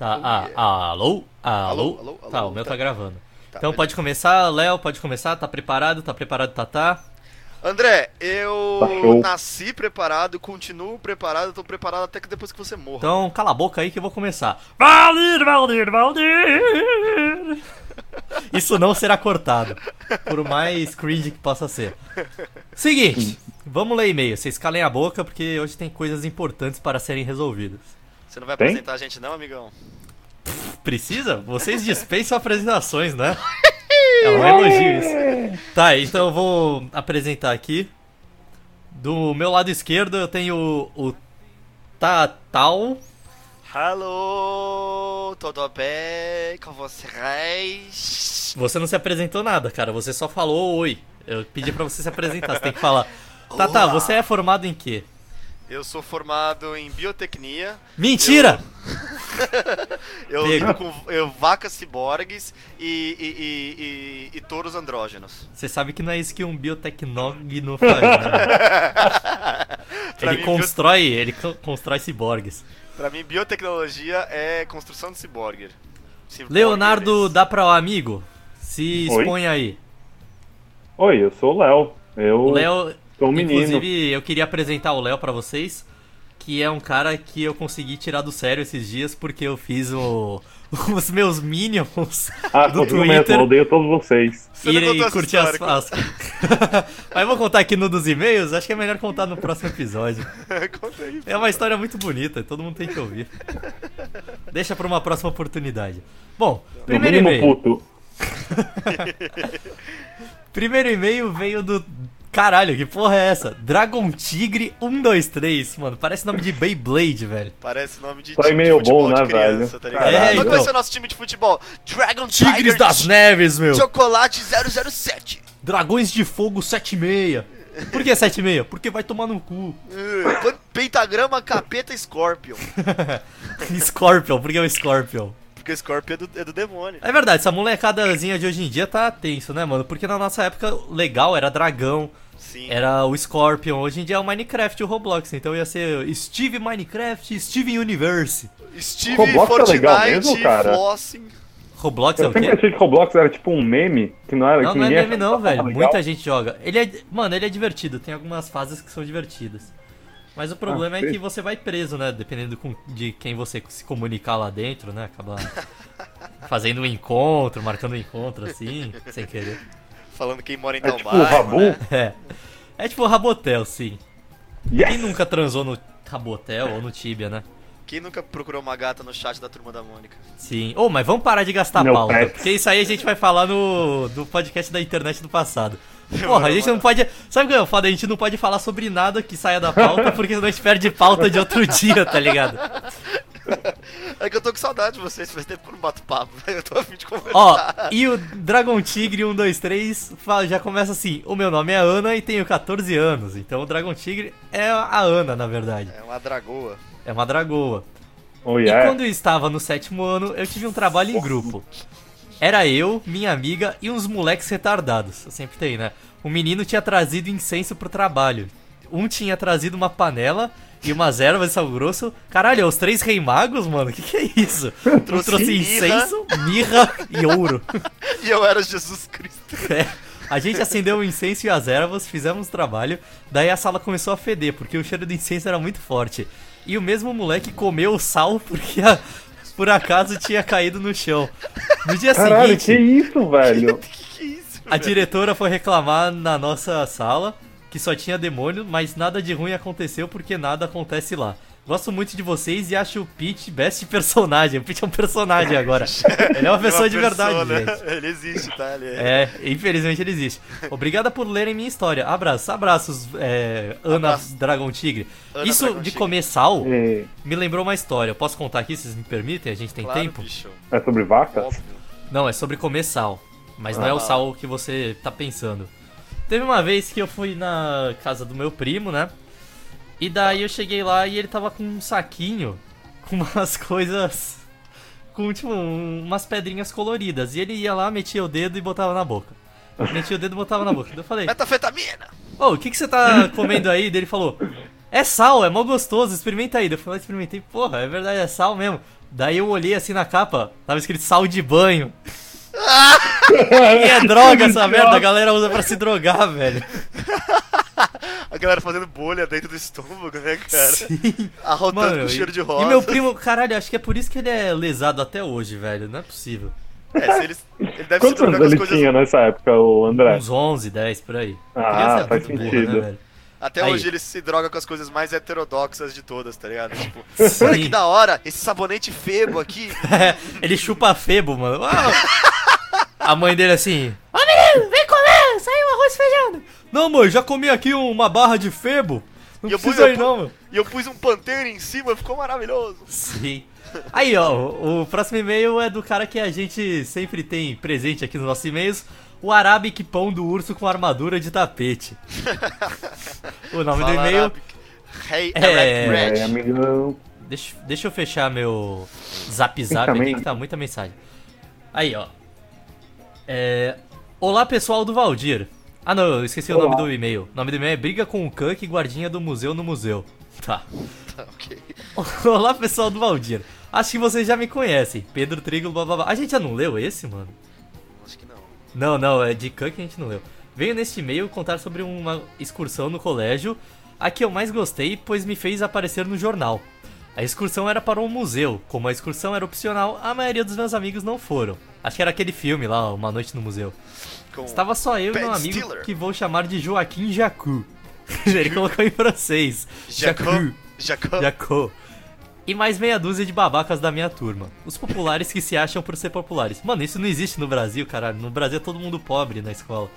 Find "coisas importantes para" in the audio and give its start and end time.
25.90-26.98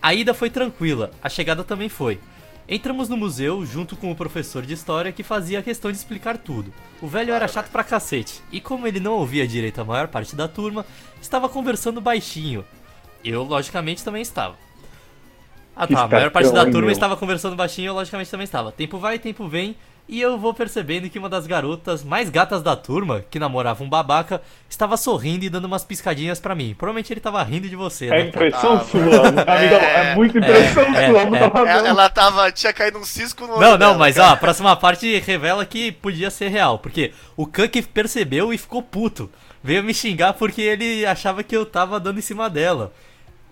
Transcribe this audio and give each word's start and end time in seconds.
A 0.00 0.14
ida 0.14 0.32
foi 0.32 0.48
tranquila, 0.48 1.10
a 1.22 1.28
chegada 1.28 1.64
também 1.64 1.88
foi. 1.88 2.20
Entramos 2.68 3.08
no 3.08 3.16
museu 3.16 3.64
junto 3.64 3.96
com 3.96 4.10
o 4.10 4.14
professor 4.14 4.64
de 4.66 4.74
história 4.74 5.10
que 5.10 5.22
fazia 5.22 5.60
a 5.60 5.62
questão 5.62 5.90
de 5.90 5.96
explicar 5.96 6.36
tudo. 6.36 6.70
O 7.00 7.06
velho 7.06 7.32
era 7.32 7.48
chato 7.48 7.70
pra 7.70 7.82
cacete, 7.82 8.42
e 8.52 8.60
como 8.60 8.86
ele 8.86 9.00
não 9.00 9.14
ouvia 9.14 9.48
direito 9.48 9.80
a 9.80 9.84
maior 9.84 10.08
parte 10.08 10.36
da 10.36 10.46
turma, 10.46 10.84
estava 11.20 11.48
conversando 11.48 11.98
baixinho. 11.98 12.62
Eu, 13.24 13.42
logicamente, 13.42 14.04
também 14.04 14.20
estava. 14.20 14.54
Ah 15.74 15.86
tá, 15.86 16.02
a 16.02 16.08
maior 16.08 16.30
parte 16.30 16.52
da 16.52 16.66
turma 16.66 16.92
estava 16.92 17.16
conversando 17.16 17.56
baixinho, 17.56 17.86
eu 17.86 17.94
logicamente 17.94 18.30
também 18.30 18.44
estava. 18.44 18.70
Tempo 18.70 18.98
vai, 18.98 19.18
tempo 19.18 19.48
vem, 19.48 19.74
e 20.08 20.20
eu 20.20 20.38
vou 20.38 20.54
percebendo 20.54 21.08
que 21.10 21.18
uma 21.18 21.28
das 21.28 21.46
garotas 21.46 22.02
mais 22.02 22.30
gatas 22.30 22.62
da 22.62 22.74
turma, 22.74 23.22
que 23.30 23.38
namorava 23.38 23.84
um 23.84 23.88
babaca, 23.88 24.40
estava 24.68 24.96
sorrindo 24.96 25.44
e 25.44 25.50
dando 25.50 25.66
umas 25.66 25.84
piscadinhas 25.84 26.40
pra 26.40 26.54
mim. 26.54 26.74
Provavelmente 26.76 27.12
ele 27.12 27.20
tava 27.20 27.42
rindo 27.42 27.68
de 27.68 27.76
você, 27.76 28.06
É 28.06 28.10
né? 28.10 28.20
impressão 28.28 28.76
Ah, 28.76 28.84
sua, 28.84 29.00
amigão. 29.00 29.78
É, 29.80 30.14
muita 30.14 30.38
impressão 30.38 30.82
é, 30.94 31.08
sua, 31.10 31.20
é. 31.20 31.30
não 31.30 31.50
tava 31.50 31.68
Ela, 31.68 32.08
tava. 32.08 32.50
Tinha 32.52 32.72
caído 32.72 32.98
um 32.98 33.04
cisco 33.04 33.46
no 33.46 33.54
Não, 33.54 33.72
não, 33.72 33.78
dela, 33.78 33.98
mas 33.98 34.16
cara. 34.16 34.28
ó, 34.28 34.32
a 34.32 34.36
próxima 34.36 34.74
parte 34.76 35.18
revela 35.18 35.66
que 35.66 35.92
podia 35.92 36.30
ser 36.30 36.48
real, 36.48 36.78
porque 36.78 37.12
o 37.36 37.46
Kunk 37.46 37.82
percebeu 37.82 38.52
e 38.52 38.58
ficou 38.58 38.82
puto. 38.82 39.30
Veio 39.62 39.82
me 39.84 39.92
xingar 39.92 40.32
porque 40.34 40.62
ele 40.62 41.04
achava 41.04 41.42
que 41.42 41.56
eu 41.56 41.66
tava 41.66 42.00
dando 42.00 42.18
em 42.18 42.22
cima 42.22 42.48
dela. 42.48 42.92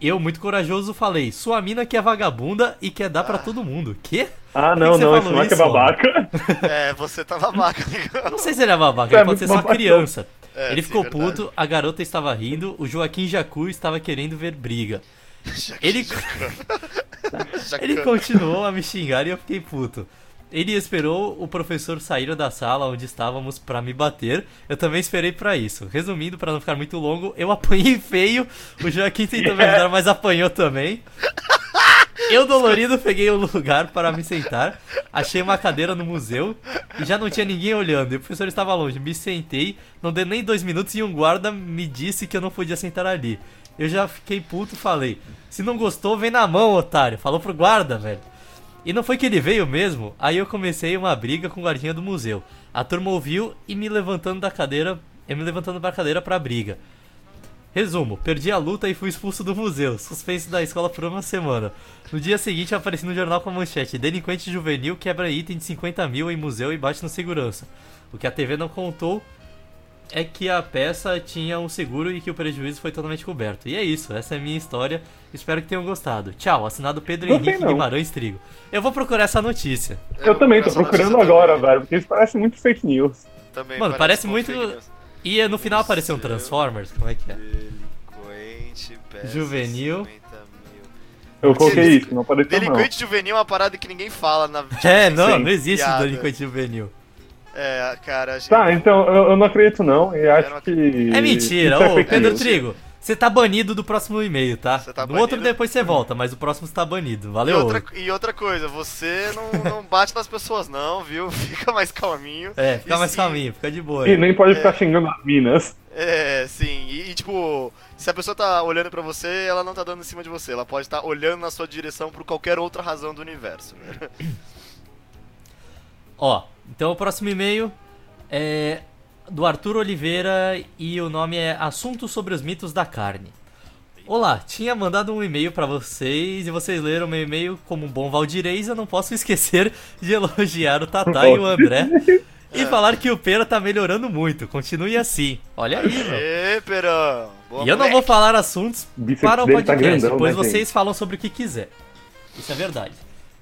Eu, 0.00 0.20
muito 0.20 0.40
corajoso, 0.40 0.93
falei: 0.93 1.32
Sua 1.32 1.60
mina 1.62 1.87
que 1.87 1.96
é 1.96 2.02
vagabunda 2.02 2.76
e 2.82 2.90
quer 2.90 3.08
dar 3.08 3.25
pra 3.25 3.38
todo 3.38 3.64
mundo. 3.64 3.96
Quê? 4.02 4.28
Ah, 4.54 4.75
não, 4.75 4.93
que 4.93 4.98
que 4.98 5.04
não, 5.04 5.16
esse 5.16 5.28
moleque 5.28 5.54
é 5.54 5.56
babaca. 5.56 6.31
É, 6.69 6.93
você 6.94 7.25
tá 7.25 7.38
babaca. 7.38 7.84
Não 8.31 8.38
sei 8.38 8.54
se 8.54 8.62
ele 8.62 8.72
é 8.72 8.76
babaca, 8.76 9.14
É 9.14 9.19
ele 9.19 9.25
pode 9.25 9.40
muito 9.40 9.52
ser 9.52 9.62
só 9.62 9.62
criança. 9.62 10.26
É, 10.54 10.72
ele 10.72 10.82
sim, 10.82 10.88
ficou 10.88 11.02
verdade. 11.02 11.25
puto, 11.25 11.52
a 11.56 11.66
garota 11.66 12.02
estava 12.02 12.32
rindo, 12.34 12.75
o 12.78 12.87
Joaquim 12.87 13.26
Jacu 13.26 13.69
estava 13.69 14.00
querendo 14.00 14.37
ver 14.37 14.52
briga. 14.54 15.02
Ele, 15.81 16.04
ele 17.81 18.02
continuou 18.02 18.64
a 18.64 18.72
me 18.72 18.82
xingar 18.82 19.25
e 19.26 19.31
eu 19.31 19.37
fiquei 19.37 19.60
puto. 19.60 20.06
Ele 20.52 20.72
esperou 20.72 21.37
o 21.43 21.48
professor 21.48 22.00
sair 22.00 22.34
da 22.37 22.50
sala 22.50 22.87
onde 22.87 23.04
estávamos 23.04 23.58
pra 23.58 23.82
me 23.82 23.93
bater. 23.93 24.46
Eu 24.69 24.76
também 24.76 25.00
esperei 25.00 25.32
pra 25.32 25.56
isso. 25.56 25.88
Resumindo, 25.93 26.38
pra 26.38 26.52
não 26.52 26.60
ficar 26.60 26.76
muito 26.76 26.98
longo, 26.98 27.34
eu 27.37 27.50
apanhei 27.50 27.98
feio. 27.98 28.46
O 28.82 28.90
Joaquim 28.90 29.26
tentou 29.26 29.56
me 29.56 29.64
ajudar, 29.64 29.88
mas 29.90 30.06
apanhou 30.06 30.48
também. 30.48 31.02
Eu, 32.31 32.46
dolorido, 32.46 32.98
peguei 32.98 33.31
um 33.31 33.37
lugar 33.37 33.88
para 33.88 34.12
me 34.12 34.22
sentar. 34.22 34.81
Achei 35.12 35.43
uma 35.43 35.58
cadeira 35.58 35.94
no 35.94 36.04
museu 36.04 36.56
e 37.00 37.04
já 37.04 37.19
não 37.19 37.31
tinha 37.31 37.44
ninguém 37.44 37.75
olhando. 37.75 38.12
E 38.12 38.16
o 38.16 38.20
professor 38.20 38.48
estava 38.48 38.75
longe. 38.75 38.98
Me 38.98 39.14
sentei, 39.14 39.76
não 40.02 40.12
deu 40.12 40.26
nem 40.26 40.43
dois 40.43 40.62
minutos 40.62 40.94
e 40.94 41.02
um 41.02 41.12
guarda 41.12 41.50
me 41.52 41.87
disse 41.87 42.26
que 42.26 42.37
eu 42.37 42.40
não 42.40 42.50
podia 42.50 42.76
sentar 42.76 43.06
ali. 43.06 43.38
Eu 43.78 43.88
já 43.88 44.08
fiquei 44.08 44.40
puto 44.40 44.75
e 44.75 44.78
falei: 44.78 45.20
Se 45.50 45.62
não 45.62 45.76
gostou, 45.76 46.16
vem 46.16 46.31
na 46.31 46.46
mão, 46.46 46.72
otário. 46.72 47.19
Falou 47.19 47.40
pro 47.40 47.54
guarda, 47.54 47.98
velho. 47.98 48.20
E 48.86 48.92
não 48.92 49.02
foi 49.02 49.16
que 49.16 49.26
ele 49.26 49.40
veio 49.40 49.66
mesmo? 49.66 50.14
Aí 50.16 50.36
eu 50.36 50.46
comecei 50.46 50.96
uma 50.96 51.16
briga 51.16 51.50
com 51.50 51.60
o 51.60 51.64
guardinha 51.64 51.92
do 51.92 52.00
museu. 52.00 52.40
A 52.72 52.84
turma 52.84 53.10
ouviu 53.10 53.52
e 53.66 53.74
me 53.74 53.88
levantando 53.88 54.38
da 54.38 54.48
cadeira, 54.48 55.00
eu 55.28 55.36
me 55.36 55.42
levantando 55.42 55.80
da 55.80 55.90
cadeira 55.90 56.22
pra 56.22 56.38
briga. 56.38 56.78
Resumo, 57.74 58.16
perdi 58.16 58.52
a 58.52 58.56
luta 58.56 58.88
e 58.88 58.94
fui 58.94 59.08
expulso 59.08 59.43
do 59.43 59.56
museu, 59.56 59.98
suspenso 59.98 60.48
da 60.50 60.62
escola 60.62 60.88
por 60.88 61.05
uma 61.05 61.20
semana. 61.20 61.72
No 62.12 62.20
dia 62.20 62.38
seguinte 62.38 62.76
apareci 62.76 63.05
no 63.05 63.12
jornal 63.12 63.40
com 63.40 63.50
a 63.50 63.52
manchete, 63.52 63.98
delinquente 63.98 64.52
juvenil 64.52 64.96
quebra 64.96 65.28
item 65.28 65.58
de 65.58 65.64
50 65.64 66.06
mil 66.06 66.31
em 66.31 66.36
museu 66.36 66.72
e 66.72 66.78
bate 66.78 67.02
no 67.02 67.08
segurança. 67.08 67.66
O 68.12 68.16
que 68.16 68.26
a 68.28 68.31
TV 68.31 68.56
não 68.56 68.69
contou 68.69 69.20
é 70.13 70.25
que 70.25 70.48
a 70.48 70.63
peça 70.63 71.19
tinha 71.20 71.58
um 71.58 71.69
seguro 71.69 72.10
e 72.10 72.20
que 72.20 72.31
o 72.31 72.34
prejuízo 72.34 72.81
foi 72.81 72.91
totalmente 72.93 73.25
coberto. 73.25 73.69
E 73.69 73.77
é 73.77 73.82
isso, 73.82 74.13
essa 74.13 74.34
é 74.34 74.39
a 74.39 74.41
minha 74.41 74.56
história, 74.56 75.03
espero 75.34 75.60
que 75.63 75.69
tenham 75.69 75.84
gostado. 75.84 76.32
Tchau, 76.34 76.65
assinado 76.67 77.03
Pedro 77.03 77.29
Gostei, 77.29 77.48
Henrique 77.48 77.65
não. 77.65 77.72
Guimarães 77.72 78.10
Trigo. 78.10 78.41
Eu 78.70 78.81
vou 78.81 78.93
procurar 78.93 79.25
essa 79.25 79.43
notícia. 79.43 79.98
Eu 80.19 80.34
também 80.34 80.63
tô 80.63 80.70
procurando 80.72 81.20
agora, 81.20 81.55
também. 81.55 81.69
velho, 81.69 81.81
porque 81.82 81.96
isso 81.96 82.06
parece 82.08 82.39
muito 82.39 82.56
fake 82.58 82.86
news. 82.86 83.25
Também 83.53 83.79
Mano, 83.79 83.94
parece 83.96 84.27
uma 84.27 84.32
muito-. 84.32 84.53
E 85.25 85.46
no 85.48 85.58
final 85.58 85.81
apareceu 85.81 86.15
um. 86.15 86.19
Transformers, 86.19 86.93
como 86.93 87.08
é 87.08 87.15
que 87.15 87.31
é? 87.32 87.34
Delinquente, 87.34 88.98
peça 89.10 89.27
Juvenil. 89.29 90.05
50 90.05 90.20
mil. 90.72 90.82
Eu 91.43 91.55
coloquei 91.55 91.84
isso, 91.96 92.15
não 92.15 92.22
apareceu 92.22 92.53
não. 92.53 92.60
Delinquente 92.60 93.01
juvenil 93.01 93.34
é 93.34 93.39
uma 93.39 93.44
parada 93.44 93.77
que 93.77 93.89
ninguém 93.89 94.10
fala 94.10 94.46
na 94.48 94.65
É, 94.84 95.08
não, 95.10 95.39
não 95.39 95.48
existe 95.48 95.84
piada. 95.84 96.05
delinquente 96.05 96.39
juvenil. 96.39 96.91
É, 97.58 97.96
cara, 98.05 98.34
a 98.34 98.39
gente... 98.39 98.51
Tá, 98.51 98.70
então 98.70 99.06
eu, 99.08 99.31
eu 99.31 99.36
não 99.36 99.46
acredito 99.46 99.82
não, 99.82 100.15
e 100.15 100.29
acho 100.29 100.51
não 100.51 100.60
que... 100.60 101.10
É 101.15 101.20
mentira, 101.22 101.77
é 101.77 101.79
ô 101.89 101.94
fake 101.94 102.10
Pedro 102.10 102.29
news. 102.29 102.41
Trigo. 102.41 102.77
Você 103.01 103.15
tá 103.17 103.31
banido 103.31 103.72
do 103.75 103.84
próximo 103.84 104.20
e-mail, 104.20 104.56
tá? 104.56 104.79
Você 104.81 104.93
tá 104.93 105.06
no 105.06 105.17
outro 105.19 105.41
depois 105.41 105.70
você 105.70 105.82
volta, 105.82 106.13
mas 106.15 106.32
o 106.32 106.36
próximo 106.36 106.67
você 106.67 106.75
tá 106.75 106.84
banido. 106.84 107.29
E 107.29 107.31
Valeu. 107.31 107.58
outra, 107.60 107.82
e 107.94 108.10
outra 108.10 108.32
coisa, 108.32 108.67
você 108.69 109.31
não, 109.34 109.63
não 109.63 109.82
bate 109.84 110.13
nas 110.15 110.27
pessoas 110.27 110.69
não, 110.69 111.05
viu? 111.05 111.31
Fica 111.32 111.72
mais 111.72 111.93
calminho. 111.93 112.53
É, 112.56 112.79
fica 112.79 112.94
E 112.94 112.98
mais 112.98 113.13
sim, 113.13 113.17
calminho, 113.17 113.53
fica 113.55 113.70
de 113.70 113.81
boa. 113.81 114.06
E 114.08 114.10
aí. 114.10 114.17
nem 114.19 114.34
pode 114.34 114.53
É. 114.53 114.55
ficar 114.56 114.75
xingando 114.75 115.08
as 115.08 115.25
minas. 115.25 115.77
É, 115.94 116.46
sim. 116.48 116.89
E, 116.89 117.10
e, 117.10 117.15
tipo, 117.15 117.72
se 117.96 118.10
a 118.10 118.13
pessoa 118.13 118.34
tá 118.34 118.63
olhando 118.65 118.91
pra 118.91 119.01
você, 119.03 119.46
ela 119.48 119.63
não 119.65 119.72
tá 119.72 119.82
dando 119.84 120.01
em 120.01 120.05
cima 120.05 120.22
de 120.22 120.29
você. 120.29 120.53
Ela 120.53 120.67
pode 120.67 120.86
estar 120.86 121.03
olhando 121.06 121.41
na 121.41 121.51
sua 121.51 121.67
direção 121.69 122.10
por 122.10 122.25
qualquer 122.25 122.58
outra 122.58 122.82
razão 122.82 123.15
do 123.15 123.22
universo. 123.22 123.77
né? 123.77 124.08
Ó, 126.19 126.43
então 126.70 126.93
o 126.93 126.96
próximo 126.96 127.29
e-mail 127.29 127.70
é 128.31 128.81
do 129.31 129.44
Arthur 129.44 129.77
Oliveira 129.77 130.61
e 130.79 131.01
o 131.01 131.08
nome 131.08 131.37
é 131.37 131.56
Assuntos 131.58 132.11
sobre 132.11 132.35
os 132.35 132.43
mitos 132.43 132.73
da 132.73 132.87
carne. 132.87 133.32
Olá, 134.06 134.39
tinha 134.39 134.73
mandado 134.75 135.13
um 135.13 135.23
e-mail 135.23 135.51
pra 135.51 135.67
vocês 135.67 136.46
e 136.46 136.51
vocês 136.51 136.81
leram 136.81 137.08
meu 137.08 137.23
e-mail 137.23 137.58
como 137.67 137.87
um 137.87 137.89
bom 137.89 138.08
valdirês. 138.08 138.69
Eu 138.69 138.77
não 138.77 138.87
posso 138.87 139.13
esquecer 139.15 139.73
de 140.01 140.13
elogiar 140.13 140.82
o 140.82 140.87
Tatá 140.87 141.29
e 141.29 141.37
o 141.37 141.44
André 141.44 141.89
E 142.53 142.65
falaram 142.67 142.96
que 142.96 143.11
o 143.11 143.19
Pera 143.19 143.44
tá 143.44 143.58
melhorando 143.58 144.08
muito. 144.08 144.46
Continue 144.46 144.96
assim. 144.96 145.41
Olha 145.56 145.81
aí. 145.81 146.56
Ê, 146.56 146.61
Perão. 146.61 147.31
Boa, 147.51 147.65
E 147.65 147.69
eu 147.69 147.77
não 147.77 147.91
vou 147.91 148.01
falar 148.03 148.35
assuntos 148.37 148.87
para 149.20 149.43
o 149.43 149.46
tá 149.46 149.53
podcast, 149.53 149.82
grandão, 149.82 150.17
pois 150.17 150.37
né, 150.37 150.43
vocês 150.43 150.69
gente? 150.69 150.73
falam 150.73 150.94
sobre 150.94 151.17
o 151.17 151.19
que 151.19 151.29
quiser. 151.29 151.69
Isso 152.39 152.51
é 152.53 152.55
verdade. 152.55 152.94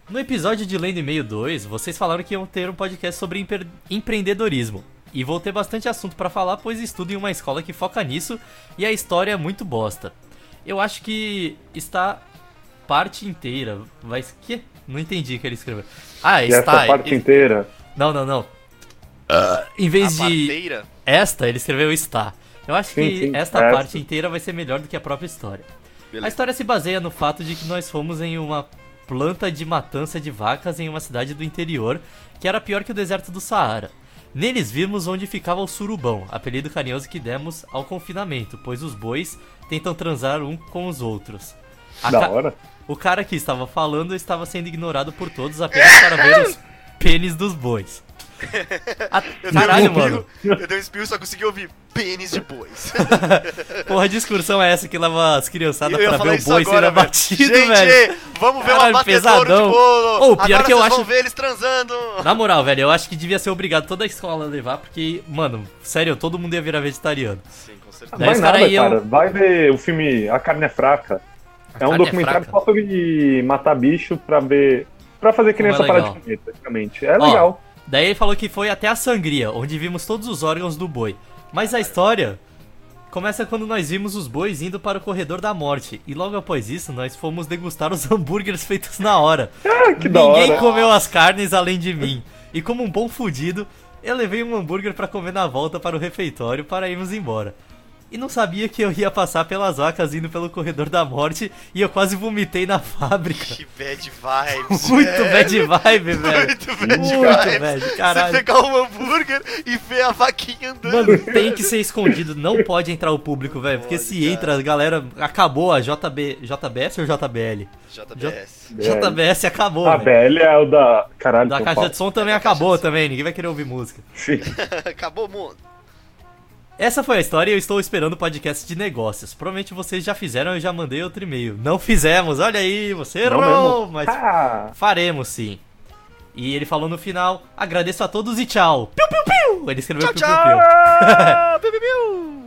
No 0.09 0.19
episódio 0.19 0.67
de 0.67 0.77
Lendo 0.77 0.99
e-mail 0.99 1.25
2, 1.25 1.65
vocês 1.65 1.97
falaram 1.97 2.23
que 2.23 2.35
iam 2.35 2.45
ter 2.47 2.69
um 2.69 2.75
podcast 2.75 3.19
sobre 3.19 3.39
empre- 3.41 3.67
empreendedorismo. 3.91 4.85
E 5.13 5.23
vou 5.25 5.39
ter 5.41 5.53
bastante 5.53 5.89
assunto 5.89 6.17
pra 6.17 6.29
falar, 6.29 6.57
pois 6.59 6.81
estudo 6.81 7.13
em 7.13 7.17
uma 7.17 7.31
escola 7.31 7.63
que 7.63 7.73
foca 7.73 8.03
nisso 8.03 8.39
e 8.77 8.85
a 8.85 8.93
história 8.93 9.33
é 9.33 9.37
muito 9.37 9.65
bosta. 9.65 10.13
Eu 10.67 10.81
acho 10.81 11.03
que 11.03 11.57
está 11.75 12.21
parte 12.87 13.27
inteira. 13.27 13.79
Vai. 14.03 14.25
Que? 14.43 14.63
Não 14.87 14.99
entendi 14.99 15.37
o 15.37 15.39
que 15.39 15.47
ele 15.47 15.55
escreveu. 15.55 15.85
Ah, 16.23 16.43
E 16.45 16.49
está. 16.51 16.73
essa 16.79 16.87
parte 16.87 17.15
inteira. 17.15 17.69
Não, 17.97 18.13
não, 18.13 18.27
não. 18.27 18.45
em 19.79 19.89
vez 19.89 20.21
A 20.21 20.29
de 20.29 20.47
parteira? 20.47 20.85
esta, 21.07 21.49
ele 21.49 21.57
escreveu 21.59 21.93
está. 21.93 22.35
Eu 22.67 22.75
acho 22.75 22.91
Sim, 22.91 23.09
que 23.09 23.19
sim, 23.21 23.31
esta 23.35 23.59
esta. 23.65 23.71
parte 23.77 23.99
inteira 23.99 24.29
vai 24.29 24.41
ser 24.41 24.53
melhor 24.53 24.81
do 24.81 24.89
que 24.89 24.97
a 24.97 25.01
própria 25.01 25.27
história. 25.27 25.65
A 25.69 26.13
Beleza. 26.13 26.29
história 26.29 26.53
se 26.53 26.65
baseia 26.65 27.01
no 27.01 27.11
fato 27.11 27.43
de 27.45 27.55
que 27.55 27.67
nós 27.67 27.89
fomos 27.91 28.21
em 28.21 28.37
uma 28.39 28.67
planta 29.07 29.51
de 29.51 29.65
matança 29.65 30.21
de 30.21 30.31
vacas 30.31 30.79
em 30.81 30.89
uma 30.89 31.01
cidade 31.01 31.35
do 31.35 31.45
interior 31.45 32.01
que 32.41 32.49
era 32.49 32.61
pior 32.61 32.85
que 32.85 32.91
o 32.93 32.95
deserto 32.95 33.31
do 33.33 33.41
Saara. 33.41 33.91
Neles 34.35 34.71
vimos 34.71 35.07
onde 35.07 35.27
ficava 35.27 35.61
o 35.61 35.67
surubão, 35.69 36.27
apelido 36.31 36.69
carinhoso 36.69 37.09
que 37.09 37.21
demos 37.21 37.65
ao 37.73 37.85
confinamento, 37.85 38.59
pois 38.65 38.83
os 38.83 38.95
bois 38.95 39.39
tentam 39.69 39.95
transar 39.95 40.43
um 40.43 40.57
com 40.57 40.89
os 40.89 41.01
outros. 41.01 41.55
A 42.03 42.11
Da 42.11 42.21
ca- 42.21 42.29
hora. 42.31 42.55
O 42.87 42.95
cara 42.97 43.25
que 43.25 43.35
estava 43.37 43.67
falando 43.67 44.15
estava 44.15 44.45
sendo 44.45 44.67
ignorado 44.69 45.11
por 45.13 45.31
todos 45.31 45.63
apenas 45.63 46.01
para 46.01 46.17
ver 46.17 46.47
os 46.49 46.59
pênis 46.99 47.35
dos 47.35 47.55
bois. 47.55 48.04
Eu 49.43 49.53
Caralho, 49.53 49.83
dei 49.83 49.89
um 49.91 49.93
mano. 49.95 50.27
espirro, 50.37 50.61
Eu 50.61 50.67
dei 50.67 50.77
um 50.77 50.81
espirro, 50.81 51.07
só 51.07 51.19
consegui 51.19 51.45
ouvir 51.45 51.71
pênis 51.93 52.31
de 52.33 52.41
bois. 52.41 52.93
Porra, 53.87 54.09
de 54.09 54.17
excursão 54.17 54.61
é 54.61 54.73
essa 54.73 54.89
que 54.89 54.99
leva 54.99 55.37
as 55.37 55.49
criançadas 55.49 55.97
pra 55.97 56.17
ver 56.17 56.17
o 56.17 56.19
boi 56.19 56.35
agora, 56.35 56.65
sendo 56.65 56.65
velho. 56.75 56.87
abatido, 56.87 57.45
Gente, 57.57 57.69
velho. 57.69 58.15
vamos 58.41 58.65
ver 58.65 58.73
Caralho, 58.73 58.91
uma 58.95 58.99
batedouro 59.05 59.41
pesadão. 59.45 59.67
de 59.67 59.73
bolo. 59.73 60.19
Ô, 60.29 60.33
o 60.33 60.37
pior 60.37 60.45
Agora 60.47 60.65
que 60.65 60.73
eu 60.73 60.77
vocês 60.79 60.87
acho- 60.89 60.97
vão 60.97 61.05
ver 61.05 61.19
eles 61.21 61.33
transando. 61.33 61.95
Na 62.25 62.35
moral, 62.35 62.65
velho, 62.65 62.81
eu 62.83 62.91
acho 62.91 63.09
que 63.09 63.17
devia 63.17 63.39
ser 63.39 63.51
obrigado 63.51 63.87
toda 63.87 64.05
a 64.05 64.07
escola 64.07 64.45
a 64.45 64.49
levar, 64.49 64.79
porque, 64.79 65.23
mano, 65.29 65.67
sério, 65.83 66.17
todo 66.17 66.39
mundo 66.39 66.55
ia 66.55 66.63
virar 66.63 66.81
vegetariano. 66.81 67.41
Sim, 67.49 67.75
com 67.85 67.93
certeza. 67.93 68.17
Daí 68.19 68.29
Vai 68.31 68.39
nada, 68.41 68.59
cara 68.59 68.69
iam- 68.71 68.85
cara. 68.89 69.01
Vai 69.01 69.29
ver 69.29 69.71
o 69.71 69.79
filme 69.79 70.29
A 70.29 70.39
Carne 70.39 70.65
é 70.65 70.69
Fraca. 70.69 71.21
A 71.81 71.85
é 71.85 71.89
um 71.89 71.95
é 71.95 71.99
documentário 71.99 72.43
fraca. 72.45 72.59
só 72.59 72.65
sobre 72.65 73.43
matar 73.45 73.75
bicho 73.75 74.17
pra 74.17 74.41
ver. 74.41 74.87
Pra 75.21 75.33
fazer 75.33 75.55
criança 75.55 75.83
é 75.83 75.87
parar 75.87 76.01
de 76.01 76.21
comer, 76.21 76.39
praticamente. 76.39 77.07
É 77.07 77.17
Ó, 77.19 77.25
legal. 77.27 77.64
Daí 77.87 78.07
ele 78.07 78.15
falou 78.15 78.35
que 78.35 78.49
foi 78.49 78.71
até 78.71 78.89
a 78.89 78.97
sangria, 78.97 79.51
onde 79.51 79.79
vimos 79.79 80.07
todos 80.07 80.27
os 80.29 80.43
órgãos 80.43 80.77
do 80.77 80.89
boi. 80.89 81.15
Mas 81.53 81.75
a 81.75 81.81
história 81.81 82.39
começa 83.11 83.47
quando 83.47 83.67
nós 83.67 83.91
vimos 83.91 84.17
os 84.17 84.27
bois 84.27 84.61
indo 84.63 84.81
para 84.81 84.99
o 84.99 85.01
corredor 85.01 85.41
da 85.41 85.55
morte. 85.55 86.01
E 86.07 86.15
logo 86.15 86.37
após 86.37 86.69
isso, 86.71 86.93
nós 86.93 87.15
fomos 87.15 87.47
degustar 87.47 87.93
os 87.93 88.09
hambúrgueres 88.11 88.65
feitos 88.65 88.99
na 88.99 89.19
hora. 89.19 89.51
Ah, 89.87 89.91
Ninguém 89.91 90.51
hora. 90.53 90.59
comeu 90.61 90.91
as 90.91 91.07
carnes 91.07 91.53
além 91.53 91.79
de 91.79 91.93
mim. 91.93 92.23
E 92.55 92.63
como 92.63 92.83
um 92.83 92.91
bom 92.91 93.07
fudido, 93.09 93.67
eu 94.03 94.17
levei 94.17 94.43
um 94.43 94.57
hambúrguer 94.57 94.95
pra 94.95 95.07
comer 95.07 95.33
na 95.33 95.47
volta 95.47 95.79
para 95.79 95.95
o 95.95 95.99
refeitório 95.99 96.65
para 96.65 96.89
irmos 96.89 97.13
embora. 97.13 97.55
E 98.15 98.17
não 98.17 98.29
sabia 98.29 98.69
que 98.69 98.81
eu 98.81 98.93
ia 98.93 99.11
passar 99.11 99.45
pelas 99.45 99.79
vacas 99.79 100.15
indo 100.15 100.29
pelo 100.29 100.49
corredor 100.49 100.89
da 100.89 101.05
morte 101.05 101.51
e 101.75 101.81
eu 101.81 101.89
quase 101.89 102.15
vomitei 102.15 102.65
na 102.65 102.79
fábrica. 102.79 103.45
Que 103.45 103.67
bad 103.77 104.09
vibes. 104.09 104.87
Muito 104.89 105.11
velho. 105.11 105.33
bad 105.33 105.83
vibe, 105.83 106.13
velho. 106.13 106.47
Muito 106.47 106.67
bad 106.77 106.99
Muito 107.01 107.21
vibes. 107.21 107.59
bad, 107.59 107.97
caralho. 107.97 108.31
Você 108.31 108.45
pegar 108.45 108.61
um 108.61 108.77
hambúrguer 108.85 109.43
e 109.67 109.77
ver 109.77 110.03
a 110.03 110.13
vaquinha 110.13 110.71
andando. 110.71 110.93
Mano, 110.93 111.19
tem 111.19 111.51
que 111.51 111.65
ser 111.65 111.81
escondido, 111.81 112.37
não 112.37 112.63
pode 112.63 112.93
entrar 112.93 113.11
o 113.11 113.19
público, 113.19 113.61
velho. 113.61 113.81
Porque 113.81 113.97
Pode, 113.97 114.07
se 114.09 114.21
cara. 114.21 114.33
entra, 114.33 114.55
a 114.59 114.63
galera. 114.63 115.05
Acabou 115.19 115.73
a 115.73 115.81
JB. 115.81 116.39
JBS 116.43 116.99
ou 116.99 117.05
JBL? 117.07 117.67
JBS. 117.91 118.75
É. 118.79 118.83
JBS 119.11 119.45
acabou. 119.47 119.89
A 119.89 119.97
velho. 119.97 120.35
BL 120.37 120.41
é 120.41 120.57
o 120.57 120.67
da. 120.67 121.07
Caralho, 121.19 121.51
Da 121.51 121.61
caixa 121.61 121.89
de 121.91 121.97
som 121.97 122.13
também 122.13 122.33
acabou 122.33 122.79
também, 122.79 123.09
ninguém 123.09 123.25
vai 123.25 123.33
querer 123.33 123.49
ouvir 123.49 123.65
música. 123.67 124.01
Sim. 124.15 124.39
Acabou 124.87 125.27
o 125.27 125.29
mundo. 125.29 125.57
Essa 126.77 127.05
foi 127.05 127.19
a 127.19 127.21
história 127.21 127.53
e 127.53 127.55
eu 127.55 127.59
estou 127.59 127.79
esperando 127.79 128.15
o 128.15 128.17
podcast 128.17 128.67
de 128.67 128.75
negócios. 128.75 129.33
Provavelmente 129.33 129.73
vocês 129.73 130.03
já 130.03 130.13
fizeram, 130.13 130.55
eu 130.55 130.61
já 130.61 130.73
mandei 130.73 131.03
outro 131.05 131.23
e-mail. 131.23 131.57
Não 131.57 131.79
fizemos, 131.79 132.41
olha 132.41 132.59
aí, 132.59 132.93
você 132.93 133.31
Não 133.31 133.41
errou, 133.41 133.89
mas 133.89 134.09
Ah, 134.09 134.71
faremos 134.75 135.29
sim. 135.29 135.59
E 136.35 136.53
ele 136.57 136.65
falou 136.67 136.89
no 136.89 136.99
final, 136.99 137.45
agradeço 137.57 138.03
a 138.03 138.09
todos 138.09 138.41
e 138.41 138.47
tchau. 138.47 138.91
Piu, 138.95 139.07
piu, 139.07 139.23
piu. 139.25 139.71
Ele 139.71 139.79
escreveu 139.79 140.13
Tchau, 140.13 140.15
piu, 140.15 140.27
tchau. 140.27 141.61
piu, 141.61 141.71
piu. 141.71 141.81
Piu. 141.81 142.43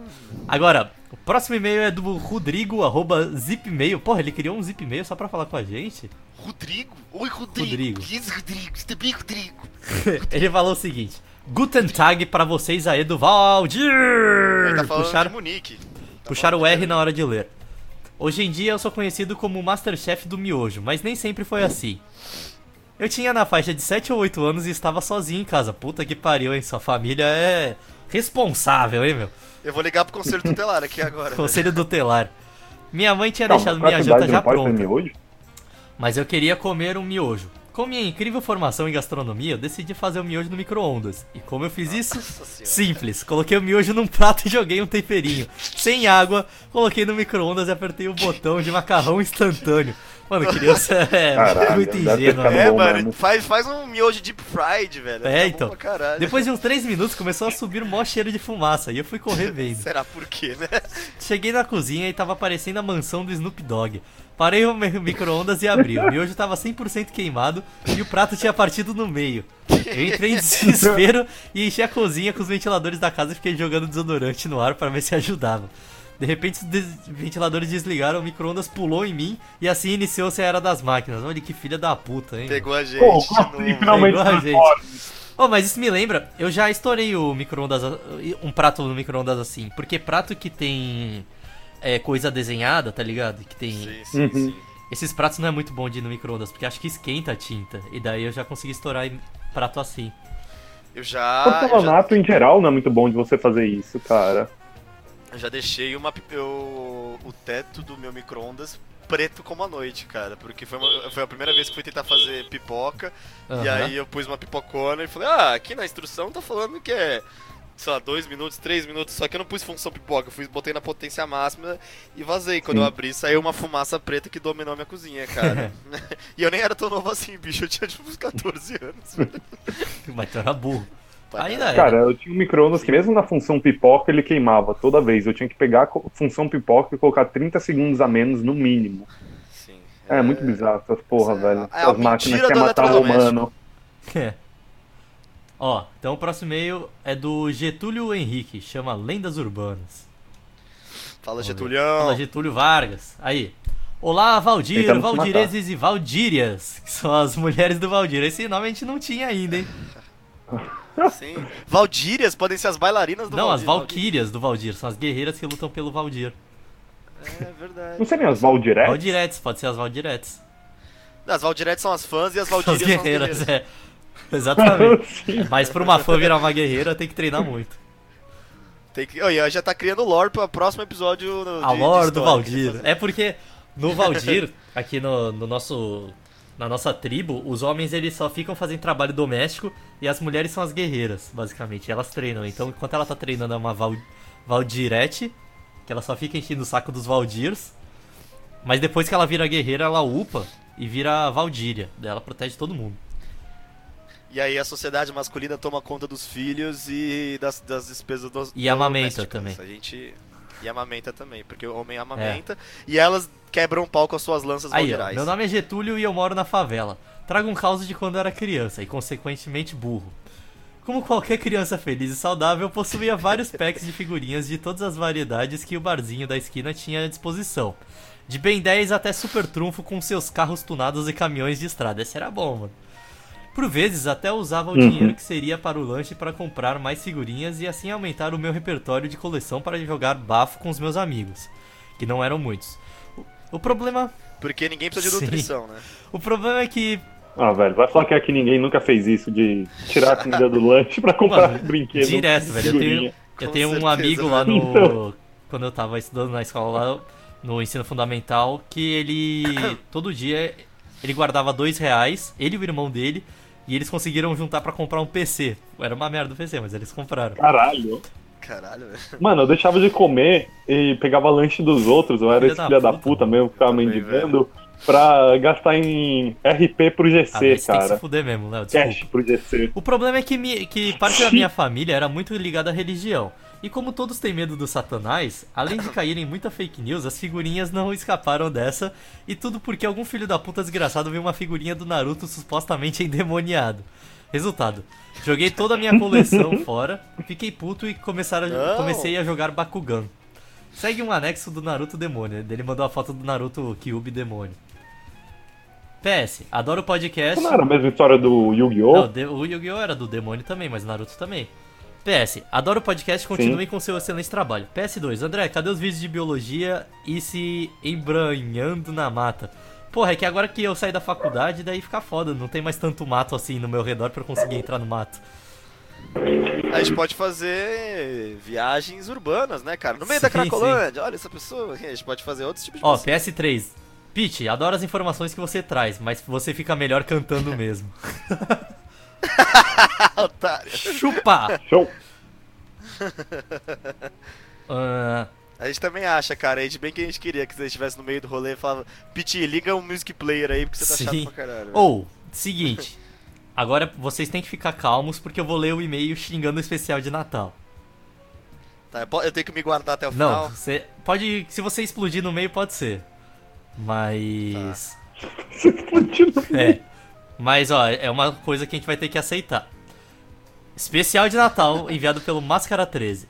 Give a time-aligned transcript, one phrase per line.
[0.45, 3.97] Agora, o próximo e-mail é do Rodrigo, arroba zipmail.
[3.97, 6.09] Porra, ele criou um zipmail só pra falar com a gente?
[6.35, 6.93] Rodrigo?
[7.13, 7.69] Oi, Rodrigo.
[7.69, 8.01] Rodrigo.
[8.01, 8.77] Rodrigo.
[8.77, 9.67] Você também, Rodrigo.
[10.31, 11.15] ele falou o seguinte:
[11.49, 13.81] Guten Tag pra vocês aí do Valdir!
[13.81, 15.77] Ele tá falando Puxaram, de Munique.
[15.77, 15.83] Tá
[16.25, 17.47] puxaram o R de- na hora de ler.
[18.19, 21.63] Hoje em dia eu sou conhecido como o Masterchef do Miojo, mas nem sempre foi
[21.63, 21.99] assim.
[22.99, 25.71] Eu tinha na faixa de 7 ou 8 anos e estava sozinho em casa.
[25.71, 26.61] Puta que pariu, hein?
[26.61, 27.75] Sua família é
[28.09, 29.29] responsável, hein, meu?
[29.63, 31.35] Eu vou ligar pro conselho tutelar aqui agora.
[31.35, 32.31] Conselho tutelar.
[32.91, 34.71] Minha mãe tinha calma, deixado minha a janta já ter pronta.
[34.71, 35.11] miojo?
[35.99, 37.49] Mas eu queria comer um miojo.
[37.77, 41.27] Com minha incrível formação em gastronomia, eu decidi fazer o miojo no micro-ondas.
[41.31, 42.19] E como eu fiz isso?
[42.65, 43.21] Simples.
[43.21, 45.45] Coloquei o miojo num prato e joguei um temperinho.
[45.59, 49.93] Sem água, coloquei no micro-ondas e apertei o botão de macarrão instantâneo.
[50.27, 52.49] Mano, criança é Caralho, muito ingênua.
[52.49, 52.63] né?
[52.65, 53.11] É, bom mano, mesmo.
[53.11, 55.27] faz, faz um miojo deep fried, velho.
[55.27, 55.71] É, Tá então.
[56.17, 59.05] Depois de uns 3 minutos começou a subir um maior cheiro de fumaça e eu
[59.05, 59.77] fui correr vendo.
[59.77, 60.81] Será por quê, né?
[61.19, 64.01] Cheguei na cozinha e tava parecendo a mansão do Snoop Dogg.
[64.37, 65.97] Parei o mi- micro-ondas e abri.
[65.97, 67.63] O miojo tava 100% queimado
[67.95, 69.43] e o prato tinha partido no meio.
[69.67, 71.25] Eu entrei em desespero
[71.55, 74.75] e enchi a cozinha com os ventiladores da casa e fiquei jogando desodorante no ar
[74.75, 75.69] pra ver se ajudava.
[76.19, 80.45] De repente os des- ventiladores desligaram, o micro-ondas pulou em mim e assim iniciou-se a
[80.45, 81.23] era das máquinas.
[81.23, 82.47] Olha que filha da puta, hein?
[82.47, 84.57] Pegou a gente Pô, assim, finalmente Pegou a gente.
[85.39, 87.83] Oh, mas isso me lembra, eu já estourei o micro-ondas,
[88.41, 89.69] um prato no micro-ondas assim.
[89.75, 91.23] Porque prato que tem
[91.81, 93.43] é, coisa desenhada, tá ligado?
[93.43, 93.71] Que tem.
[93.71, 94.31] Sim, sim, Uhum.
[94.33, 94.55] sim.
[94.91, 97.35] Esses pratos não é muito bom de ir no micro-ondas, porque acho que esquenta a
[97.35, 97.81] tinta.
[97.91, 99.09] E daí eu já consegui estourar
[99.53, 100.11] prato assim.
[100.95, 103.99] Eu já, eu já, Porcelanato em geral não é muito bom de você fazer isso,
[103.99, 104.49] cara.
[105.31, 110.35] eu já deixei uma, eu, o teto do meu micro-ondas preto como a noite, cara.
[110.35, 113.11] Porque foi, uma- foi a primeira vez que fui tentar fazer pipoca.
[113.49, 113.69] E Aham.
[113.69, 117.21] aí eu pus uma pipocona e falei, ah, aqui na instrução tá falando que é,
[117.77, 120.47] sei lá, 2 minutos, 3 minutos, só que eu não pus função pipoca, eu fui,
[120.47, 121.77] botei na potência máxima
[122.15, 122.59] e vazei.
[122.59, 122.83] Quando Sim.
[122.83, 125.71] eu abri, saiu uma fumaça preta que dominou a minha cozinha, cara.
[126.35, 129.15] e eu nem era tão novo assim, bicho, eu tinha tipo uns 14 anos.
[129.15, 129.31] velho.
[130.13, 130.85] Mas tu era burro.
[131.33, 131.75] Ainda é.
[131.75, 135.27] Cara, eu tinha um micro-ondas que mesmo na função pipoca ele queimava toda vez.
[135.27, 139.07] Eu tinha que pegar a função pipoca e colocar 30 segundos a menos no mínimo.
[139.51, 139.77] Sim.
[140.09, 141.59] É, muito bizarro essas porra, é- é, velho.
[141.59, 143.53] é a Essas máquinas que matar o humano.
[144.15, 144.33] É.
[145.59, 150.07] Ó, então o próximo e-mail é do Getúlio Henrique, chama Lendas Urbanas.
[151.21, 151.43] Fala.
[151.43, 151.79] Getúlio.
[151.79, 153.15] Fala, Getúlio Vargas.
[153.19, 153.53] Aí.
[153.99, 158.23] Olá, Valdir, Valdireses e Valdírias, que são as mulheres do Valdir.
[158.23, 159.67] Esse nome a gente não tinha ainda, hein?
[161.11, 161.35] Sim.
[161.65, 163.79] Valdírias podem ser as bailarinas do não, as Valdir.
[163.87, 166.31] Valquírias do Valdir, são as guerreiras que lutam pelo Valdir.
[167.41, 167.97] É verdade.
[167.97, 168.87] Não seriam as Valdiretes?
[168.89, 170.41] Valdiretes, pode ser as Valdiretes.
[171.25, 173.67] As Valdiretes são as fãs e as São as Valdírias são as guerreiras, guerreiras.
[173.67, 173.86] é.
[174.35, 175.47] Exatamente.
[175.49, 177.77] Mas pra uma fã virar uma guerreira, tem que treinar muito.
[178.93, 179.21] Tem que...
[179.21, 182.23] Oh, e já tá criando lore pro próximo episódio no, A de- lore de do
[182.23, 182.81] Valdir.
[182.83, 183.35] É porque
[183.75, 186.09] no Valdir, aqui no, no nosso.
[186.57, 190.63] Na nossa tribo, os homens eles só ficam fazendo trabalho doméstico e as mulheres são
[190.63, 191.91] as guerreiras, basicamente.
[191.91, 192.43] Elas treinam.
[192.43, 193.95] Então, enquanto ela tá treinando é uma Val,
[194.47, 195.31] Valdirete,
[195.85, 197.71] que ela só fica enchendo o saco dos Valdirs.
[198.65, 200.47] Mas depois que ela vira guerreira, ela upa
[200.79, 201.89] e vira Valdíria.
[201.99, 202.97] Daí ela protege todo mundo.
[204.29, 208.67] E aí a sociedade masculina toma conta dos filhos e das, das despesas dos E
[208.67, 209.55] amamenta também.
[209.57, 210.13] A gente...
[210.61, 212.57] E amamenta também, porque o homem amamenta.
[212.87, 215.99] E elas quebram o pau com as suas lanças Aí, ó, meu nome é Getúlio
[215.99, 216.97] e eu moro na favela.
[217.27, 220.11] Trago um caos de quando era criança e, consequentemente, burro.
[220.83, 225.63] Como qualquer criança feliz e saudável, possuía vários packs de figurinhas de todas as variedades
[225.63, 227.75] que o barzinho da esquina tinha à disposição.
[228.27, 232.01] De Ben 10 até Super Trunfo com seus carros tunados e caminhões de estrada.
[232.01, 232.71] Esse era bom, mano.
[233.57, 234.87] Por vezes até usava o Uhum.
[234.87, 238.53] dinheiro que seria para o lanche para comprar mais figurinhas e assim aumentar o meu
[238.53, 241.49] repertório de coleção para jogar bafo com os meus amigos,
[241.97, 242.77] que não eram muitos.
[243.17, 245.25] O- O problema Porque ninguém precisa de Sim.
[245.25, 245.79] nutrição, né?
[246.11, 246.99] o problema é que.
[247.35, 250.63] Ah, velho, vai falar que aqui ninguém nunca fez isso de tirar a comida do
[250.63, 252.05] lanche pra comprar Mano, brinquedo.
[252.05, 252.67] Direto, velho.
[252.67, 255.15] Eu tenho, eu tenho um certeza, amigo lá no.
[255.49, 256.99] Quando eu tava estudando na escola lá,
[257.43, 259.45] no ensino fundamental, que ele.
[259.91, 260.53] Todo dia
[261.03, 263.23] ele guardava dois reais, ele e o irmão dele,
[263.67, 265.57] e eles conseguiram juntar pra comprar um PC.
[265.79, 267.35] Era uma merda o PC, mas eles compraram.
[267.35, 268.01] Caralho.
[268.39, 268.99] Caralho, velho.
[269.19, 272.21] Mano, eu deixava de comer e pegava lanche dos outros.
[272.21, 274.49] Eu era Filha esse da filho da puta, mesmo, ficava Também, mendigando
[274.85, 277.97] pra gastar em RP pro Ah, GC, mas tem que se cara.
[277.97, 278.65] fuder mesmo, Léo.
[278.71, 279.71] Cash pro GC.
[279.75, 283.31] O problema é que, mi- que parte da minha família era muito ligada à religião.
[283.63, 287.19] E como todos têm medo do satanás, além de caírem em muita fake news, as
[287.19, 288.93] figurinhas não escaparam dessa.
[289.27, 293.83] E tudo porque algum filho da puta desgraçado viu uma figurinha do Naruto supostamente endemoniado.
[294.31, 294.83] Resultado:
[295.25, 300.03] joguei toda a minha coleção fora, fiquei puto e a- comecei a jogar Bakugan.
[300.73, 302.45] Segue um anexo do Naruto Demônio.
[302.47, 304.53] Ele mandou a foto do Naruto Kyubi Demônio.
[306.03, 307.43] PS, adoro o podcast.
[307.43, 309.09] Não era a mesma história do Yu-Gi-Oh?
[309.33, 309.77] o Yu-Gi-Oh!
[309.81, 311.47] era do demônio também, mas Naruto também.
[312.07, 314.65] PS, adoro o podcast, continuem com seu excelente trabalho.
[314.73, 319.51] PS2, André, cadê os vídeos de biologia e se embranhando na mata?
[319.91, 322.77] Porra, é que agora que eu saí da faculdade, daí fica foda, não tem mais
[322.77, 325.19] tanto mato assim no meu redor pra eu conseguir entrar no mato.
[326.71, 329.97] A gente pode fazer viagens urbanas, né, cara?
[329.97, 331.73] No meio Sim, da Cracolândia, olha essa pessoa.
[331.73, 333.17] A gente pode fazer outros tipos de Ó, passeio.
[333.17, 333.65] PS3,
[334.13, 337.91] Pete, adoro as informações que você traz, mas você fica melhor cantando mesmo.
[340.15, 340.71] Otário.
[340.71, 341.59] Chupa!
[341.69, 341.89] Show!
[344.69, 346.59] Ah, A gente também acha, cara.
[346.59, 348.55] A gente bem que a gente queria que você estivesse no meio do rolê e
[348.57, 351.21] falava, Piti, liga um music player aí porque você tá Sim.
[351.23, 351.69] chato pra caralho.
[351.73, 352.99] Ou, seguinte.
[353.55, 356.99] Agora vocês têm que ficar calmos porque eu vou ler o e-mail xingando o especial
[356.99, 357.55] de Natal.
[358.91, 360.43] Tá, eu tenho que me guardar até o final.
[360.43, 361.45] Não, você pode.
[361.49, 363.01] Se você explodir no meio, pode ser.
[363.77, 364.97] Mas.
[365.51, 366.79] Você explodiu no É.
[367.37, 369.69] Mas ó, é uma coisa que a gente vai ter que aceitar.
[370.75, 373.27] Especial de Natal enviado pelo Máscara 13.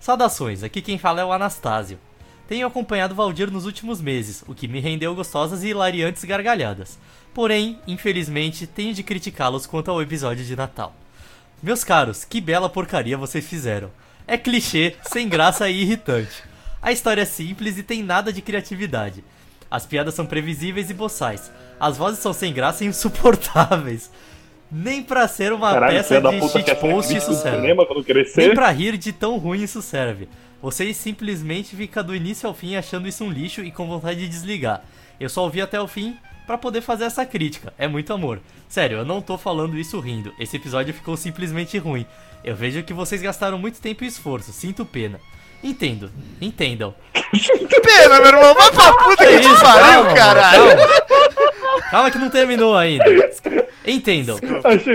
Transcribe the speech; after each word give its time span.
Saudações, 0.00 0.62
aqui 0.62 0.80
quem 0.80 0.98
fala 0.98 1.20
é 1.20 1.24
o 1.24 1.32
Anastásio. 1.32 1.98
Tenho 2.46 2.66
acompanhado 2.66 3.12
o 3.12 3.16
Valdir 3.16 3.50
nos 3.50 3.66
últimos 3.66 4.00
meses, 4.00 4.42
o 4.46 4.54
que 4.54 4.66
me 4.66 4.80
rendeu 4.80 5.14
gostosas 5.14 5.62
e 5.62 5.68
hilariantes 5.68 6.24
gargalhadas. 6.24 6.98
Porém, 7.34 7.78
infelizmente, 7.86 8.66
tenho 8.66 8.94
de 8.94 9.02
criticá-los 9.02 9.66
quanto 9.66 9.90
ao 9.90 10.00
episódio 10.00 10.44
de 10.44 10.56
Natal. 10.56 10.94
Meus 11.62 11.84
caros, 11.84 12.24
que 12.24 12.40
bela 12.40 12.70
porcaria 12.70 13.18
vocês 13.18 13.46
fizeram. 13.46 13.90
É 14.26 14.38
clichê, 14.38 14.96
sem 15.02 15.28
graça 15.28 15.68
e 15.68 15.82
irritante. 15.82 16.42
A 16.80 16.92
história 16.92 17.22
é 17.22 17.26
simples 17.26 17.76
e 17.76 17.82
tem 17.82 18.02
nada 18.02 18.32
de 18.32 18.40
criatividade. 18.40 19.24
As 19.70 19.86
piadas 19.86 20.14
são 20.14 20.26
previsíveis 20.26 20.90
e 20.90 20.94
boçais. 20.94 21.50
As 21.78 21.96
vozes 21.96 22.20
são 22.20 22.32
sem 22.32 22.52
graça 22.52 22.84
e 22.84 22.86
insuportáveis. 22.86 24.10
Nem 24.70 25.02
pra 25.02 25.26
ser 25.26 25.52
uma 25.52 25.72
Caralho, 25.72 25.96
peça 25.96 26.20
de 26.20 26.48
shitpost 26.48 27.16
isso 27.16 27.34
serve. 27.34 27.74
Nem 28.36 28.54
pra 28.54 28.70
rir 28.70 28.98
de 28.98 29.12
tão 29.12 29.38
ruim 29.38 29.62
isso 29.62 29.80
serve. 29.80 30.28
Vocês 30.60 30.96
simplesmente 30.96 31.74
ficam 31.76 32.04
do 32.04 32.14
início 32.14 32.48
ao 32.48 32.54
fim 32.54 32.76
achando 32.76 33.08
isso 33.08 33.24
um 33.24 33.30
lixo 33.30 33.62
e 33.62 33.70
com 33.70 33.86
vontade 33.86 34.20
de 34.20 34.28
desligar. 34.28 34.82
Eu 35.18 35.28
só 35.28 35.42
ouvi 35.44 35.60
até 35.60 35.80
o 35.80 35.88
fim 35.88 36.16
pra 36.46 36.58
poder 36.58 36.80
fazer 36.80 37.04
essa 37.04 37.24
crítica. 37.24 37.72
É 37.78 37.86
muito 37.86 38.12
amor. 38.12 38.40
Sério, 38.68 38.98
eu 38.98 39.04
não 39.04 39.22
tô 39.22 39.38
falando 39.38 39.78
isso 39.78 40.00
rindo. 40.00 40.32
Esse 40.38 40.56
episódio 40.56 40.92
ficou 40.92 41.16
simplesmente 41.16 41.78
ruim. 41.78 42.04
Eu 42.42 42.56
vejo 42.56 42.82
que 42.82 42.92
vocês 42.92 43.22
gastaram 43.22 43.58
muito 43.58 43.80
tempo 43.80 44.04
e 44.04 44.06
esforço. 44.06 44.52
Sinto 44.52 44.84
pena. 44.84 45.20
Entendo. 45.62 46.10
Entendam. 46.40 46.94
Pena, 47.82 48.20
meu 48.20 48.28
irmão, 48.28 48.54
vai 48.54 48.70
pra 48.70 48.92
puta 48.92 49.26
que 49.26 49.40
te 49.40 49.46
Isso, 49.46 49.60
pariu, 49.60 50.04
calma, 50.04 50.14
caralho. 50.14 50.76
Calma. 50.76 51.90
Calma 51.90 52.10
que 52.10 52.18
não 52.18 52.30
terminou 52.30 52.76
ainda. 52.76 53.04
Entendam. 53.86 54.38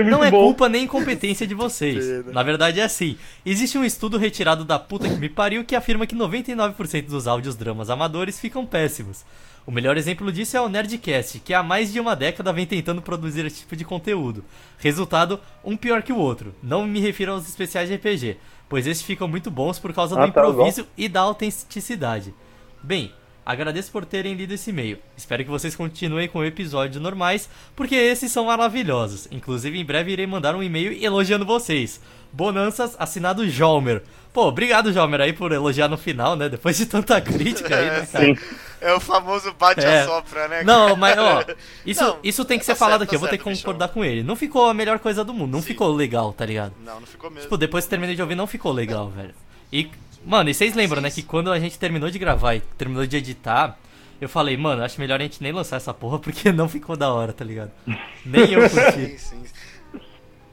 Não 0.08 0.24
é 0.24 0.30
bom. 0.30 0.44
culpa 0.44 0.68
nem 0.68 0.84
incompetência 0.84 1.46
de 1.46 1.54
vocês. 1.54 2.04
Pena. 2.04 2.32
Na 2.32 2.42
verdade 2.42 2.80
é 2.80 2.84
assim. 2.84 3.16
Existe 3.44 3.76
um 3.76 3.84
estudo 3.84 4.16
retirado 4.16 4.64
da 4.64 4.78
puta 4.78 5.08
que 5.08 5.16
me 5.16 5.28
pariu 5.28 5.64
que 5.64 5.74
afirma 5.74 6.06
que 6.06 6.14
99% 6.14 7.06
dos 7.06 7.26
áudios 7.26 7.56
dramas 7.56 7.90
amadores 7.90 8.38
ficam 8.38 8.64
péssimos. 8.64 9.24
O 9.66 9.72
melhor 9.72 9.96
exemplo 9.96 10.30
disso 10.30 10.58
é 10.58 10.60
o 10.60 10.68
Nerdcast, 10.68 11.40
que 11.40 11.54
há 11.54 11.62
mais 11.62 11.90
de 11.90 11.98
uma 11.98 12.14
década 12.14 12.52
vem 12.52 12.66
tentando 12.66 13.00
produzir 13.00 13.46
esse 13.46 13.60
tipo 13.60 13.74
de 13.74 13.84
conteúdo. 13.84 14.44
Resultado, 14.78 15.40
um 15.64 15.74
pior 15.74 16.02
que 16.02 16.12
o 16.12 16.18
outro. 16.18 16.54
Não 16.62 16.86
me 16.86 17.00
refiro 17.00 17.32
aos 17.32 17.48
especiais 17.48 17.88
de 17.88 17.94
RPG, 17.94 18.36
pois 18.68 18.86
esses 18.86 19.02
ficam 19.02 19.28
muito 19.28 19.50
bons 19.50 19.78
por 19.78 19.92
causa 19.92 20.14
do 20.14 20.22
Ah, 20.22 20.24
tá, 20.24 20.28
improviso 20.28 20.86
e 20.96 21.08
da 21.08 21.20
autenticidade. 21.20 22.34
Bem, 22.82 23.12
agradeço 23.44 23.90
por 23.90 24.04
terem 24.04 24.34
lido 24.34 24.52
esse 24.52 24.70
e-mail. 24.70 24.98
Espero 25.16 25.44
que 25.44 25.50
vocês 25.50 25.74
continuem 25.76 26.28
com 26.28 26.44
episódios 26.44 27.02
normais, 27.02 27.48
porque 27.76 27.94
esses 27.94 28.30
são 28.32 28.46
maravilhosos. 28.46 29.28
Inclusive, 29.30 29.78
em 29.78 29.84
breve 29.84 30.12
irei 30.12 30.26
mandar 30.26 30.54
um 30.54 30.62
e-mail 30.62 30.92
elogiando 31.02 31.44
vocês. 31.46 32.00
Bonanças, 32.32 32.96
assinado 32.98 33.48
Jalmer. 33.48 34.02
Pô, 34.32 34.48
obrigado, 34.48 34.92
Jalmer, 34.92 35.20
aí 35.20 35.32
por 35.32 35.52
elogiar 35.52 35.88
no 35.88 35.96
final, 35.96 36.34
né? 36.34 36.48
Depois 36.48 36.76
de 36.76 36.86
tanta 36.86 37.20
crítica 37.22 37.76
aí, 37.76 37.86
né, 37.90 38.08
cara? 38.10 38.24
Sim. 38.24 38.36
É 38.84 38.92
o 38.92 39.00
famoso 39.00 39.50
bate-a-sopra, 39.54 40.46
né? 40.46 40.62
Não, 40.62 40.88
cara? 40.88 40.96
mas 40.96 41.18
ó, 41.18 41.44
isso, 41.86 42.02
Não, 42.02 42.18
isso 42.22 42.44
tem 42.44 42.58
que 42.58 42.66
tá 42.66 42.74
ser 42.74 42.78
falado 42.78 43.00
certo, 43.00 43.08
aqui, 43.08 43.14
eu 43.14 43.18
tá 43.18 43.26
vou 43.26 43.30
ter 43.30 43.38
que 43.38 43.44
concordar 43.44 43.88
com 43.88 44.04
ele. 44.04 44.22
Não 44.22 44.36
ficou 44.36 44.66
a 44.66 44.74
melhor 44.74 44.98
coisa 44.98 45.24
do 45.24 45.32
mundo, 45.32 45.52
não 45.52 45.62
Sim. 45.62 45.68
ficou 45.68 45.90
legal, 45.90 46.34
tá 46.34 46.44
ligado? 46.44 46.74
Não, 46.84 47.00
não 47.00 47.06
ficou 47.06 47.30
mesmo. 47.30 47.44
Tipo, 47.44 47.56
depois 47.56 47.84
que 47.84 47.90
terminei 47.90 48.14
de 48.14 48.20
ouvir, 48.20 48.34
não 48.34 48.46
ficou 48.46 48.72
legal, 48.72 49.08
velho. 49.08 49.34
E, 49.72 49.90
mano, 50.22 50.50
e 50.50 50.54
vocês 50.54 50.74
lembram, 50.74 51.00
né, 51.00 51.10
que 51.10 51.22
quando 51.22 51.50
a 51.50 51.58
gente 51.58 51.78
terminou 51.78 52.10
de 52.10 52.18
gravar 52.18 52.56
e 52.56 52.60
terminou 52.60 53.06
de 53.06 53.16
editar, 53.16 53.78
eu 54.20 54.28
falei, 54.28 54.54
mano, 54.54 54.84
acho 54.84 55.00
melhor 55.00 55.18
a 55.18 55.22
gente 55.22 55.42
nem 55.42 55.50
lançar 55.50 55.76
essa 55.76 55.94
porra 55.94 56.18
porque 56.18 56.52
não 56.52 56.68
ficou 56.68 56.94
da 56.94 57.10
hora, 57.10 57.32
tá 57.32 57.44
ligado? 57.44 57.72
Nem 58.24 58.52
eu 58.52 58.68
curti. 58.68 59.18
Sim, 59.18 59.18
sim. 59.18 59.44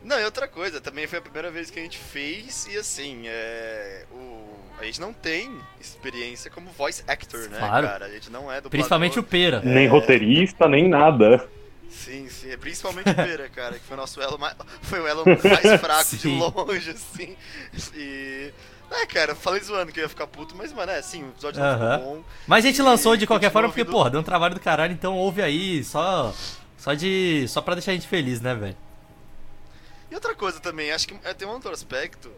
Não, 0.03 0.19
e 0.19 0.25
outra 0.25 0.47
coisa, 0.47 0.81
também 0.81 1.05
foi 1.05 1.19
a 1.19 1.21
primeira 1.21 1.51
vez 1.51 1.69
que 1.69 1.79
a 1.79 1.83
gente 1.83 1.97
fez 1.97 2.67
e 2.67 2.77
assim, 2.77 3.23
é. 3.27 4.05
O... 4.11 4.50
A 4.81 4.85
gente 4.85 4.99
não 4.99 5.13
tem 5.13 5.55
experiência 5.79 6.49
como 6.49 6.69
voice 6.71 7.03
actor, 7.07 7.47
né, 7.49 7.59
Claro. 7.59 7.87
cara? 7.87 8.05
A 8.05 8.09
gente 8.09 8.29
não 8.31 8.51
é 8.51 8.59
do 8.59 8.69
Principalmente 8.69 9.19
o 9.19 9.23
Pera. 9.23 9.61
Nem 9.63 9.87
roteirista, 9.87 10.67
nem 10.67 10.87
nada. 10.89 11.47
Sim, 11.89 12.27
sim, 12.29 12.49
é 12.49 12.57
principalmente 12.57 13.09
o 13.09 13.15
Pera, 13.15 13.47
cara, 13.49 13.73
que 13.77 13.85
foi 13.85 13.95
o 13.95 13.99
nosso 13.99 14.19
elo 14.21 14.39
mais. 14.39 14.55
Foi 14.81 14.99
o 14.99 15.07
elo 15.07 15.23
mais 15.25 15.79
fraco 15.79 16.15
de 16.15 16.27
longe, 16.35 16.89
assim. 16.91 17.37
E. 17.95 18.51
É, 18.89 19.05
cara, 19.05 19.35
falei 19.35 19.61
zoando 19.61 19.91
que 19.91 19.99
eu 19.99 20.03
ia 20.03 20.09
ficar 20.09 20.27
puto, 20.27 20.53
mas, 20.55 20.73
mano, 20.73 20.91
é 20.91 20.97
assim, 20.97 21.23
o 21.23 21.29
episódio 21.29 21.61
não 21.61 21.67
Aham. 21.67 21.97
ficou 21.99 22.15
bom. 22.17 22.23
Mas 22.47 22.65
a 22.65 22.67
gente 22.67 22.81
lançou 22.81 23.15
de 23.15 23.25
qualquer 23.27 23.49
forma 23.51 23.69
porque, 23.69 23.81
ouvindo- 23.81 23.93
porra, 23.93 24.09
deu 24.09 24.19
um 24.19 24.23
trabalho 24.23 24.53
do 24.53 24.59
caralho, 24.59 24.91
então 24.93 25.15
ouve 25.15 25.41
aí, 25.41 25.83
só. 25.83 26.33
Só 26.77 26.93
de. 26.93 27.45
Só 27.47 27.61
pra 27.61 27.75
deixar 27.75 27.91
a 27.91 27.93
gente 27.93 28.07
feliz, 28.07 28.41
né, 28.41 28.55
velho? 28.55 28.75
E 30.09 30.15
outra 30.15 30.33
coisa 30.35 30.59
também, 30.59 30.91
acho 30.91 31.07
que 31.07 31.15
é, 31.23 31.33
tem 31.33 31.47
um 31.47 31.51
outro 31.51 31.71
aspecto 31.71 32.29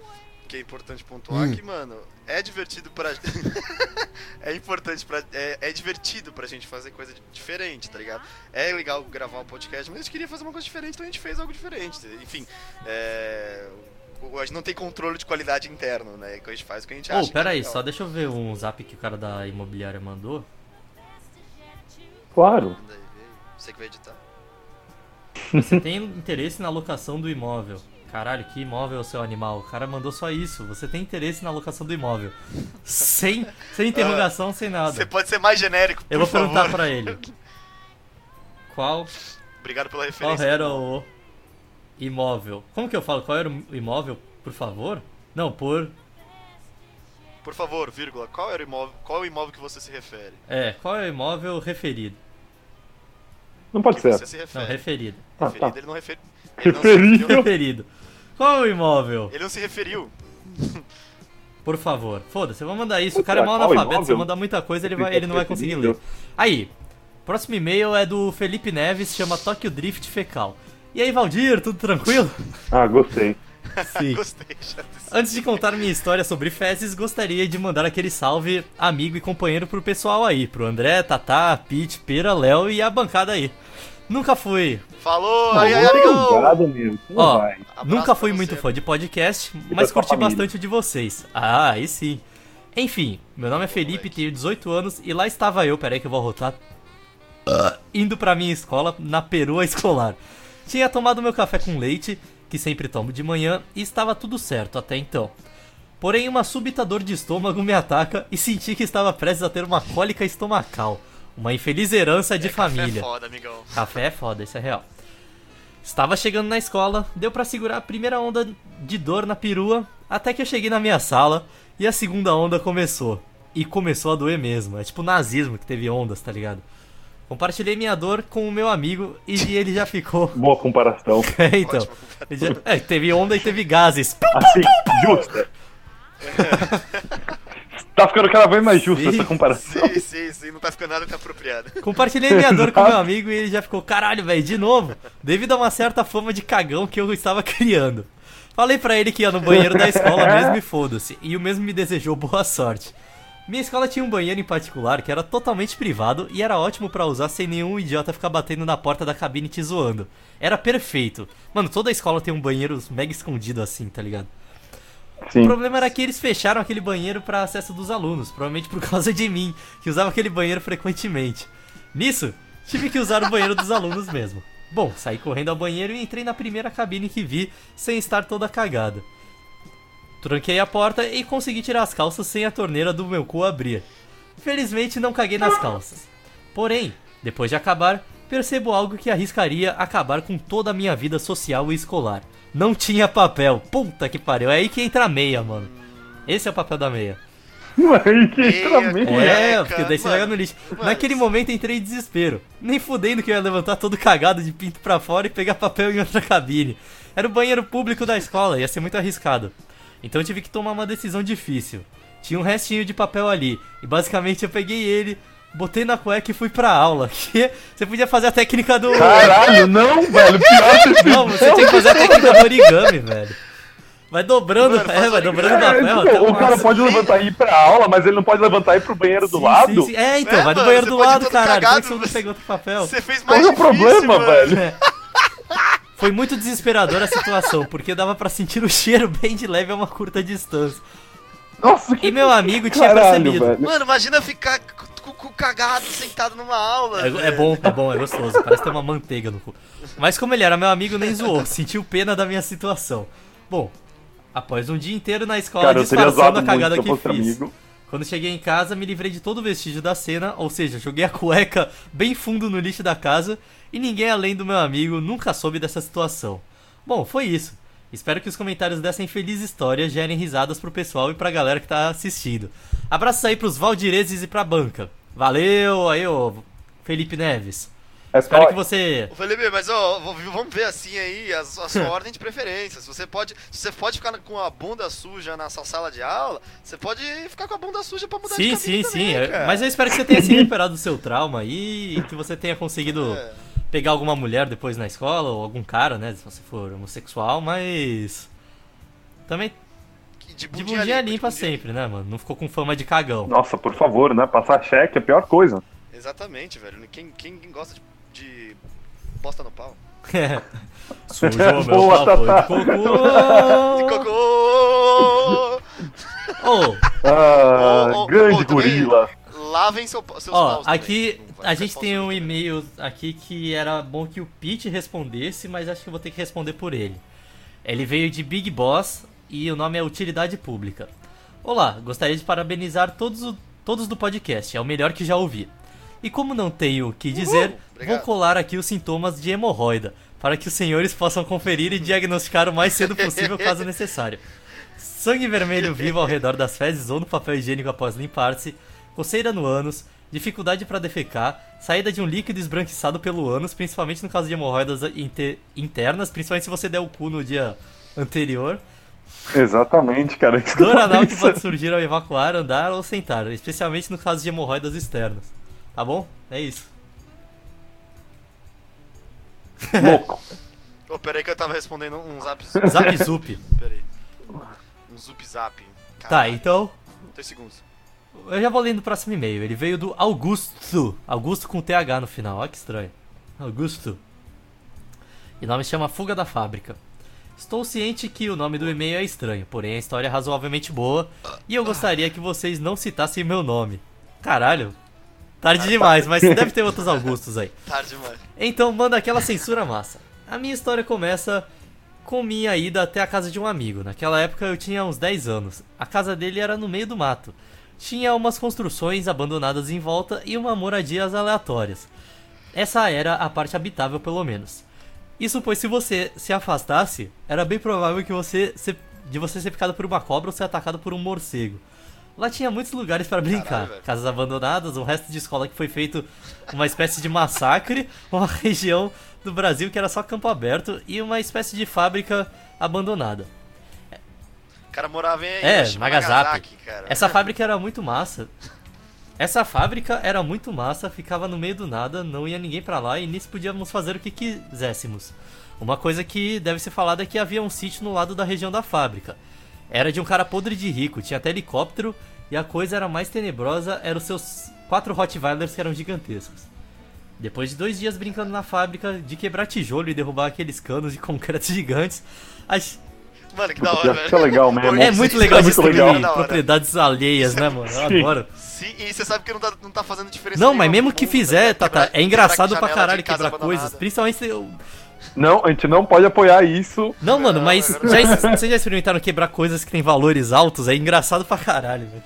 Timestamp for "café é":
113.73-114.11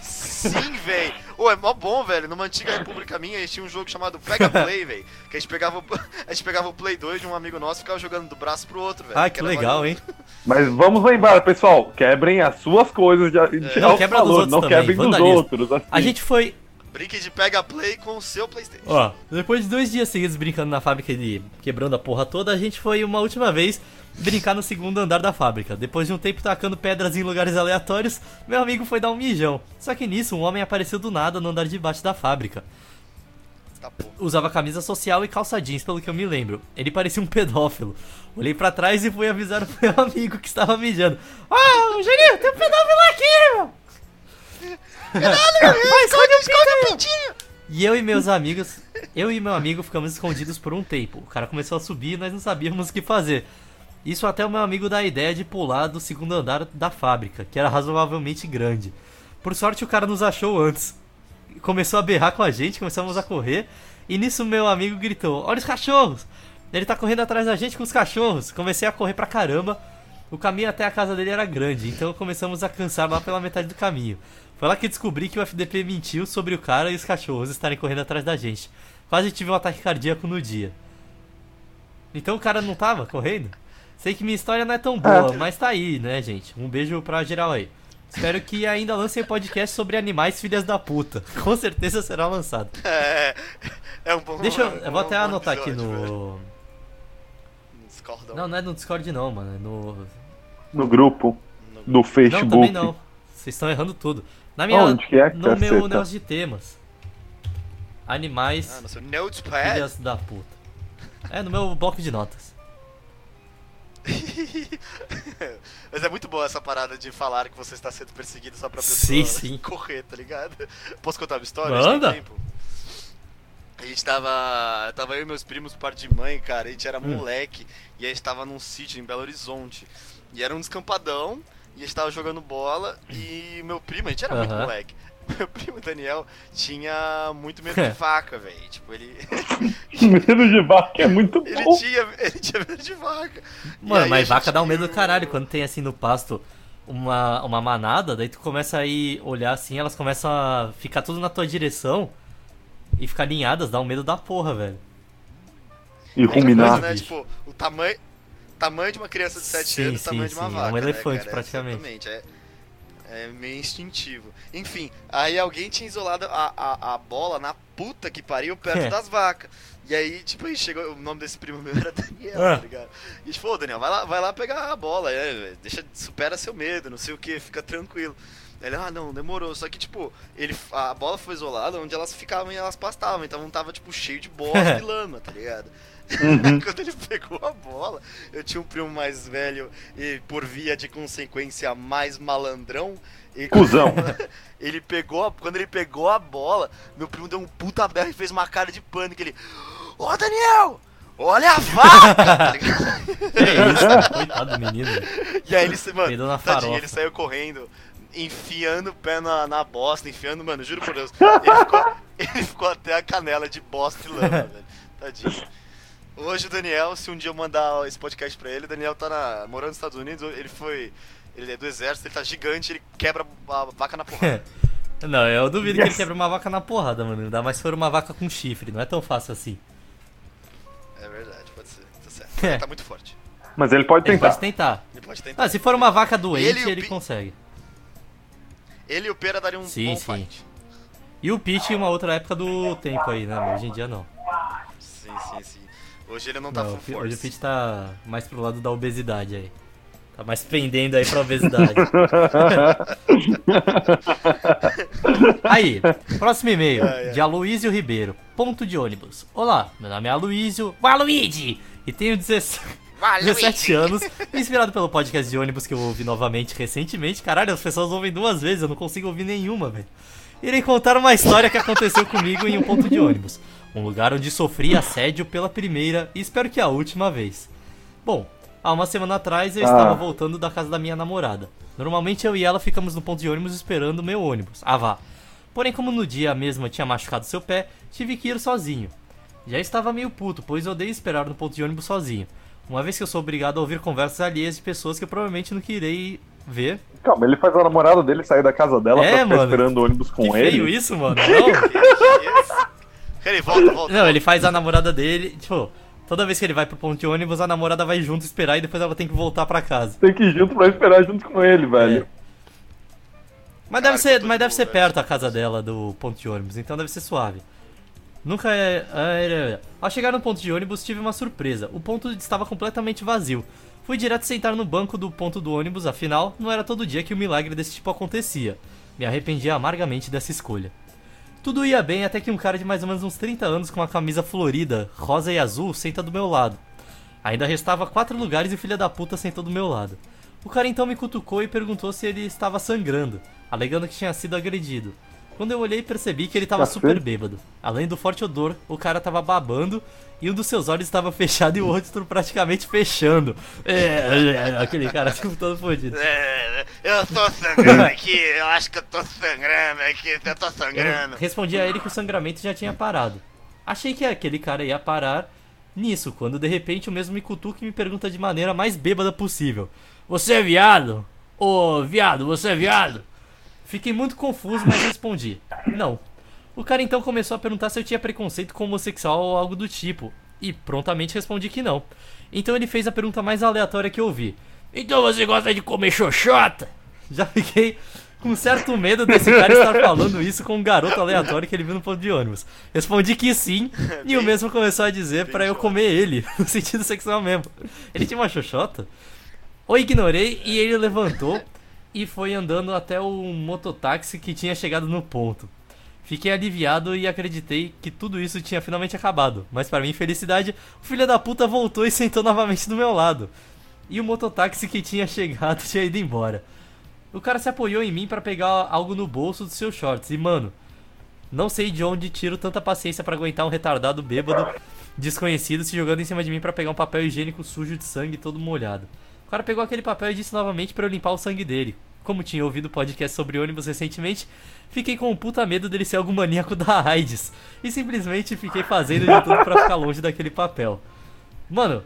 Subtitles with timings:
[0.00, 1.12] Sim, velho.
[1.40, 2.28] Ô, é mó bom, velho.
[2.28, 5.04] Numa antiga república minha, a gente tinha um jogo chamado Pega Play, velho.
[5.30, 5.84] Que a gente pegava o,
[6.28, 8.66] a gente pegava o Play 2 de um amigo nosso e ficava jogando do braço
[8.66, 9.18] pro outro, velho.
[9.18, 9.96] Ah, que era legal, hein?
[10.44, 14.50] Mas vamos lembrar, pessoal, quebrem as suas coisas de, de Não, alto quebra dos outros
[14.50, 15.72] não também, quebrem dos outros.
[15.72, 15.86] assim.
[15.90, 16.54] A gente foi.
[16.92, 18.84] Brinque de pega play com o seu Playstation.
[18.86, 22.56] Ó, depois de dois dias seguidos brincando na fábrica e quebrando a porra toda, a
[22.56, 23.80] gente foi uma última vez
[24.18, 25.76] brincar no segundo andar da fábrica.
[25.76, 29.60] Depois de um tempo tacando pedras em lugares aleatórios, meu amigo foi dar um mijão.
[29.78, 32.64] Só que nisso, um homem apareceu do nada no andar de baixo da fábrica.
[33.80, 33.90] Tá.
[34.18, 36.60] Usava camisa social e calça jeans, pelo que eu me lembro.
[36.76, 37.96] Ele parecia um pedófilo.
[38.36, 41.18] Olhei pra trás e fui avisar o meu amigo que estava mijando.
[41.50, 43.80] Ah, oh, Juninho, tem um pedófilo aqui, meu!
[45.12, 47.34] Vai, esconde o pintinho!
[47.68, 48.78] E eu e meus amigos,
[49.14, 51.18] eu e meu amigo ficamos escondidos por um tempo.
[51.18, 53.44] O cara começou a subir e nós não sabíamos o que fazer.
[54.04, 57.44] Isso até o meu amigo dá a ideia de pular do segundo andar da fábrica,
[57.50, 58.92] que era razoavelmente grande.
[59.42, 60.94] Por sorte o cara nos achou antes.
[61.60, 63.68] Começou a berrar com a gente, começamos a correr,
[64.08, 66.26] e nisso meu amigo gritou: Olha os cachorros!
[66.72, 68.52] Ele tá correndo atrás da gente com os cachorros.
[68.52, 69.80] Comecei a correr pra caramba.
[70.30, 73.66] O caminho até a casa dele era grande, então começamos a cansar lá pela metade
[73.66, 74.16] do caminho.
[74.60, 77.78] Foi lá que descobri que o FDP mentiu sobre o cara e os cachorros estarem
[77.78, 78.70] correndo atrás da gente.
[79.08, 80.70] Quase tive um ataque cardíaco no dia.
[82.14, 83.48] Então o cara não tava correndo?
[83.96, 86.52] Sei que minha história não é tão boa, mas tá aí, né, gente?
[86.60, 87.70] Um beijo pra geral aí.
[88.10, 91.24] Espero que ainda lancem podcast sobre animais filhas da puta.
[91.42, 92.68] Com certeza será lançado.
[92.84, 93.34] É,
[94.04, 94.66] é um bom Deixa eu.
[94.66, 96.12] é um Eu vou até bom anotar aqui episódio, velho.
[96.12, 96.40] no.
[97.88, 98.36] Discordam.
[98.36, 99.54] Não, não é no Discord não, mano.
[99.54, 100.06] É no.
[100.74, 101.34] No grupo
[101.86, 102.50] do Não, Facebook.
[102.50, 102.94] também não.
[103.34, 104.22] Vocês estão errando tudo.
[104.60, 104.82] Na minha.
[104.84, 106.76] Onde que é, no meu negócio de temas.
[108.06, 109.72] Animais Ah, no seu Notepad.
[109.72, 110.44] filhas da puta.
[111.30, 112.54] É, no meu bloco de notas.
[115.90, 118.82] Mas é muito boa essa parada de falar que você está sendo perseguido só pra
[118.82, 119.56] pessoa Sim, sim.
[119.64, 120.54] correr, tá ligado?
[121.00, 121.74] Posso contar uma história?
[121.76, 122.22] Manda.
[123.78, 124.92] A gente tava.
[124.94, 126.68] Tava eu e meus primos, parte de mãe, cara.
[126.68, 127.16] A gente era Hum.
[127.16, 127.66] moleque.
[127.98, 129.86] E a gente tava num sítio em Belo Horizonte.
[130.34, 131.40] E era um descampadão.
[131.80, 132.98] E a gente tava jogando bola.
[133.08, 134.94] E meu primo, a gente era muito moleque.
[135.38, 138.68] Meu primo Daniel tinha muito medo de vaca, velho.
[138.68, 139.16] Tipo, ele.
[140.02, 141.76] Medo de vaca é muito ele, bom.
[141.76, 143.40] tinha, ele tinha medo de vaca.
[143.80, 146.42] Mano, mas vaca gente dá um medo do caralho quando tem assim no pasto
[146.84, 151.20] uma, uma manada, daí tu começa a ir olhar assim, elas começam a ficar tudo
[151.20, 152.10] na tua direção
[152.98, 154.78] e ficar alinhadas, dá um medo da porra, velho.
[156.16, 156.80] E Outra ruminar.
[156.80, 156.94] né?
[156.94, 157.96] Tipo, o tamanho,
[158.60, 160.58] tamanho de uma criança de 7 Sim, anos, o tamanho sim, de uma sim, é
[160.60, 160.68] vaca.
[160.70, 161.30] um né, elefante, cara?
[161.30, 162.08] praticamente.
[162.08, 162.22] É,
[163.10, 164.32] é meio instintivo.
[164.54, 168.88] Enfim, aí alguém tinha isolado a, a, a bola na puta que pariu perto É.
[168.88, 169.50] das vacas.
[169.88, 172.56] E aí, tipo, aí chegou, o nome desse primo meu era Daniel, Ah.
[172.56, 172.88] tá ligado?
[173.20, 176.36] E a gente falou, Daniel, vai lá, vai lá pegar a bola, é, deixa, supera
[176.36, 178.14] seu medo, não sei o que, fica tranquilo.
[178.62, 179.54] Ele, ah, não, demorou.
[179.54, 183.24] Só que, tipo, ele, a bola foi isolada onde elas ficavam e elas pastavam.
[183.24, 185.68] Então não tava, tipo, cheio de bosta e lama, tá ligado?
[186.22, 186.60] Uhum.
[186.64, 188.00] Quando ele pegou a bola,
[188.32, 192.94] eu tinha um primo mais velho e, por via de consequência, mais malandrão.
[193.36, 193.94] E Cusão.
[194.60, 198.12] ele pegou, a- quando ele pegou a bola, meu primo deu um puta berro e
[198.12, 199.22] fez uma cara de pânico.
[199.22, 199.34] Ele,
[199.96, 200.80] ô Daniel,
[201.16, 202.14] olha a vaca!
[202.24, 202.52] tá?
[202.58, 204.90] Que isso, coitado do menino.
[205.48, 207.70] E aí ele, se- mano, na tadinho, ele saiu correndo,
[208.12, 211.12] enfiando o pé na, na bosta, enfiando, mano, juro por Deus.
[211.20, 214.64] Ele ficou, ele ficou até a canela de bosta e lama, velho.
[214.98, 215.44] Tadinho.
[216.22, 219.08] Hoje o Daniel, se um dia eu mandar esse podcast pra ele, o Daniel tá
[219.08, 220.92] na- morando nos Estados Unidos, ele foi.
[221.36, 224.42] Ele é do exército, ele tá gigante, ele quebra a vaca na porrada.
[225.02, 225.96] Não, eu duvido que ele Yes.
[225.96, 227.22] quebre uma vaca na porrada, mano.
[227.22, 229.58] Ainda mais se for uma vaca com chifre, não é tão fácil assim.
[231.00, 231.80] É verdade, pode ser.
[232.04, 232.44] Tá certo.
[232.44, 232.48] É.
[232.50, 233.16] Ele tá muito forte.
[233.56, 234.28] Mas ele pode Ele tentar.
[234.28, 234.84] pode tentar.
[234.94, 235.42] Ele pode tentar.
[235.44, 237.32] Ah, se for uma vaca doente, Ele ele, consegue.
[238.86, 240.04] Ele e o Pera dariam um Sim, bom sim.
[240.16, 240.44] fight.
[241.22, 243.54] E o Peach em uma outra época do tempo aí, né?
[243.54, 244.04] Hoje em dia não.
[244.78, 245.60] Sim, sim, sim.
[246.10, 247.18] Hoje ele não tá Não, full hoje o.
[247.18, 249.52] Peach tá mais pro lado da obesidade aí.
[250.16, 251.72] Tá mais pendendo aí pra obesidade.
[255.44, 255.80] aí,
[256.18, 257.12] próximo e-mail, Ai, ai.
[257.12, 258.16] de Aloysio Ribeiro.
[258.36, 259.24] Ponto de ônibus.
[259.32, 260.74] Olá, meu nome é Aloysio.
[260.82, 261.60] Waluigi!
[261.86, 262.60] E tenho 17,
[263.22, 264.02] 17 anos,
[264.34, 267.22] inspirado pelo podcast de ônibus que eu ouvi novamente recentemente.
[267.22, 269.86] Caralho, as pessoas ouvem duas vezes, eu não consigo ouvir nenhuma, velho.
[270.42, 273.38] Irei contar uma história que aconteceu comigo em um ponto de ônibus.
[273.74, 277.48] Um lugar onde sofri assédio pela primeira e espero que a última vez.
[278.04, 278.26] Bom,
[278.64, 279.70] há uma semana atrás eu Ah.
[279.70, 281.48] estava voltando da casa da minha namorada.
[281.78, 284.60] Normalmente eu e ela ficamos no ponto de ônibus esperando o meu ônibus.
[284.64, 284.98] Ah, vá.
[285.54, 288.88] Porém, como no dia mesmo eu tinha machucado seu pé, tive que ir sozinho.
[289.46, 292.26] Já estava meio puto, pois odeio esperar no ponto de ônibus sozinho.
[292.68, 295.54] Uma vez que eu sou obrigado a ouvir conversas alheias de pessoas que eu provavelmente
[295.54, 296.78] não querei ver.
[297.02, 299.42] Calma, ele faz a namorada dele sair da casa dela É, pra ficar mano.
[299.44, 300.50] esperando o ônibus com que ele.
[300.50, 301.16] feio isso, mano.
[301.16, 302.79] Não.
[303.22, 303.92] Peraí, volta, volta.
[303.92, 305.70] Não, ele faz a namorada dele, tipo,
[306.08, 308.60] toda vez que ele vai pro ponto de ônibus, a namorada vai junto esperar e
[308.60, 309.98] depois ela tem que voltar pra casa.
[310.00, 312.06] Tem que ir junto pra esperar junto com ele, velho.
[313.70, 316.56] Mas deve Caralho, ser, mas deve ser perto a casa dela do ponto de ônibus,
[316.56, 317.40] então deve ser suave.
[318.24, 319.60] Nunca é, é, é.
[319.80, 321.70] Ao chegar no ponto de ônibus, tive uma surpresa.
[321.72, 323.44] O ponto estava completamente vazio.
[323.84, 327.14] Fui direto sentar no banco do ponto do ônibus, afinal, não era todo dia que
[327.14, 328.58] um milagre desse tipo acontecia.
[328.98, 330.70] Me arrependi amargamente dessa escolha.
[331.42, 333.80] Tudo ia bem até que um cara de mais ou menos uns 30 anos com
[333.80, 336.58] uma camisa florida, rosa e azul, senta do meu lado.
[337.24, 339.96] Ainda restava quatro lugares e o filho da puta sentou do meu lado.
[340.44, 344.36] O cara então me cutucou e perguntou se ele estava sangrando, alegando que tinha sido
[344.36, 344.94] agredido.
[345.40, 346.74] Quando eu olhei, percebi que ele tava Cacete.
[346.74, 347.40] super bêbado.
[347.62, 349.82] Além do forte odor, o cara tava babando
[350.20, 353.34] e um dos seus olhos estava fechado e o outro praticamente fechando.
[353.64, 355.96] É, é, aquele cara tipo, todo fodido.
[355.96, 360.52] É, eu tô sangrando aqui, eu acho que eu tô sangrando aqui, eu tô Eu
[360.52, 361.16] sangrando.
[361.16, 363.18] respondi a ele que o sangramento já tinha parado.
[363.64, 365.32] Achei que aquele cara ia parar
[365.74, 369.10] nisso, quando de repente o mesmo me cutuca e me pergunta de maneira mais bêbada
[369.10, 369.70] possível:
[370.06, 371.02] Você é viado?
[371.38, 373.02] Ô, viado, você é viado?
[373.70, 375.96] Fiquei muito confuso, mas respondi: Não.
[376.56, 379.68] O cara então começou a perguntar se eu tinha preconceito com homossexual ou algo do
[379.68, 380.12] tipo,
[380.42, 381.80] e prontamente respondi que não.
[382.32, 384.34] Então ele fez a pergunta mais aleatória que eu ouvi:
[384.74, 386.68] Então você gosta de comer xoxota?
[387.12, 387.78] Já fiquei
[388.18, 391.74] com certo medo desse cara estar falando isso com um garoto aleatório que ele viu
[391.74, 392.44] no ponto de ônibus.
[392.74, 393.70] Respondi que sim,
[394.04, 397.44] e o mesmo começou a dizer pra eu comer ele, no sentido sexual mesmo.
[397.94, 398.86] Ele tinha uma xoxota?
[399.66, 401.40] O ignorei e ele levantou
[401.92, 405.48] e foi andando até o mototáxi que tinha chegado no ponto.
[406.04, 410.84] Fiquei aliviado e acreditei que tudo isso tinha finalmente acabado, mas para minha infelicidade, o
[410.84, 413.30] filho da puta voltou e sentou novamente do meu lado.
[413.88, 416.44] E o mototáxi que tinha chegado tinha ido embora.
[417.12, 420.18] O cara se apoiou em mim para pegar algo no bolso dos seus shorts e,
[420.18, 420.52] mano,
[421.30, 424.48] não sei de onde tiro tanta paciência para aguentar um retardado bêbado
[424.96, 428.16] desconhecido se jogando em cima de mim para pegar um papel higiênico sujo de sangue
[428.16, 428.88] todo molhado.
[429.30, 431.76] O cara pegou aquele papel e disse novamente para eu limpar o sangue dele.
[432.02, 434.26] Como tinha ouvido podcast sobre ônibus recentemente,
[434.70, 437.32] fiquei com um puta medo dele ser algum maníaco da AIDS.
[437.62, 440.80] E simplesmente fiquei fazendo de tudo pra ficar longe daquele papel.
[441.48, 441.84] Mano,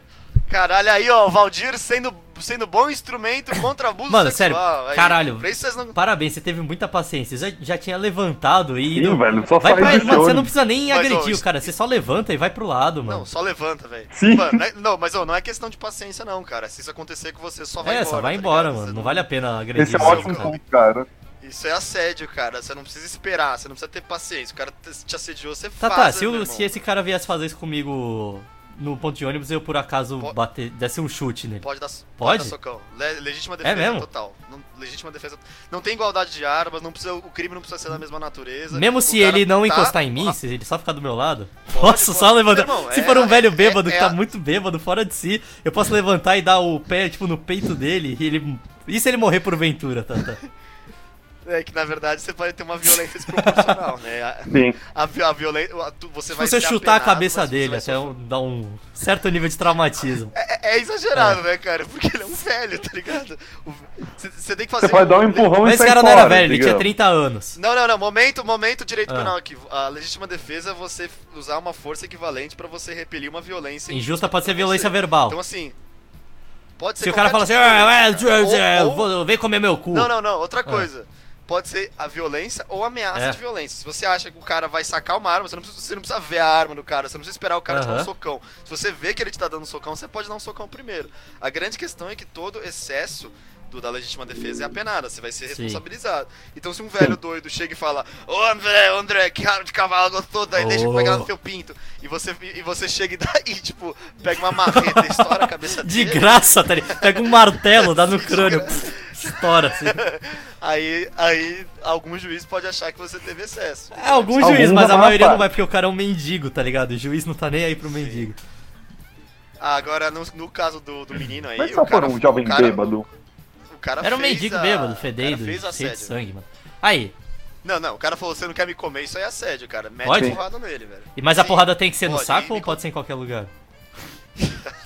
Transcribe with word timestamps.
Caralho, 0.49 0.91
aí 0.91 1.09
ó, 1.09 1.27
o 1.27 1.29
Valdir 1.29 1.77
sendo, 1.77 2.13
sendo 2.39 2.65
bom 2.67 2.89
instrumento 2.89 3.51
contra 3.59 3.89
abuso 3.89 4.11
Mano, 4.11 4.31
sexual. 4.31 4.61
sério, 4.85 4.89
Aí, 4.89 4.95
caralho. 4.95 5.39
não... 5.75 5.93
parabéns, 5.93 6.33
você 6.33 6.41
teve 6.41 6.61
muita 6.61 6.87
paciência. 6.87 7.37
Você 7.37 7.49
já, 7.51 7.57
já 7.59 7.77
tinha 7.77 7.97
levantado 7.97 8.79
e. 8.79 9.03
Sim, 9.03 9.17
velho, 9.17 9.45
só 9.47 9.59
vai 9.59 9.73
faz 9.73 9.83
pra... 9.83 9.95
isso 9.95 10.05
Mano, 10.05 10.23
você 10.23 10.33
não 10.33 10.43
precisa 10.43 10.63
nem 10.63 10.89
Mas, 10.89 10.99
agredir 10.99 11.35
ô, 11.35 11.37
o 11.37 11.41
cara, 11.41 11.59
você 11.59 11.71
só 11.71 11.83
levanta 11.85 12.33
e 12.33 12.37
vai 12.37 12.49
pro 12.49 12.65
lado, 12.67 13.03
mano. 13.03 13.19
Não, 13.19 13.25
só 13.25 13.41
levanta, 13.41 13.87
velho. 13.87 14.07
Sim. 14.11 14.35
Mano, 14.35 14.57
não, 14.57 14.65
é- 14.65 14.73
não, 14.75 14.97
mas 14.97 15.15
ô, 15.15 15.25
não 15.25 15.35
é 15.35 15.41
questão 15.41 15.69
de 15.69 15.77
paciência 15.77 16.23
não, 16.23 16.43
cara. 16.43 16.69
Se 16.69 16.81
isso 16.81 16.91
acontecer 16.91 17.31
com 17.33 17.41
você, 17.41 17.65
só 17.65 17.81
vai 17.83 17.95
é, 17.95 18.01
embora. 18.01 18.09
só 18.15 18.21
vai 18.21 18.33
tá 18.33 18.39
embora, 18.39 18.61
ligado? 18.69 18.75
mano. 18.75 18.87
Você 18.87 18.93
Não 18.95 19.03
vale 19.03 19.19
a 19.19 19.23
pena 19.23 19.59
agredir 19.59 19.83
Esse 19.83 19.95
é 19.95 19.99
um 19.99 20.03
ótimo 20.03 20.35
cara. 20.35 20.49
ponto, 20.49 20.61
cara. 20.71 21.07
Isso 21.43 21.67
é 21.67 21.71
assédio, 21.71 22.27
cara. 22.27 22.61
Você 22.61 22.73
não 22.73 22.83
precisa 22.83 23.05
esperar, 23.05 23.57
você 23.57 23.67
não 23.67 23.75
precisa 23.75 23.91
ter 23.91 24.01
paciência. 24.01 24.53
O 24.53 24.57
cara 24.57 24.71
te 25.05 25.15
assediou, 25.15 25.53
você 25.53 25.69
Tá, 25.69 25.89
faz. 25.89 25.95
tá, 25.95 26.11
se, 26.11 26.25
o- 26.25 26.31
irmão. 26.31 26.45
se 26.45 26.63
esse 26.63 26.79
cara 26.79 27.03
viesse 27.03 27.27
fazer 27.27 27.45
isso 27.47 27.57
comigo 27.57 28.41
no 28.77 28.97
ponto 28.97 29.17
de 29.17 29.25
ônibus, 29.25 29.49
eu 29.51 29.61
por 29.61 29.77
acaso 29.77 30.19
bater, 30.33 30.69
desse 30.71 30.99
um 30.99 31.07
chute 31.07 31.47
nele. 31.47 31.61
Pode 31.61 31.79
dar, 31.79 31.87
Pode? 32.17 32.39
pode 32.39 32.43
socão. 32.45 32.81
Le- 32.97 33.19
legítima 33.21 33.55
defesa 33.55 33.75
mesmo? 33.75 33.99
total. 34.01 34.35
Não, 34.51 34.59
legítima 34.77 35.11
defesa. 35.11 35.37
Não 35.71 35.81
tem 35.81 35.93
igualdade 35.93 36.31
de 36.31 36.43
armas, 36.45 36.81
não 36.81 36.91
precisa, 36.91 37.13
o 37.13 37.21
crime 37.21 37.53
não 37.55 37.61
precisa 37.61 37.81
ser 37.81 37.89
da 37.89 37.97
mesma 37.97 38.19
natureza. 38.19 38.77
Mesmo 38.79 38.99
O 38.99 39.01
se 39.01 39.19
ele 39.19 39.45
não 39.45 39.61
tá- 39.61 39.67
encostar 39.67 40.03
em 40.03 40.11
mim, 40.11 40.27
Ah, 40.27 40.33
se 40.33 40.47
ele 40.47 40.65
só 40.65 40.77
ficar 40.77 40.91
do 40.91 41.01
meu 41.01 41.15
lado, 41.15 41.47
Pode, 41.73 41.79
posso 41.79 42.13
só 42.13 42.31
levantar. 42.31 42.61
Irmão, 42.63 42.91
se 42.91 42.99
é- 42.99 43.03
for 43.03 43.17
um 43.17 43.27
velho 43.27 43.47
é- 43.47 43.51
bêbado 43.51 43.89
é- 43.89 43.91
que 43.91 43.97
é 43.97 44.01
tá 44.01 44.09
muito 44.09 44.37
bêbado, 44.37 44.79
fora 44.79 45.05
de 45.05 45.13
si, 45.13 45.41
eu 45.63 45.71
posso 45.71 45.93
levantar 45.93 46.37
e 46.37 46.41
dar 46.41 46.59
o 46.59 46.79
pé, 46.79 47.07
tipo, 47.09 47.27
no 47.27 47.37
peito 47.37 47.73
dele 47.75 48.17
e 48.19 48.25
ele. 48.25 48.59
E 48.87 48.99
se 48.99 49.07
ele 49.09 49.17
morrer 49.17 49.39
por 49.39 49.55
ventura, 49.55 50.03
tá? 50.03 50.15
tá. 50.15 50.35
É 51.47 51.63
que 51.63 51.73
na 51.75 51.85
verdade 51.85 52.21
você 52.21 52.33
vai 52.33 52.51
ter 52.51 52.63
uma 52.63 52.75
violência 52.77 53.19
desproporcional, 53.19 53.99
né? 54.03 54.23
A, 54.23 54.43
Sim. 54.51 54.73
a, 54.95 55.03
a 55.29 55.31
violência. 55.33 55.75
a- 55.75 55.93
Você 56.13 56.29
Se 56.29 56.33
vai 56.33 56.47
você 56.47 56.59
ser 56.59 56.67
chutar 56.67 56.93
a 56.93 56.95
apenado, 56.95 57.13
cabeça 57.13 57.41
mas 57.41 57.49
você 57.49 57.55
dele 57.55 57.75
até 57.75 57.99
um- 57.99 58.13
dar 58.27 58.39
um 58.39 58.77
certo 58.93 59.29
nível 59.29 59.47
de 59.47 59.55
traumatismo. 59.57 60.31
É, 60.33 60.75
é 60.75 60.79
exagerado, 60.79 61.43
né, 61.43 61.55
cara? 61.57 61.85
Porque 61.85 62.07
ele 62.13 62.23
é 62.23 62.25
um 62.25 62.33
velho, 62.33 62.79
tá 62.79 62.89
ligado? 62.93 63.37
Você 64.17 64.55
tem 64.55 64.65
que 64.65 64.71
fazer. 64.71 64.87
Você 64.87 64.93
vai 64.93 65.05
dar 65.05 65.19
um 65.19 65.23
empurrão 65.23 65.61
Mas 65.63 65.73
e 65.73 65.75
esse 65.75 65.85
cara 65.85 66.01
não 66.01 66.09
fora, 66.09 66.21
era 66.21 66.29
velho, 66.29 66.45
ele 66.45 66.55
tinha 66.55 66.69
entendeu? 66.71 66.79
30 66.79 67.05
anos. 67.05 67.57
Não, 67.57 67.75
não, 67.75 67.87
não. 67.87 67.97
Momento, 67.97 68.43
momento, 68.43 68.83
direito 68.83 69.13
Ah. 69.13 69.17
penal 69.17 69.37
aqui. 69.37 69.55
A 69.69 69.87
legítima 69.89 70.25
defesa 70.25 70.71
é 70.71 70.73
você 70.73 71.09
usar 71.35 71.57
uma 71.59 71.73
força 71.73 72.05
equivalente 72.05 72.55
pra 72.55 72.67
você 72.67 72.93
repelir 72.93 73.29
uma 73.29 73.41
violência. 73.41 73.93
Injusta 73.93 74.27
pode 74.27 74.45
ser 74.45 74.53
violência 74.55 74.89
você. 74.89 74.93
verbal. 74.93 75.27
Então, 75.27 75.39
assim. 75.39 75.71
Pode 76.77 76.97
ser. 76.99 77.05
Se 77.05 77.09
o 77.09 77.13
cara 77.13 77.29
fala 77.29 77.43
assim, 77.43 77.53
tipo 77.53 78.29
ah, 78.29 78.41
é, 78.57 78.77
é, 78.79 78.83
Ou- 78.83 78.89
ou- 78.89 78.95
vou- 78.95 79.25
vem 79.25 79.37
comer 79.37 79.59
meu 79.59 79.77
cu. 79.77 79.93
Não, 79.93 80.07
não, 80.07 80.21
não. 80.21 80.39
Outra 80.39 80.63
coisa. 80.63 81.05
Pode 81.47 81.67
ser 81.67 81.91
a 81.97 82.07
violência 82.07 82.65
ou 82.69 82.83
a 82.83 82.87
ameaça 82.87 83.19
É. 83.25 83.29
de 83.31 83.37
violência. 83.37 83.77
Se 83.77 83.85
você 83.85 84.05
acha 84.05 84.31
que 84.31 84.37
o 84.37 84.41
cara 84.41 84.67
vai 84.67 84.83
sacar 84.83 85.15
uma 85.17 85.29
arma, 85.31 85.47
você 85.47 85.55
não 85.55 85.61
precisa, 85.61 85.81
você 85.81 85.93
não 85.95 86.01
precisa 86.01 86.19
ver 86.19 86.39
a 86.39 86.47
arma 86.47 86.73
do 86.73 86.83
cara, 86.83 87.07
você 87.07 87.15
não 87.17 87.19
precisa 87.21 87.35
esperar 87.35 87.55
o 87.57 87.61
cara 87.61 87.81
te 87.81 87.87
dar 87.87 88.01
um 88.01 88.05
socão. 88.05 88.41
Se 88.63 88.69
você 88.71 88.91
vê 88.91 89.13
que 89.13 89.21
ele 89.21 89.29
te 89.29 89.37
tá 89.37 89.47
dando 89.47 89.61
um 89.61 89.65
socão, 89.65 89.95
você 89.95 90.07
pode 90.07 90.27
dar 90.27 90.33
um 90.35 90.39
socão 90.39 90.67
primeiro. 90.67 91.09
A 91.39 91.49
grande 91.51 91.77
questão 91.77 92.09
é 92.09 92.15
que 92.15 92.25
todo 92.25 92.63
excesso 92.63 93.31
do, 93.69 93.79
da 93.81 93.89
legítima 93.91 94.25
defesa 94.25 94.63
é 94.63 94.65
apenado, 94.65 95.07
você 95.09 95.19
vai 95.21 95.31
ser 95.31 95.47
Sim. 95.49 95.63
responsabilizado. 95.63 96.27
Então 96.55 96.73
se 96.73 96.81
um 96.81 96.87
velho 96.87 97.17
doido 97.17 97.47
chega 97.49 97.73
e 97.73 97.75
fala, 97.75 98.05
ô 98.27 98.41
André, 98.43 98.87
André, 98.97 99.29
que 99.29 99.43
raro 99.43 99.63
de 99.63 99.73
cavalo 99.73 100.09
gostou, 100.11 100.45
daí 100.47 100.65
deixa 100.65 100.85
eu 100.85 100.91
Oh. 100.91 100.95
pegar 100.95 101.17
no 101.17 101.25
seu 101.27 101.37
pinto. 101.37 101.75
E 102.01 102.07
você, 102.07 102.35
e 102.55 102.61
você 102.63 102.87
chega 102.87 103.13
e 103.15 103.17
daí, 103.17 103.55
tipo, 103.61 103.95
pega 104.23 104.39
uma 104.39 104.51
marreta 104.51 105.05
e 105.05 105.09
estoura 105.11 105.45
a 105.45 105.47
cabeça 105.47 105.83
De 105.83 106.05
dele. 106.05 106.19
graça, 106.19 106.63
tá? 106.63 106.73
Pega 107.01 107.21
um 107.21 107.27
martelo, 107.27 107.93
dá 107.95 108.05
no 108.07 108.19
crânio, 108.19 108.63
estoura 109.23 109.67
assim. 109.69 109.85
Aí, 110.61 111.07
aí 111.15 111.67
algum 111.83 112.17
juiz 112.17 112.43
pode 112.43 112.65
achar 112.65 112.91
que 112.91 112.97
você 112.97 113.19
teve 113.19 113.43
excesso. 113.43 113.93
É, 113.93 114.09
algum 114.09 114.33
Alguns 114.35 114.57
juiz, 114.57 114.71
mas 114.71 114.89
a 114.89 114.97
maioria 114.97 115.27
maior 115.27 115.31
não 115.33 115.37
vai 115.37 115.47
porque 115.49 115.61
o 115.61 115.67
cara 115.67 115.85
é 115.85 115.89
um 115.89 115.93
mendigo, 115.93 116.49
tá 116.49 116.63
ligado? 116.63 116.91
O 116.91 116.97
juiz 116.97 117.23
não 117.23 117.35
tá 117.35 117.51
nem 117.51 117.63
aí 117.65 117.75
pro 117.75 117.89
mendigo. 117.89 118.33
Ah, 119.59 119.75
Agora, 119.75 120.09
no, 120.09 120.23
no 120.33 120.49
caso 120.49 120.79
do, 120.79 121.05
do 121.05 121.13
menino 121.13 121.47
aí. 121.47 121.57
Mas 121.57 121.71
o 121.71 121.75
só 121.75 121.85
cara, 121.85 122.07
por 122.07 122.15
um 122.15 122.19
jovem 122.19 122.43
o 122.45 122.47
cara- 122.47 122.63
bêbado. 122.63 122.99
O 123.73 123.77
cara 123.79 124.01
Era 124.03 124.15
um 124.15 124.19
mendigo 124.19 124.55
a- 124.55 124.59
bêbado, 124.59 124.95
fedendo, 124.95 125.45
cheio 125.71 125.91
de 125.91 125.97
sangue, 125.99 126.33
mano. 126.33 126.45
Aí, 126.81 127.13
Não, 127.63 127.79
não, 127.79 127.93
o 127.95 127.97
cara 127.99 128.15
falou: 128.17 128.33
você 128.35 128.47
não 128.47 128.53
quer 128.53 128.65
me 128.65 128.73
comer, 128.73 129.03
isso 129.03 129.17
aí 129.17 129.23
é 129.23 129.27
assédio, 129.27 129.67
cara. 129.67 129.89
Mete 129.91 130.07
Pode? 130.07 130.29
porrada 130.31 130.57
nele, 130.59 130.85
velho. 130.85 131.03
e 131.15 131.21
mas 131.21 131.37
a 131.37 131.43
Sim, 131.43 131.47
porrada 131.47 131.75
tem 131.75 131.91
que 131.91 131.97
ser 131.97 132.07
no 132.09 132.15
pode, 132.15 132.25
saco 132.25 132.47
e 132.49 132.51
ou 132.57 132.61
pode 132.61 132.81
ser 132.81 132.87
em 132.87 132.91
qualquer 132.91 133.13
lugar? 133.13 133.45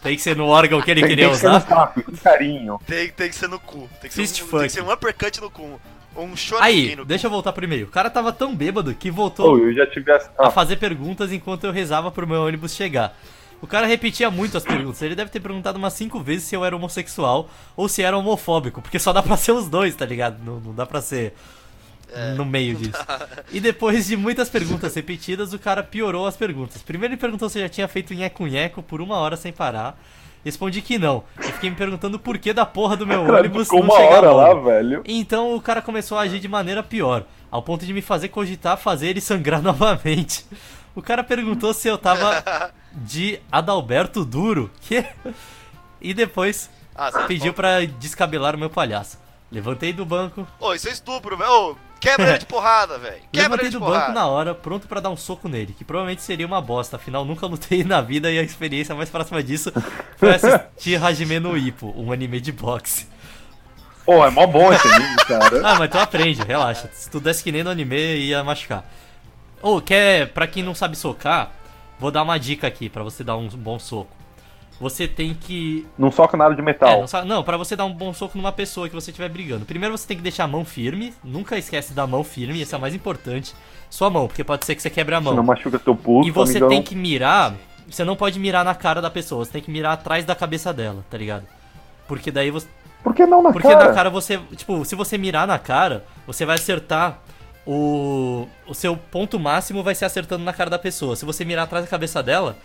Tem 0.02 0.16
que 0.16 0.22
ser 0.22 0.36
no 0.36 0.45
órgão 0.47 0.82
que 0.82 0.89
ele 0.91 1.02
Tem, 1.02 1.10
queria 1.10 1.26
tem 1.26 1.34
que 1.34 1.39
ser 1.39 1.50
no 1.50 1.56
usar? 1.58 1.68
saco, 1.68 2.04
com 2.04 2.12
carinho. 2.18 2.80
Tem, 2.86 3.10
tem 3.10 3.30
que 3.30 3.36
ser 3.36 3.50
no 3.50 3.60
cu. 3.60 3.89
Tem 4.00 4.10
que 4.10 4.14
ser, 4.16 4.22
Fist 4.22 4.41
um, 4.41 4.45
funk. 4.47 4.60
tem 4.60 4.68
que 4.68 4.74
ser 4.74 4.84
um 4.84 4.91
uppercut 4.91 5.41
no 5.41 5.50
cu. 5.52 5.80
Um 6.16 6.34
Aí, 6.60 6.95
no 6.95 7.06
deixa 7.06 7.28
eu 7.28 7.32
voltar 7.32 7.54
pro 7.54 7.64
e-mail. 7.64 7.86
O 7.86 7.89
cara 7.89 8.10
tava 8.10 8.34
tão 8.34 8.54
bêbado 8.56 8.93
que 8.93 9.10
Oh, 9.10 9.14
voltou 9.14 9.58
eu 9.58 9.74
já 9.74 9.86
tive 9.86 10.12
essa. 10.12 10.30
a 10.38 10.47
Ah, 10.47 10.52
fazer 10.52 10.76
perguntas 10.78 11.32
enquanto 11.32 11.64
eu 11.66 11.72
rezava 11.72 12.12
pro 12.12 12.28
meu 12.28 12.41
ônibus 12.43 12.74
chegar. 12.76 13.16
O 13.62 13.68
cara 13.68 13.86
repetia 13.86 14.32
muito 14.32 14.58
as 14.58 14.64
perguntas. 14.64 15.02
Ele 15.02 15.16
deve 15.16 15.30
ter 15.30 15.39
perguntado 15.39 15.78
umas 15.78 15.93
cinco 15.93 16.20
vezes 16.22 16.45
se 16.45 16.56
eu 16.56 16.64
era 16.66 16.76
homossexual 16.76 17.50
ou 17.76 17.88
se 17.88 18.02
era 18.02 18.18
homofóbico, 18.18 18.82
porque 18.82 18.97
só 19.00 19.12
dá 19.14 19.22
pra 19.22 19.38
ser 19.38 19.52
os 19.52 19.68
dois, 19.70 19.95
tá 19.95 20.06
ligado? 20.06 20.38
Não, 20.43 20.60
não 20.60 20.74
dá 20.74 20.86
pra 20.86 21.02
ser 21.02 21.34
É. 22.14 22.34
no 22.34 22.43
meio 22.45 22.76
disso. 22.76 22.97
E 23.51 23.60
depois 23.60 24.07
de 24.07 24.18
muitas 24.18 24.49
perguntas 24.49 24.93
repetidas, 24.95 25.53
o 25.53 25.60
cara 25.60 25.84
piorou 25.84 26.26
as 26.26 26.36
perguntas. 26.36 26.82
Primeiro 26.82 27.14
ele 27.14 27.22
perguntou 27.22 27.49
se 27.49 27.60
eu 27.60 27.64
já 27.64 27.70
tinha 27.70 27.88
feito 27.88 28.14
nheco-nheco 28.14 28.82
por 28.82 28.99
uma 29.01 29.18
hora 29.18 29.38
sem 29.38 29.51
parar. 29.51 29.99
Respondi 30.43 30.82
que 30.82 30.97
não. 30.97 31.24
Eu 31.38 31.51
fiquei 31.53 31.70
me 31.70 31.76
perguntando 31.76 32.18
por 32.18 32.38
que 32.38 32.53
da 32.53 32.66
porra 32.66 32.95
do 32.95 33.05
meu 33.05 33.26
Cara, 33.26 33.39
ônibus 33.39 33.68
ficou 33.68 33.84
não 33.84 33.89
uma 33.89 33.99
hora 33.99 34.32
lá, 34.32 34.53
velho. 34.53 35.03
Então 35.05 35.53
o 35.53 35.62
cara 35.62 35.82
começou 35.82 36.18
a 36.18 36.22
agir 36.22 36.39
de 36.39 36.47
maneira 36.47 36.82
pior, 36.82 37.26
ao 37.51 37.62
ponto 37.62 37.86
de 37.86 37.93
me 37.93 38.01
fazer 38.01 38.30
cogitar 38.30 38.78
fazer 38.78 39.07
ele 39.10 39.22
sangrar 39.22 39.62
novamente. 39.64 40.45
O 40.95 41.01
cara 41.01 41.24
perguntou 41.24 41.74
se 41.74 41.88
eu 41.88 41.97
tava 41.97 42.72
de 42.93 43.39
Adalberto 43.51 44.24
Duro, 44.26 44.72
que 44.82 45.05
e 46.01 46.14
depois 46.14 46.70
Ah, 46.95 47.12
você 47.12 47.24
pediu 47.26 47.53
pra 47.53 47.82
descabelar 47.86 48.55
o 48.55 48.60
meu 48.60 48.70
palhaço. 48.70 49.20
Levantei 49.51 49.91
do 49.91 50.05
banco, 50.05 50.47
Ô, 50.60 50.74
isso 50.74 50.88
é 50.88 50.91
estupro, 50.91 51.36
velho. 51.36 51.76
Quebra 52.00 52.30
ele 52.30 52.38
de 52.38 52.45
porrada, 52.47 52.97
velho. 52.97 53.22
Quebra 53.32 53.43
levantei 53.43 53.66
ele 53.66 53.70
de 53.72 53.78
do 53.78 53.80
porrada. 53.86 54.06
banco 54.08 54.14
na 54.14 54.28
hora, 54.28 54.56
pronto 54.56 54.88
pra 54.88 55.00
dar 55.00 55.10
um 55.10 55.18
soco 55.18 55.47
nele, 55.47 55.74
que 55.78 55.84
provavelmente 55.84 56.22
seria 56.22 56.45
uma 56.45 56.62
bosta, 56.62 56.95
afinal 56.95 57.26
nunca 57.26 57.45
lutei 57.45 57.84
na 57.84 58.02
vida 58.02 58.32
e 58.32 58.39
a 58.39 58.43
experiência 58.43 58.95
mais 58.95 59.10
próxima 59.10 59.43
disso 59.43 59.72
foi 60.18 60.36
assistir 60.36 60.95
Hajime 61.04 61.39
no 61.39 61.58
Ippo, 61.58 61.93
um 61.97 62.12
anime 62.12 62.39
de 62.39 62.52
boxe. 62.52 63.08
Pô, 64.06 64.26
é 64.26 64.32
mó 64.32 64.47
bom 64.47 64.74
esse 64.74 64.88
anime, 64.88 65.16
cara. 65.28 65.62
Ah, 65.64 65.76
mas 65.76 65.89
tu 65.89 66.00
aprende, 66.00 66.41
relaxa. 66.41 66.89
Se 66.93 67.10
tu 67.10 67.20
desse 67.20 67.43
que 67.43 67.52
nem 67.52 67.64
no 67.64 67.70
anime, 67.70 67.95
ia 67.95 68.43
machucar. 68.43 68.84
Ô, 69.62 69.80
quer, 69.82 70.30
pra 70.30 70.47
quem 70.47 70.64
não 70.64 70.74
sabe 70.74 70.95
socar, 70.95 71.52
vou 72.00 72.10
dar 72.10 72.24
uma 72.24 72.39
dica 72.39 72.66
aqui 72.66 72.89
pra 72.89 73.04
você 73.04 73.24
dar 73.24 73.38
um 73.38 73.47
bom 73.50 73.78
soco. 73.78 74.18
Você 74.80 75.07
tem 75.07 75.34
que. 75.34 75.86
Não 75.97 76.09
soca 76.11 76.38
nada 76.38 76.55
de 76.55 76.61
É, 76.61 76.63
metal. 76.63 77.01
não, 77.01 77.07
sa- 77.07 77.25
não, 77.25 77.43
pra 77.43 77.57
você 77.57 77.75
dar 77.75 77.84
um 77.86 77.93
bom 77.93 78.13
soco 78.13 78.38
numa 78.38 78.51
pessoa 78.51 78.88
que 78.88 78.95
você 78.95 79.11
estiver 79.11 79.27
brigando. 79.30 79.65
Primeiro 79.65 79.97
você 79.97 80.07
tem 80.07 80.15
que 80.15 80.23
deixar 80.23 80.45
a 80.45 80.47
mão 80.47 80.63
firme. 80.63 81.13
Nunca 81.23 81.57
esquece 81.57 81.93
da 81.93 82.07
mão 82.07 82.23
firme, 82.23 82.61
esse 82.61 82.73
é 82.73 82.77
o 82.77 82.82
mais 82.82 82.95
importante. 82.95 83.53
Sua 83.89 84.09
mão, 84.09 84.27
porque 84.27 84.43
pode 84.43 84.65
ser 84.65 84.75
que 84.75 84.82
você 84.82 84.89
quebre 84.89 85.15
a 85.15 85.19
mão. 85.19 85.34
Senão 85.34 85.43
machuca 85.43 85.77
seu 85.84 85.95
pulso, 85.95 86.30
E 86.30 86.32
você 86.32 86.51
amigão. 86.51 86.69
tem 86.69 86.82
que 86.82 86.95
mirar. 86.95 87.55
Você 87.89 88.03
não 88.05 88.15
pode 88.15 88.39
mirar 88.39 88.63
na 88.63 88.73
cara 88.75 89.01
da 89.01 89.09
pessoa, 89.09 89.43
você 89.43 89.51
tem 89.51 89.61
que 89.61 89.71
mirar 89.71 89.93
atrás 89.93 90.23
da 90.23 90.36
cabeça 90.36 90.71
dela, 90.71 91.03
tá 91.09 91.17
ligado? 91.17 91.43
Porque 92.07 92.32
daí 92.32 92.49
você. 92.51 92.67
Por 93.03 93.13
que 93.13 93.25
não 93.25 93.41
na 93.41 93.51
Porque 93.51 93.67
cara? 93.67 93.89
na 93.89 93.93
cara 93.93 94.09
você. 94.09 94.39
Tipo, 94.55 94.86
se 94.86 94.95
você 94.95 95.17
mirar 95.17 95.45
na 95.47 95.57
cara, 95.59 96.05
você 96.27 96.45
vai 96.45 96.55
acertar. 96.55 97.19
O, 97.65 98.47
o 98.67 98.73
seu 98.73 98.95
ponto 98.97 99.38
máximo 99.39 99.84
vai 99.84 99.93
ser 99.93 100.05
acertando 100.05 100.43
na 100.43 100.53
cara 100.53 100.69
da 100.71 100.80
pessoa. 100.80 101.15
Se 101.15 101.23
você 101.25 101.45
mirar 101.45 101.63
atrás 101.63 101.86
da 101.86 101.89
cabeça 101.91 102.23
dela, 102.23 102.55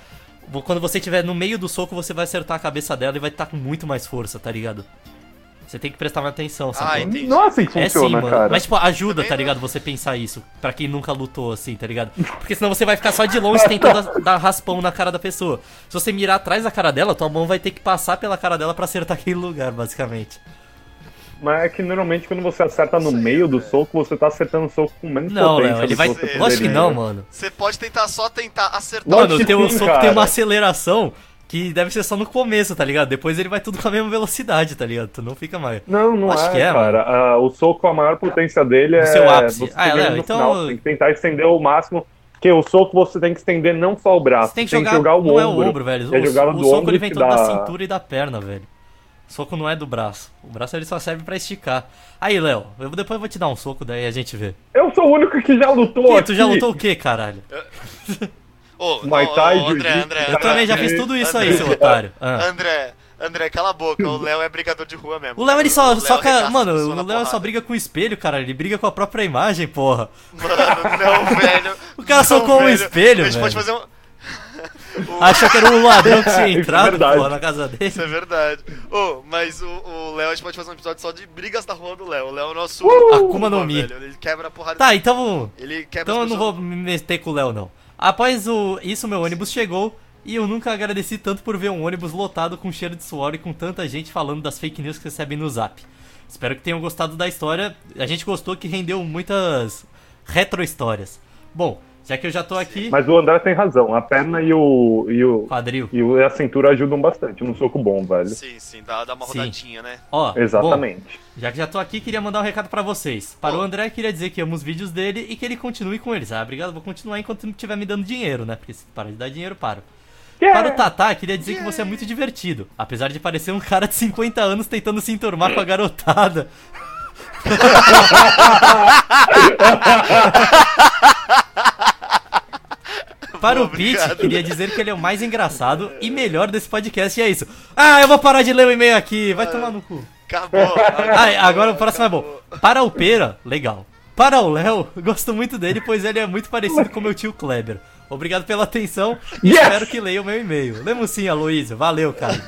quando 0.65 0.81
você 0.81 0.99
estiver 0.99 1.25
no 1.25 1.35
meio 1.35 1.59
do 1.59 1.69
soco, 1.69 1.95
você 1.95 2.13
vai 2.13 2.25
acertar 2.25 2.57
a 2.57 2.61
cabeça 2.61 2.97
dela 2.97 3.17
e 3.17 3.21
vai 3.21 3.31
estar 3.31 3.47
com 3.47 3.57
muito 3.57 3.87
mais 3.87 4.07
força, 4.07 4.39
tá 4.39 4.51
ligado? 4.51 4.85
Você 5.67 5.79
tem 5.79 5.91
que 5.91 5.97
prestar 5.99 6.21
mais 6.21 6.35
atenção, 6.35 6.71
Ah, 6.71 6.75
sabe? 6.75 7.03
entendi. 7.03 7.27
Não 7.27 7.43
é 7.43 7.47
assim 7.49 7.67
que 7.67 7.79
É 7.79 7.89
sim, 7.89 7.95
funciona, 7.99 8.21
mano. 8.21 8.31
cara. 8.37 8.49
Mas, 8.51 8.63
tipo, 8.65 8.77
ajuda, 8.77 9.15
Também 9.23 9.29
tá 9.31 9.37
ligado? 9.37 9.61
Você 9.61 9.81
pensar 9.81 10.17
isso. 10.17 10.43
Pra 10.61 10.73
quem 10.73 10.87
nunca 10.87 11.11
lutou, 11.11 11.51
assim, 11.53 11.75
tá 11.75 11.87
ligado? 11.87 12.11
Porque 12.39 12.55
senão 12.55 12.73
você 12.73 12.85
vai 12.85 12.97
ficar 12.97 13.11
só 13.13 13.25
de 13.25 13.41
longe 13.41 13.65
tentando 13.67 14.21
dar 14.23 14.37
raspão 14.37 14.81
na 14.83 14.93
cara 14.93 15.11
da 15.11 15.19
pessoa. 15.19 15.61
Se 15.89 15.95
você 15.95 16.13
mirar 16.13 16.37
atrás 16.37 16.63
da 16.65 16.71
cara 16.71 16.93
dela, 16.93 17.15
tua 17.15 17.29
mão 17.29 17.47
vai 17.47 17.59
ter 17.59 17.71
que 17.73 17.81
passar 17.81 18.19
pela 18.19 18.37
cara 18.37 18.57
dela 18.59 18.75
pra 18.75 18.85
acertar 18.85 19.17
aquele 19.19 19.37
lugar, 19.37 19.73
basicamente. 19.73 20.39
Mas 21.43 21.65
é 21.65 21.69
que 21.69 21.83
normalmente 21.83 22.27
quando 22.27 22.43
você 22.43 22.63
acerta 22.63 22.99
no 22.99 23.13
meio 23.13 23.47
do 23.47 23.61
soco, 23.61 24.05
você 24.05 24.17
tá 24.17 24.29
acertando 24.29 24.67
o 24.67 24.71
soco 24.71 24.93
com 25.01 25.09
menos 25.09 25.33
Não, 25.33 25.57
potência 25.57 25.75
Léo, 25.77 25.85
ele 25.85 25.95
vai. 25.95 26.09
que 26.09 26.15
você 26.15 26.39
Lógico 26.39 26.63
que 26.63 26.69
não, 26.69 26.95
mano. 26.95 27.27
Você 27.31 27.51
pode 27.51 27.79
tentar 27.79 28.09
só 28.09 28.29
tentar 28.29 28.69
acertar. 28.69 29.09
Lógico 29.13 29.33
Mano, 29.33 29.37
que 29.39 29.43
o 29.45 29.47
teu 29.59 29.69
sim, 29.71 29.79
soco 29.79 29.91
cara. 29.91 30.01
tem 30.01 30.11
uma 30.11 30.25
aceleração 30.25 31.13
que 31.47 31.73
deve 31.73 31.91
ser 31.91 32.03
só 32.03 32.17
no 32.17 32.25
começo, 32.27 32.75
tá 32.75 32.85
ligado? 32.85 33.09
Depois 33.09 33.39
ele 33.39 33.49
vai 33.49 33.61
tudo 33.61 33.79
com 33.81 33.87
a 33.87 33.91
mesma 33.91 34.09
velocidade, 34.11 34.75
tá 34.75 34.87
ligado? 34.87 35.09
Tu 35.09 35.23
não 35.23 35.35
fica 35.35 35.59
mais. 35.59 35.83
Não, 35.87 36.17
não 36.17 36.31
Acho 36.33 36.47
é, 36.47 36.51
que 36.51 36.59
é, 36.59 36.73
cara. 36.73 37.03
Ah, 37.03 37.39
o 37.39 37.51
soco, 37.51 37.87
a 37.87 37.93
maior 37.95 38.17
potência 38.17 38.65
dele 38.65 38.97
é. 38.97 39.07
seu 39.07 39.29
ápice. 39.29 39.59
você 39.61 39.73
Ah, 39.77 39.89
é, 39.89 39.95
Léo, 39.95 40.11
no 40.13 40.19
então- 40.19 40.37
final. 40.39 40.67
Tem 40.67 40.77
que 40.77 40.83
tentar 40.83 41.11
estender 41.11 41.47
o 41.47 41.59
máximo. 41.59 42.07
Porque 42.33 42.51
o 42.53 42.63
soco 42.63 42.93
você 42.95 43.19
tem 43.19 43.33
que 43.33 43.39
estender 43.41 43.73
não 43.75 43.97
só 43.97 44.17
o 44.17 44.21
braço, 44.21 44.49
Você 44.51 44.55
tem 44.57 44.65
que 44.67 44.71
jogar. 44.71 45.17
o 45.17 45.23
não 45.25 45.41
é 45.41 45.47
o 45.47 45.51
ombro. 45.51 45.69
ombro, 45.69 45.85
velho. 45.85 46.15
É 46.15 46.21
O, 46.21 46.27
jogar 46.27 46.49
o 46.49 46.59
soco 46.63 46.77
ombro 46.77 46.91
ele 46.91 46.99
vem 46.99 47.09
que 47.11 47.15
todo 47.19 47.27
da 47.29 47.39
cintura 47.47 47.85
e 47.85 47.87
da 47.87 47.99
perna, 47.99 48.39
velho. 48.41 48.63
O 49.29 49.33
soco 49.33 49.57
não 49.57 49.69
é 49.69 49.75
do 49.75 49.87
braço. 49.87 50.31
O 50.43 50.49
braço 50.49 50.77
ele 50.77 50.85
só 50.85 50.99
serve 50.99 51.25
pra 51.25 51.35
esticar. 51.37 51.87
Aí, 52.21 52.39
Léo, 52.39 52.67
eu 52.79 52.91
depois 52.91 53.17
eu 53.17 53.19
vou 53.21 53.29
te 53.29 53.39
dar 53.39 53.49
um 53.49 53.57
soco, 53.57 53.85
daí 53.85 54.07
a 54.07 54.11
gente 54.11 54.37
vê. 54.37 54.55
Eu 54.73 54.93
sou 54.95 55.07
o 55.09 55.13
único 55.15 55.41
que 55.43 55.59
já 55.59 55.71
lutou 55.71 56.05
Ih, 56.13 56.17
aqui. 56.19 56.27
tu 56.27 56.35
já 56.35 56.47
lutou 56.47 56.71
o 56.71 56.75
quê, 56.75 56.95
caralho? 56.95 57.43
Ô, 58.79 59.01
Muay 59.07 59.27
Thai, 59.35 59.59
ô, 59.59 59.69
André, 59.69 59.93
André, 60.03 60.27
Eu 60.29 60.39
também 60.41 60.67
já 60.67 60.77
fiz 60.77 60.95
tudo 60.95 61.17
isso 61.17 61.37
aí, 61.37 61.49
André, 61.49 61.59
seu 61.59 61.71
otário. 61.71 62.13
Ah. 62.21 62.45
André, 62.47 62.95
André, 63.21 63.49
cala 63.51 63.71
a 63.71 63.73
boca. 63.73 64.07
O 64.07 64.21
Léo 64.23 64.43
é 64.43 64.49
brigador 64.49 64.85
de 64.87 64.95
rua 64.97 65.19
mesmo. 65.19 65.41
O 65.43 65.45
Léo 65.45 65.59
ele 65.61 65.71
só, 65.71 65.91
Léo 65.93 66.01
só 66.01 66.19
ca- 66.19 66.31
arregaça 66.31 66.51
Mano, 66.51 66.73
o 66.73 67.03
Léo 67.07 67.27
só 67.27 67.39
briga 67.39 67.61
com 67.63 67.73
o 67.73 67.77
espelho, 67.77 68.17
cara. 68.17 68.41
Ele 68.41 68.53
briga 68.53 68.77
com 68.79 68.87
a 68.87 68.93
própria 68.93 69.23
imagem, 69.25 69.67
porra. 69.67 70.11
Mano, 70.33 70.55
não, 70.99 71.37
velho. 71.37 71.75
O 71.97 72.03
cara 72.03 72.19
Não, 72.21 72.25
socou 72.25 72.57
um 72.61 72.65
velho. 72.65 72.75
espelho, 72.75 73.25
A 73.25 73.31
gente 73.31 73.41
pode 73.41 73.55
velho. 73.55 73.67
fazer 73.67 73.73
um. 73.73 73.94
Achou 75.21 75.51
que 75.51 75.57
era 75.57 75.71
um 75.71 75.83
ladrão 75.85 76.23
que 76.23 76.31
tinha 76.31 76.47
é 76.49 76.53
entrado, 76.53 76.91
verdade. 76.91 77.17
porra, 77.17 77.29
na 77.29 77.39
casa 77.39 77.69
dele. 77.69 77.87
Isso 77.87 78.01
é 78.01 78.07
verdade. 78.07 78.63
Ô, 78.91 79.23
mas 79.29 79.61
o, 79.63 79.67
o 79.67 80.15
Léo, 80.15 80.29
a 80.29 80.35
gente 80.35 80.45
pode 80.45 80.57
fazer 80.57 80.71
um 80.71 80.75
episódio 80.75 81.01
só 81.03 81.11
de 81.13 81.27
brigas 81.27 81.65
da 81.65 81.75
rua 81.75 81.97
do 81.97 82.07
Léo. 82.07 82.27
O 82.27 82.31
Léo 82.31 82.49
é 82.49 82.51
o 82.51 82.55
nosso. 82.55 82.89
Akuma 83.15 83.51
no 83.51 83.65
Mi. 83.65 83.83
velho. 83.83 84.03
Ele 84.03 84.15
quebra 84.21 84.49
a 84.49 84.51
porrada. 84.51 84.79
Tá, 84.79 84.95
então. 84.95 85.51
Ele 85.59 85.85
quebra 85.87 86.13
Então 86.13 86.23
eu 86.23 86.29
não 86.29 86.37
vou 86.37 86.55
me 86.55 86.77
meter 86.77 87.19
com 87.19 87.31
o 87.31 87.33
Léo, 87.33 87.53
não. 87.53 87.71
Após 87.99 88.47
o, 88.47 88.79
isso, 88.83 89.09
meu 89.09 89.23
ônibus 89.23 89.51
chegou 89.51 89.99
e 90.25 90.35
eu 90.35 90.47
nunca 90.47 90.73
agradeci 90.73 91.19
tanto 91.19 91.43
por 91.43 91.57
ver 91.57 91.71
um 91.71 91.85
ônibus 91.85 92.13
lotado 92.13 92.57
com 92.57 92.73
cheiro 92.73 92.97
de 92.97 93.05
suor 93.05 93.35
e 93.35 93.39
com 93.39 93.53
tanta 93.53 93.87
gente 93.89 94.11
falando 94.11 94.43
das 94.43 94.59
fake 94.59 94.81
news 94.81 94.99
que 94.99 95.05
recebem 95.05 95.37
no 95.37 95.49
zap. 95.49 95.83
Espero 96.29 96.57
que 96.57 96.63
tenham 96.63 96.81
gostado 96.81 97.17
da 97.17 97.29
história. 97.29 97.77
A 97.99 98.07
gente 98.07 98.25
gostou 98.25 98.57
que 98.57 98.67
rendeu 98.67 99.03
muitas 99.05 99.85
retro-histórias. 100.25 101.21
Bom, 101.55 101.81
já 102.07 102.19
que 102.19 102.27
eu 102.27 102.31
já 102.31 102.45
tô 102.45 102.59
aqui, 102.59 102.91
Mas 102.91 103.09
o 103.09 103.17
André 103.17 103.39
tem 103.39 103.55
razão. 103.55 103.95
A 103.95 104.03
perna 104.03 104.43
e 104.43 104.53
o. 104.53 105.07
E, 105.09 105.25
o, 105.25 105.47
quadril. 105.47 105.89
e 105.91 106.23
a 106.23 106.29
cintura 106.29 106.71
ajudam 106.71 107.01
bastante 107.01 107.43
num 107.43 107.55
soco 107.55 107.83
bom, 107.83 108.05
velho. 108.05 108.29
Sim, 108.29 108.59
sim, 108.59 108.83
dá, 108.87 109.05
dá 109.05 109.15
uma 109.15 109.25
Sim. 109.25 109.39
rodadinha, 109.39 109.83
né? 109.83 109.99
Ó, 110.13 110.33
bom, 110.33 110.41
Exatamente. 110.41 111.19
já 111.37 111.51
que 111.51 111.57
já 111.57 111.67
tô 111.67 111.79
aqui, 111.79 112.01
queria 112.01 112.21
mandar 112.21 112.41
um 112.41 112.43
recado 112.43 112.69
pra 112.69 112.83
vocês. 112.83 113.37
Para 113.41 113.57
o. 113.57 113.61
André, 113.61 113.89
queria 113.89 114.13
dizer 114.13 114.31
que 114.31 114.41
amo 114.41 114.55
os 114.55 114.63
vídeos 114.63 114.91
dele 114.91 115.27
e 115.31 115.35
que 115.35 115.47
ele 115.47 115.57
continue 115.57 115.99
com 115.99 116.15
eles. 116.15 116.31
Ah, 116.31 116.43
obrigado, 116.43 116.75
vou 116.75 116.83
continuar 116.83 117.19
enquanto 117.19 117.45
não 117.45 117.53
estiver 117.53 117.77
me 117.77 117.87
dando 117.87 118.05
dinheiro, 118.05 118.45
né? 118.45 118.55
Porque 118.55 118.75
se 118.75 118.85
parar 118.95 119.11
de 119.11 119.17
dar 119.17 119.31
dinheiro, 119.31 119.55
paro. 119.55 119.83
Para 120.39 120.69
o 120.69 120.73
Tatá, 120.73 121.15
queria 121.15 121.39
dizer 121.39 121.57
que 121.57 121.63
você 121.63 121.81
é 121.81 121.85
muito 121.85 122.05
divertido. 122.05 122.69
Apesar 122.77 123.09
de 123.09 123.19
parecer 123.19 123.53
um 123.53 123.61
cara 123.61 123.89
de 123.89 123.95
50 123.95 124.43
anos 124.43 124.67
tentando 124.67 125.01
se 125.01 125.11
enturmar 125.11 125.55
com 125.55 125.61
a 125.61 125.65
garotada. 125.65 126.49
Para 133.41 133.63
o 133.63 133.69
Pete, 133.69 134.17
queria 134.17 134.43
dizer 134.43 134.75
que 134.75 134.81
ele 134.81 134.91
é 134.91 134.95
o 134.95 134.99
mais 134.99 135.23
engraçado 135.23 135.91
e 136.01 136.11
melhor 136.11 136.51
desse 136.51 136.69
podcast, 136.69 137.19
e 137.19 137.23
é 137.23 137.29
isso. 137.29 137.47
Ah, 137.77 138.01
eu 138.01 138.09
vou 138.09 138.19
parar 138.19 138.43
de 138.43 138.53
ler 138.53 138.67
o 138.67 138.73
e-mail 138.73 138.97
aqui, 138.97 139.33
vai 139.35 139.47
tomar 139.51 139.71
no 139.71 139.83
cu. 139.83 140.05
Acabou. 140.27 140.75
Ah, 141.15 141.47
agora 141.47 141.73
o 141.73 141.77
próximo 141.77 142.05
é 142.05 142.09
bom. 142.09 142.41
Para 142.61 142.83
o 142.83 142.91
Pera, 142.91 143.39
legal. 143.45 143.87
Para 144.17 144.41
o 144.41 144.49
Léo, 144.51 144.89
gosto 144.99 145.35
muito 145.35 145.59
dele, 145.59 145.81
pois 145.81 146.05
ele 146.05 146.19
é 146.21 146.27
muito 146.27 146.49
parecido 146.49 146.89
com 146.89 147.01
meu 147.01 147.15
tio 147.15 147.33
Kleber. 147.33 147.79
Obrigado 148.09 148.45
pela 148.45 148.65
atenção 148.65 149.19
e 149.43 149.49
Yes! 149.51 149.61
espero 149.63 149.87
que 149.87 150.01
leia 150.01 150.23
o 150.23 150.25
meu 150.25 150.39
e-mail. 150.39 150.83
Lemos 150.85 151.11
sim, 151.11 151.27
Aloysio. 151.27 151.77
Valeu, 151.77 152.13
cara. 152.13 152.41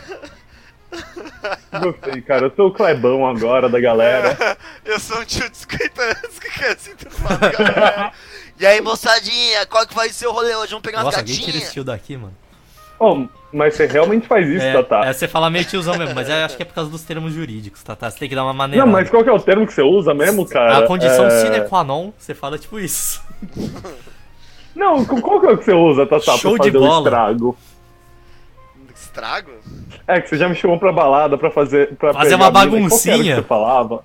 Gostei, 1.81 2.23
cara. 2.23 2.47
Eu 2.47 2.53
sou 2.55 2.69
o 2.69 2.73
Clebão 2.73 3.27
agora 3.27 3.69
da 3.69 3.81
galera. 3.81 4.37
Eu 4.85 4.99
sou 5.01 5.21
um 5.21 5.25
tio 5.25 5.49
de 5.51 5.57
50 5.57 6.03
anos 6.03 6.39
que 6.39 6.51
quer 6.59 6.79
se 6.79 6.91
enturmar, 6.91 7.39
galera. 7.39 8.13
E 8.59 8.67
aí, 8.67 8.81
moçadinha, 8.81 9.67
qual 9.67 9.87
que 9.87 9.95
vai 9.95 10.09
ser 10.09 10.27
o 10.27 10.33
rolê 10.33 10.55
hoje? 10.57 10.71
Vamos 10.71 10.83
pegar 10.83 10.99
umas 10.99 11.07
Nossa, 11.07 11.19
alguém 11.19 11.35
tira 11.35 11.49
esse 11.49 11.53
gatinhas? 11.59 11.73
tio 11.75 11.85
daqui, 11.85 12.17
mano. 12.17 12.35
Oh, 12.99 13.27
mas 13.53 13.75
você 13.75 13.85
realmente 13.87 14.27
faz 14.27 14.49
isso, 14.49 14.65
É, 14.65 14.73
Tatá? 14.73 15.05
é, 15.07 15.13
você 15.13 15.29
fala 15.29 15.51
meio 15.51 15.67
tiozão 15.67 15.95
mesmo, 15.99 16.15
mas 16.15 16.31
acho 16.31 16.57
que 16.57 16.63
é 16.63 16.65
por 16.65 16.73
causa 16.75 16.91
dos 16.91 17.03
termos 17.03 17.35
jurídicos, 17.35 17.83
tá? 17.83 17.95
tá? 17.95 18.11
Você 18.11 18.19
tem 18.19 18.29
que 18.29 18.35
dar 18.35 18.43
uma 18.45 18.55
maneira. 18.55 18.87
Não, 18.87 18.91
mas 18.91 19.11
qual 19.11 19.23
que 19.23 19.29
é 19.29 19.33
o 19.33 19.39
termo 19.39 19.67
que 19.67 19.75
você 19.75 19.83
usa 19.83 20.15
mesmo, 20.15 20.47
cara? 20.49 20.79
A 20.79 20.87
condição 20.87 21.27
É... 21.27 21.31
sine 21.43 21.61
qua 21.69 21.85
non, 21.85 22.13
você 22.19 22.35
fala 22.35 22.59
tipo 22.59 22.79
isso. 22.79 23.23
Não, 24.75 25.05
qual 25.07 25.41
que 25.41 25.47
é 25.47 25.51
o 25.51 25.59
que 25.59 25.65
você 25.65 25.73
usa, 25.73 26.07
Tatá, 26.07 26.33
Show 26.37 26.55
pra 26.57 26.65
de 26.67 26.71
fazer 26.73 26.77
o 26.77 26.81
bola. 26.89 26.99
estrago? 27.09 27.57
Estrago? 28.95 29.51
É, 30.07 30.21
que 30.21 30.29
você 30.29 30.37
já 30.39 30.49
me 30.49 30.55
chamou 30.55 30.79
pra 30.79 30.93
balada 30.93 31.37
pra 31.39 31.51
fazer... 31.51 31.95
Pra 31.97 32.13
Fazer 32.13 32.35
uma. 32.35 32.51
Qual 32.53 32.65
que 32.65 32.71
baguncinha. 32.71 33.37
que 33.37 33.41
você 33.41 33.47
falava? 33.49 34.03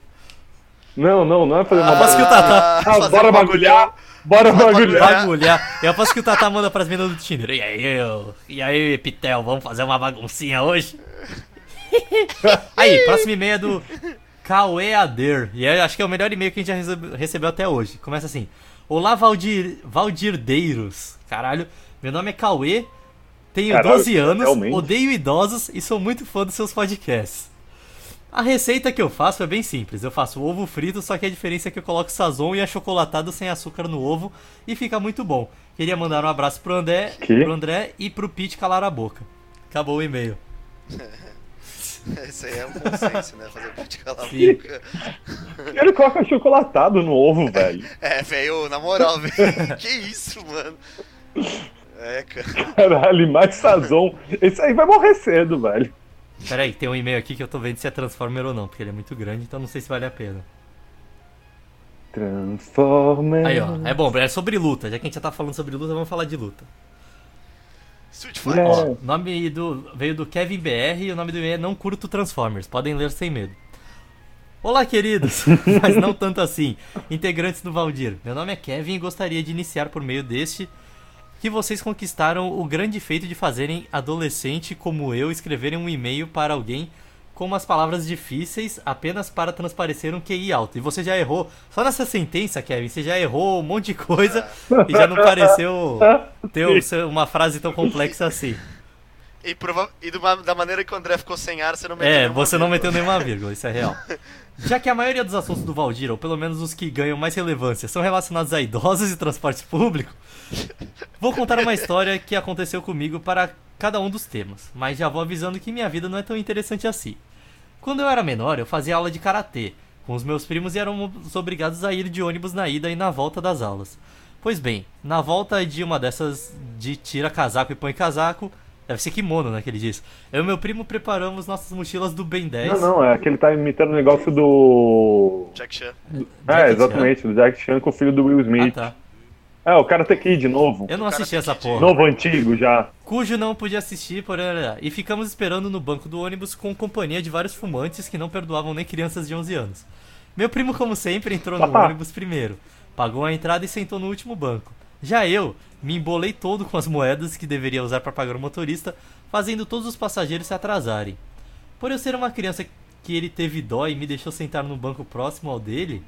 Não, 0.96 1.24
não, 1.26 1.46
não 1.46 1.60
é 1.60 1.66
fazer 1.66 1.82
uma 1.82 1.92
Aposto 1.94 2.16
que 2.18 2.22
o 2.22 2.26
baguncinha. 2.26 2.52
Tatá- 2.62 3.06
Ah, 3.06 3.10
bora 3.10 3.28
um 3.30 3.32
bagulhar! 3.32 3.94
Bora 4.24 4.52
bagulhar! 4.54 5.00
Bagulhar. 5.22 5.80
Eu 5.84 5.92
aposto 5.92 6.14
que 6.14 6.20
o 6.20 6.24
Tata 6.24 6.50
manda 6.50 6.70
pras 6.70 6.88
meninas 6.88 7.12
do 7.12 7.18
Tinder. 7.18 7.50
E 7.50 7.62
aí, 7.62 7.84
eu? 7.84 8.36
E 8.48 8.62
aí, 8.62 8.98
Pitel, 8.98 9.42
vamos 9.44 9.64
fazer 9.64 9.84
uma 9.84 9.98
baguncinha 9.98 10.62
hoje? 10.62 11.00
aí, 12.78 13.00
próximo 13.00 13.32
e-mail 13.32 13.54
é 13.54 13.58
do 13.58 13.84
Cauê 14.44 14.94
Ader. 14.94 15.50
E 15.54 15.68
acho 15.68 15.96
que 15.96 16.02
é 16.02 16.06
o 16.06 16.10
melhor 16.10 16.32
e-mail 16.32 16.52
que 16.52 16.60
a 16.60 16.64
gente 16.64 16.68
já 16.68 16.76
recebe- 16.76 17.16
recebeu 17.18 17.50
até 17.50 17.68
hoje. 17.68 17.98
Começa 17.98 18.26
assim. 18.26 18.48
Olá, 18.88 19.16
Valdir, 19.16 19.80
Valdirdeiros. 19.84 21.16
Caralho, 21.30 21.68
meu 22.02 22.12
nome 22.12 22.30
é 22.30 22.34
Cauê, 22.34 22.86
tenho 23.54 23.74
Caralho, 23.74 23.98
12 23.98 24.18
anos, 24.18 24.44
realmente? 24.44 24.74
odeio 24.74 25.12
idosos 25.12 25.70
e 25.74 25.82
sou 25.82 26.00
muito 26.00 26.26
fã 26.26 26.46
dos 26.46 26.56
seus 26.56 26.74
podcasts. 26.74 27.51
A 28.32 28.42
receita 28.42 28.92
que 28.94 29.02
eu 29.02 29.10
faço 29.10 29.44
é 29.44 29.48
bem 29.48 29.62
simples. 29.62 30.04
Eu 30.04 30.12
faço 30.12 30.42
ovo 30.42 30.66
frito, 30.66 31.02
só 31.02 31.18
que 31.18 31.26
a 31.26 31.30
diferença 31.30 31.68
é 31.68 31.72
que 31.72 31.80
eu 31.80 31.84
coloco 31.84 32.10
sazon 32.10 32.56
e 32.56 32.62
achocolatado 32.62 33.32
sem 33.32 33.50
açúcar 33.50 33.88
no 33.90 34.02
ovo 34.02 34.32
e 34.66 34.74
fica 34.76 35.00
muito 35.02 35.24
bom. 35.24 35.50
Queria 35.76 35.98
mandar 35.98 36.24
um 36.24 36.30
abraço 36.30 36.62
pro 36.62 36.76
André, 36.76 37.12
Que? 37.20 37.44
pro 37.44 37.52
André 37.52 37.92
e 38.00 38.10
pro 38.10 38.30
Pete 38.30 38.58
calar 38.58 38.84
a 38.84 38.90
boca. 38.90 39.22
Acabou 39.70 39.98
o 39.98 40.02
e-mail. 40.02 40.38
Esse 42.28 42.48
aí 42.48 42.58
é 42.60 42.66
um 42.66 42.72
consenso, 42.72 43.36
né? 43.36 43.48
Fazer 43.54 43.68
o 43.68 43.72
peixe 43.74 43.98
calar 44.00 44.26
a 44.26 44.28
boca. 44.28 44.82
Ele 45.80 45.94
coloca 45.94 46.26
chocolatado 46.26 47.04
no 47.04 47.12
ovo, 47.14 47.52
velho. 47.52 47.86
É, 48.02 48.24
velho, 48.24 48.68
na 48.70 48.80
moral, 48.80 49.20
velho. 49.20 49.78
Que 49.78 49.88
isso, 49.90 50.44
mano? 50.46 50.78
É, 52.00 52.24
cara. 52.24 52.74
Caralho, 52.74 53.32
mais 53.32 53.56
sazon. 53.56 54.16
Esse 54.42 54.62
aí 54.62 54.74
vai 54.74 54.86
morrer 54.88 55.14
cedo, 55.16 55.60
velho. 55.60 55.94
Pera 56.48 56.64
aí, 56.64 56.74
tem 56.74 56.90
um 56.90 56.96
e-mail 56.96 57.18
aqui 57.18 57.36
que 57.36 57.44
eu 57.44 57.48
tô 57.48 57.60
vendo 57.60 57.78
se 57.78 57.88
é 57.88 57.92
Transformer 57.92 58.46
ou 58.46 58.54
não, 58.54 58.68
porque 58.68 58.84
ele 58.84 58.90
é 58.90 58.94
muito 58.94 59.16
grande, 59.16 59.44
então 59.44 59.60
não 59.60 59.68
sei 59.68 59.82
se 59.82 59.90
vale 59.90 60.06
a 60.06 60.12
pena. 60.12 60.44
Transformer. 62.12 63.46
Aí, 63.46 63.60
ó, 63.60 63.78
é 63.86 63.94
bom, 63.94 64.12
é 64.18 64.28
sobre 64.28 64.58
luta. 64.58 64.90
Já 64.90 65.00
que 65.00 65.06
a 65.06 65.08
gente 65.08 65.16
já 65.16 65.22
tá 65.22 65.32
falando 65.32 65.54
sobre 65.54 65.76
luta, 65.76 65.94
vamos 65.94 66.10
falar 66.10 66.26
de 66.26 66.36
luta. 66.36 66.66
Street. 68.12 68.40
Fighter. 68.40 68.66
Ó, 68.66 68.96
nome 69.02 69.50
do 69.50 69.90
veio 69.96 70.14
do 70.14 70.26
Kevin 70.26 70.60
BR 70.60 71.02
e 71.02 71.12
o 71.12 71.16
nome 71.16 71.32
do 71.32 71.38
e-mail 71.38 71.54
é 71.54 71.58
Não 71.58 71.74
Curto 71.74 72.08
Transformers. 72.08 72.68
Podem 72.68 72.94
ler 72.94 73.12
sem 73.12 73.30
medo. 73.30 73.56
Olá, 74.62 74.86
queridos, 74.86 75.46
mas 75.82 75.96
não 75.96 76.14
tanto 76.14 76.42
assim. 76.42 76.76
Integrantes 77.10 77.62
do 77.62 77.72
Valdir. 77.72 78.18
Meu 78.24 78.36
nome 78.36 78.52
é 78.52 78.56
Kevin 78.56 78.94
e 78.94 79.00
gostaria 79.00 79.42
de 79.42 79.50
iniciar 79.50 79.90
por 79.90 80.04
meio 80.04 80.22
deste 80.22 80.70
que 81.42 81.50
vocês 81.50 81.82
conquistaram 81.82 82.58
o 82.58 82.64
grande 82.64 83.00
feito 83.00 83.28
de 83.28 83.34
fazerem 83.36 83.88
adolescente 83.92 84.76
como 84.76 85.14
eu 85.14 85.32
escreverem 85.32 85.78
um 85.78 85.90
e-mail 85.90 86.28
para 86.28 86.54
alguém 86.54 86.90
com 87.34 87.46
umas 87.46 87.66
palavras 87.66 88.06
difíceis 88.06 88.80
apenas 88.86 89.28
para 89.28 89.52
transparecer 89.52 90.14
um 90.14 90.22
QI 90.22 90.54
alto. 90.54 90.78
E 90.78 90.82
você 90.82 91.04
já 91.04 91.18
errou, 91.18 91.50
só 91.72 91.84
nessa 91.84 92.06
sentença, 92.06 92.62
Kevin, 92.62 92.88
você 92.88 93.02
já 93.02 93.18
errou 93.20 93.60
um 93.60 93.64
monte 93.64 93.86
de 93.88 93.94
coisa 93.96 94.48
e 94.88 94.92
já 94.92 95.08
não 95.08 95.16
pareceu 95.16 95.98
ter 96.54 96.68
um- 96.68 97.10
uma 97.10 97.26
frase 97.26 97.60
tão 97.60 97.74
complexa 97.74 98.28
assim. 98.28 98.56
E, 99.44 99.56
prova- 99.56 99.90
e 100.02 100.12
da 100.46 100.54
maneira 100.54 100.84
que 100.84 100.94
o 100.94 100.98
André 100.98 101.18
ficou 101.18 101.36
sem 101.36 101.62
ar, 101.62 101.76
você 101.76 101.88
não 101.88 101.96
meteu 101.96 102.12
É, 102.12 102.20
nenhuma 102.22 102.34
você 102.36 102.58
não 102.58 102.70
vírgula. 102.70 102.90
meteu 102.90 102.92
nenhuma 102.92 103.20
vírgula, 103.24 103.54
isso 103.54 103.66
é 103.68 103.72
real. 103.72 103.96
Já 104.60 104.80
que 104.80 104.88
a 104.90 104.94
maioria 104.96 105.24
dos 105.24 105.34
assuntos 105.34 105.64
do 105.64 105.74
Valdir, 105.74 106.12
ou 106.12 106.18
pelo 106.18 106.38
menos 106.38 106.62
os 106.62 106.74
que 106.74 106.90
ganham 106.92 107.18
mais 107.18 107.34
relevância, 107.34 107.88
são 107.88 108.02
relacionados 108.02 108.54
a 108.54 108.62
idosos 108.62 109.10
e 109.12 109.16
transporte 109.18 109.64
público, 109.64 110.14
vou 111.20 111.34
contar 111.34 111.60
uma 111.60 111.74
história 111.74 112.20
que 112.20 112.36
aconteceu 112.36 112.82
comigo 112.82 113.20
para 113.20 113.52
cada 113.80 114.00
um 114.00 114.10
dos 114.10 114.26
temas, 114.26 114.70
mas 114.76 114.98
já 115.00 115.10
vou 115.10 115.22
avisando 115.22 115.60
que 115.60 115.72
minha 115.72 115.90
vida 115.90 116.08
não 116.08 116.18
é 116.20 116.24
tão 116.24 116.38
interessante 116.38 116.88
assim. 116.88 117.16
Quando 117.80 118.02
eu 118.02 118.10
era 118.10 118.22
menor, 118.22 118.60
eu 118.60 118.66
fazia 118.66 118.96
aula 118.96 119.10
de 119.10 119.18
karatê 119.18 119.74
com 120.06 120.14
os 120.14 120.24
meus 120.24 120.46
primos 120.46 120.76
e 120.76 120.80
éramos 120.80 121.36
obrigados 121.36 121.84
a 121.84 121.92
ir 121.92 122.08
de 122.10 122.22
ônibus 122.22 122.54
na 122.54 122.70
ida 122.70 122.92
e 122.92 122.96
na 122.96 123.10
volta 123.10 123.42
das 123.42 123.62
aulas. 123.64 123.98
Pois 124.40 124.60
bem, 124.60 124.86
na 125.04 125.22
volta 125.22 125.66
de 125.66 125.84
uma 125.84 126.00
dessas 126.00 126.54
de 126.78 126.96
tira 126.96 127.30
casaco 127.30 127.72
e 127.72 127.76
põe 127.76 127.94
casaco, 127.94 128.52
deve 128.92 129.02
ser 129.02 129.12
kimono, 129.12 129.50
né, 129.50 129.62
que 129.62 129.70
ele 129.70 129.80
diz. 129.80 130.04
Eu 130.32 130.44
e 130.44 130.46
meu 130.46 130.58
primo 130.58 130.86
preparamos 130.86 131.48
nossas 131.48 131.72
mochilas 131.76 132.14
do 132.14 132.24
Ben 132.24 132.48
10. 132.48 132.74
Não, 132.74 132.80
não, 132.98 133.04
é 133.04 133.18
que 133.18 133.28
ele 133.28 133.38
tá 133.38 133.54
imitando 133.54 133.90
o 133.92 133.96
negócio 133.96 134.32
do. 134.32 135.48
Jack 135.54 135.76
Chan. 135.76 135.94
É, 136.14 136.22
Jackie 136.48 136.72
exatamente, 136.72 137.28
do 137.28 137.34
Jack 137.34 137.62
Chan 137.62 137.80
com 137.80 137.90
o 137.90 137.94
filho 137.94 138.12
do 138.12 138.26
Will 138.26 138.40
Ah, 138.40 138.42
Smith. 138.42 138.74
tá. 138.74 138.94
É, 139.64 139.76
o 139.76 139.86
Karate 139.86 140.16
Kid 140.16 140.48
novo. 140.48 140.88
Eu 140.90 140.98
não 140.98 141.06
cara 141.06 141.18
assisti 141.18 141.36
essa 141.36 141.54
porra. 141.54 141.80
Novo 141.80 142.04
antigo 142.04 142.56
já. 142.58 142.90
Cujo 143.06 143.38
não 143.38 143.54
podia 143.54 143.78
assistir, 143.78 144.24
porém. 144.24 144.46
E 144.82 144.90
ficamos 144.90 145.28
esperando 145.28 145.70
no 145.70 145.80
banco 145.80 146.10
do 146.10 146.20
ônibus 146.20 146.56
com 146.56 146.74
companhia 146.74 147.22
de 147.22 147.30
vários 147.30 147.54
fumantes 147.54 148.10
que 148.10 148.18
não 148.18 148.28
perdoavam 148.28 148.74
nem 148.74 148.84
crianças 148.84 149.28
de 149.28 149.36
11 149.36 149.54
anos. 149.54 149.86
Meu 150.36 150.50
primo, 150.50 150.74
como 150.74 150.96
sempre, 150.96 151.36
entrou 151.36 151.60
no 151.60 151.78
ônibus 151.78 152.12
primeiro, 152.12 152.58
pagou 152.96 153.24
a 153.24 153.34
entrada 153.34 153.64
e 153.64 153.68
sentou 153.68 154.00
no 154.00 154.08
último 154.08 154.36
banco. 154.36 154.72
Já 155.04 155.28
eu 155.28 155.56
me 155.82 155.96
embolei 155.96 156.32
todo 156.32 156.66
com 156.66 156.78
as 156.78 156.88
moedas 156.88 157.36
que 157.36 157.48
deveria 157.48 157.84
usar 157.84 158.02
para 158.02 158.12
pagar 158.12 158.36
o 158.36 158.40
motorista, 158.40 158.96
fazendo 159.32 159.66
todos 159.66 159.88
os 159.88 159.96
passageiros 159.96 160.48
se 160.48 160.54
atrasarem. 160.54 161.18
Por 161.80 161.92
eu 161.92 161.98
ser 161.98 162.14
uma 162.14 162.30
criança 162.30 162.66
que 163.04 163.16
ele 163.16 163.30
teve 163.30 163.62
dó 163.62 163.88
e 163.88 163.96
me 163.96 164.06
deixou 164.06 164.32
sentar 164.32 164.64
no 164.64 164.78
banco 164.78 165.04
próximo 165.04 165.50
ao 165.50 165.60
dele. 165.60 166.04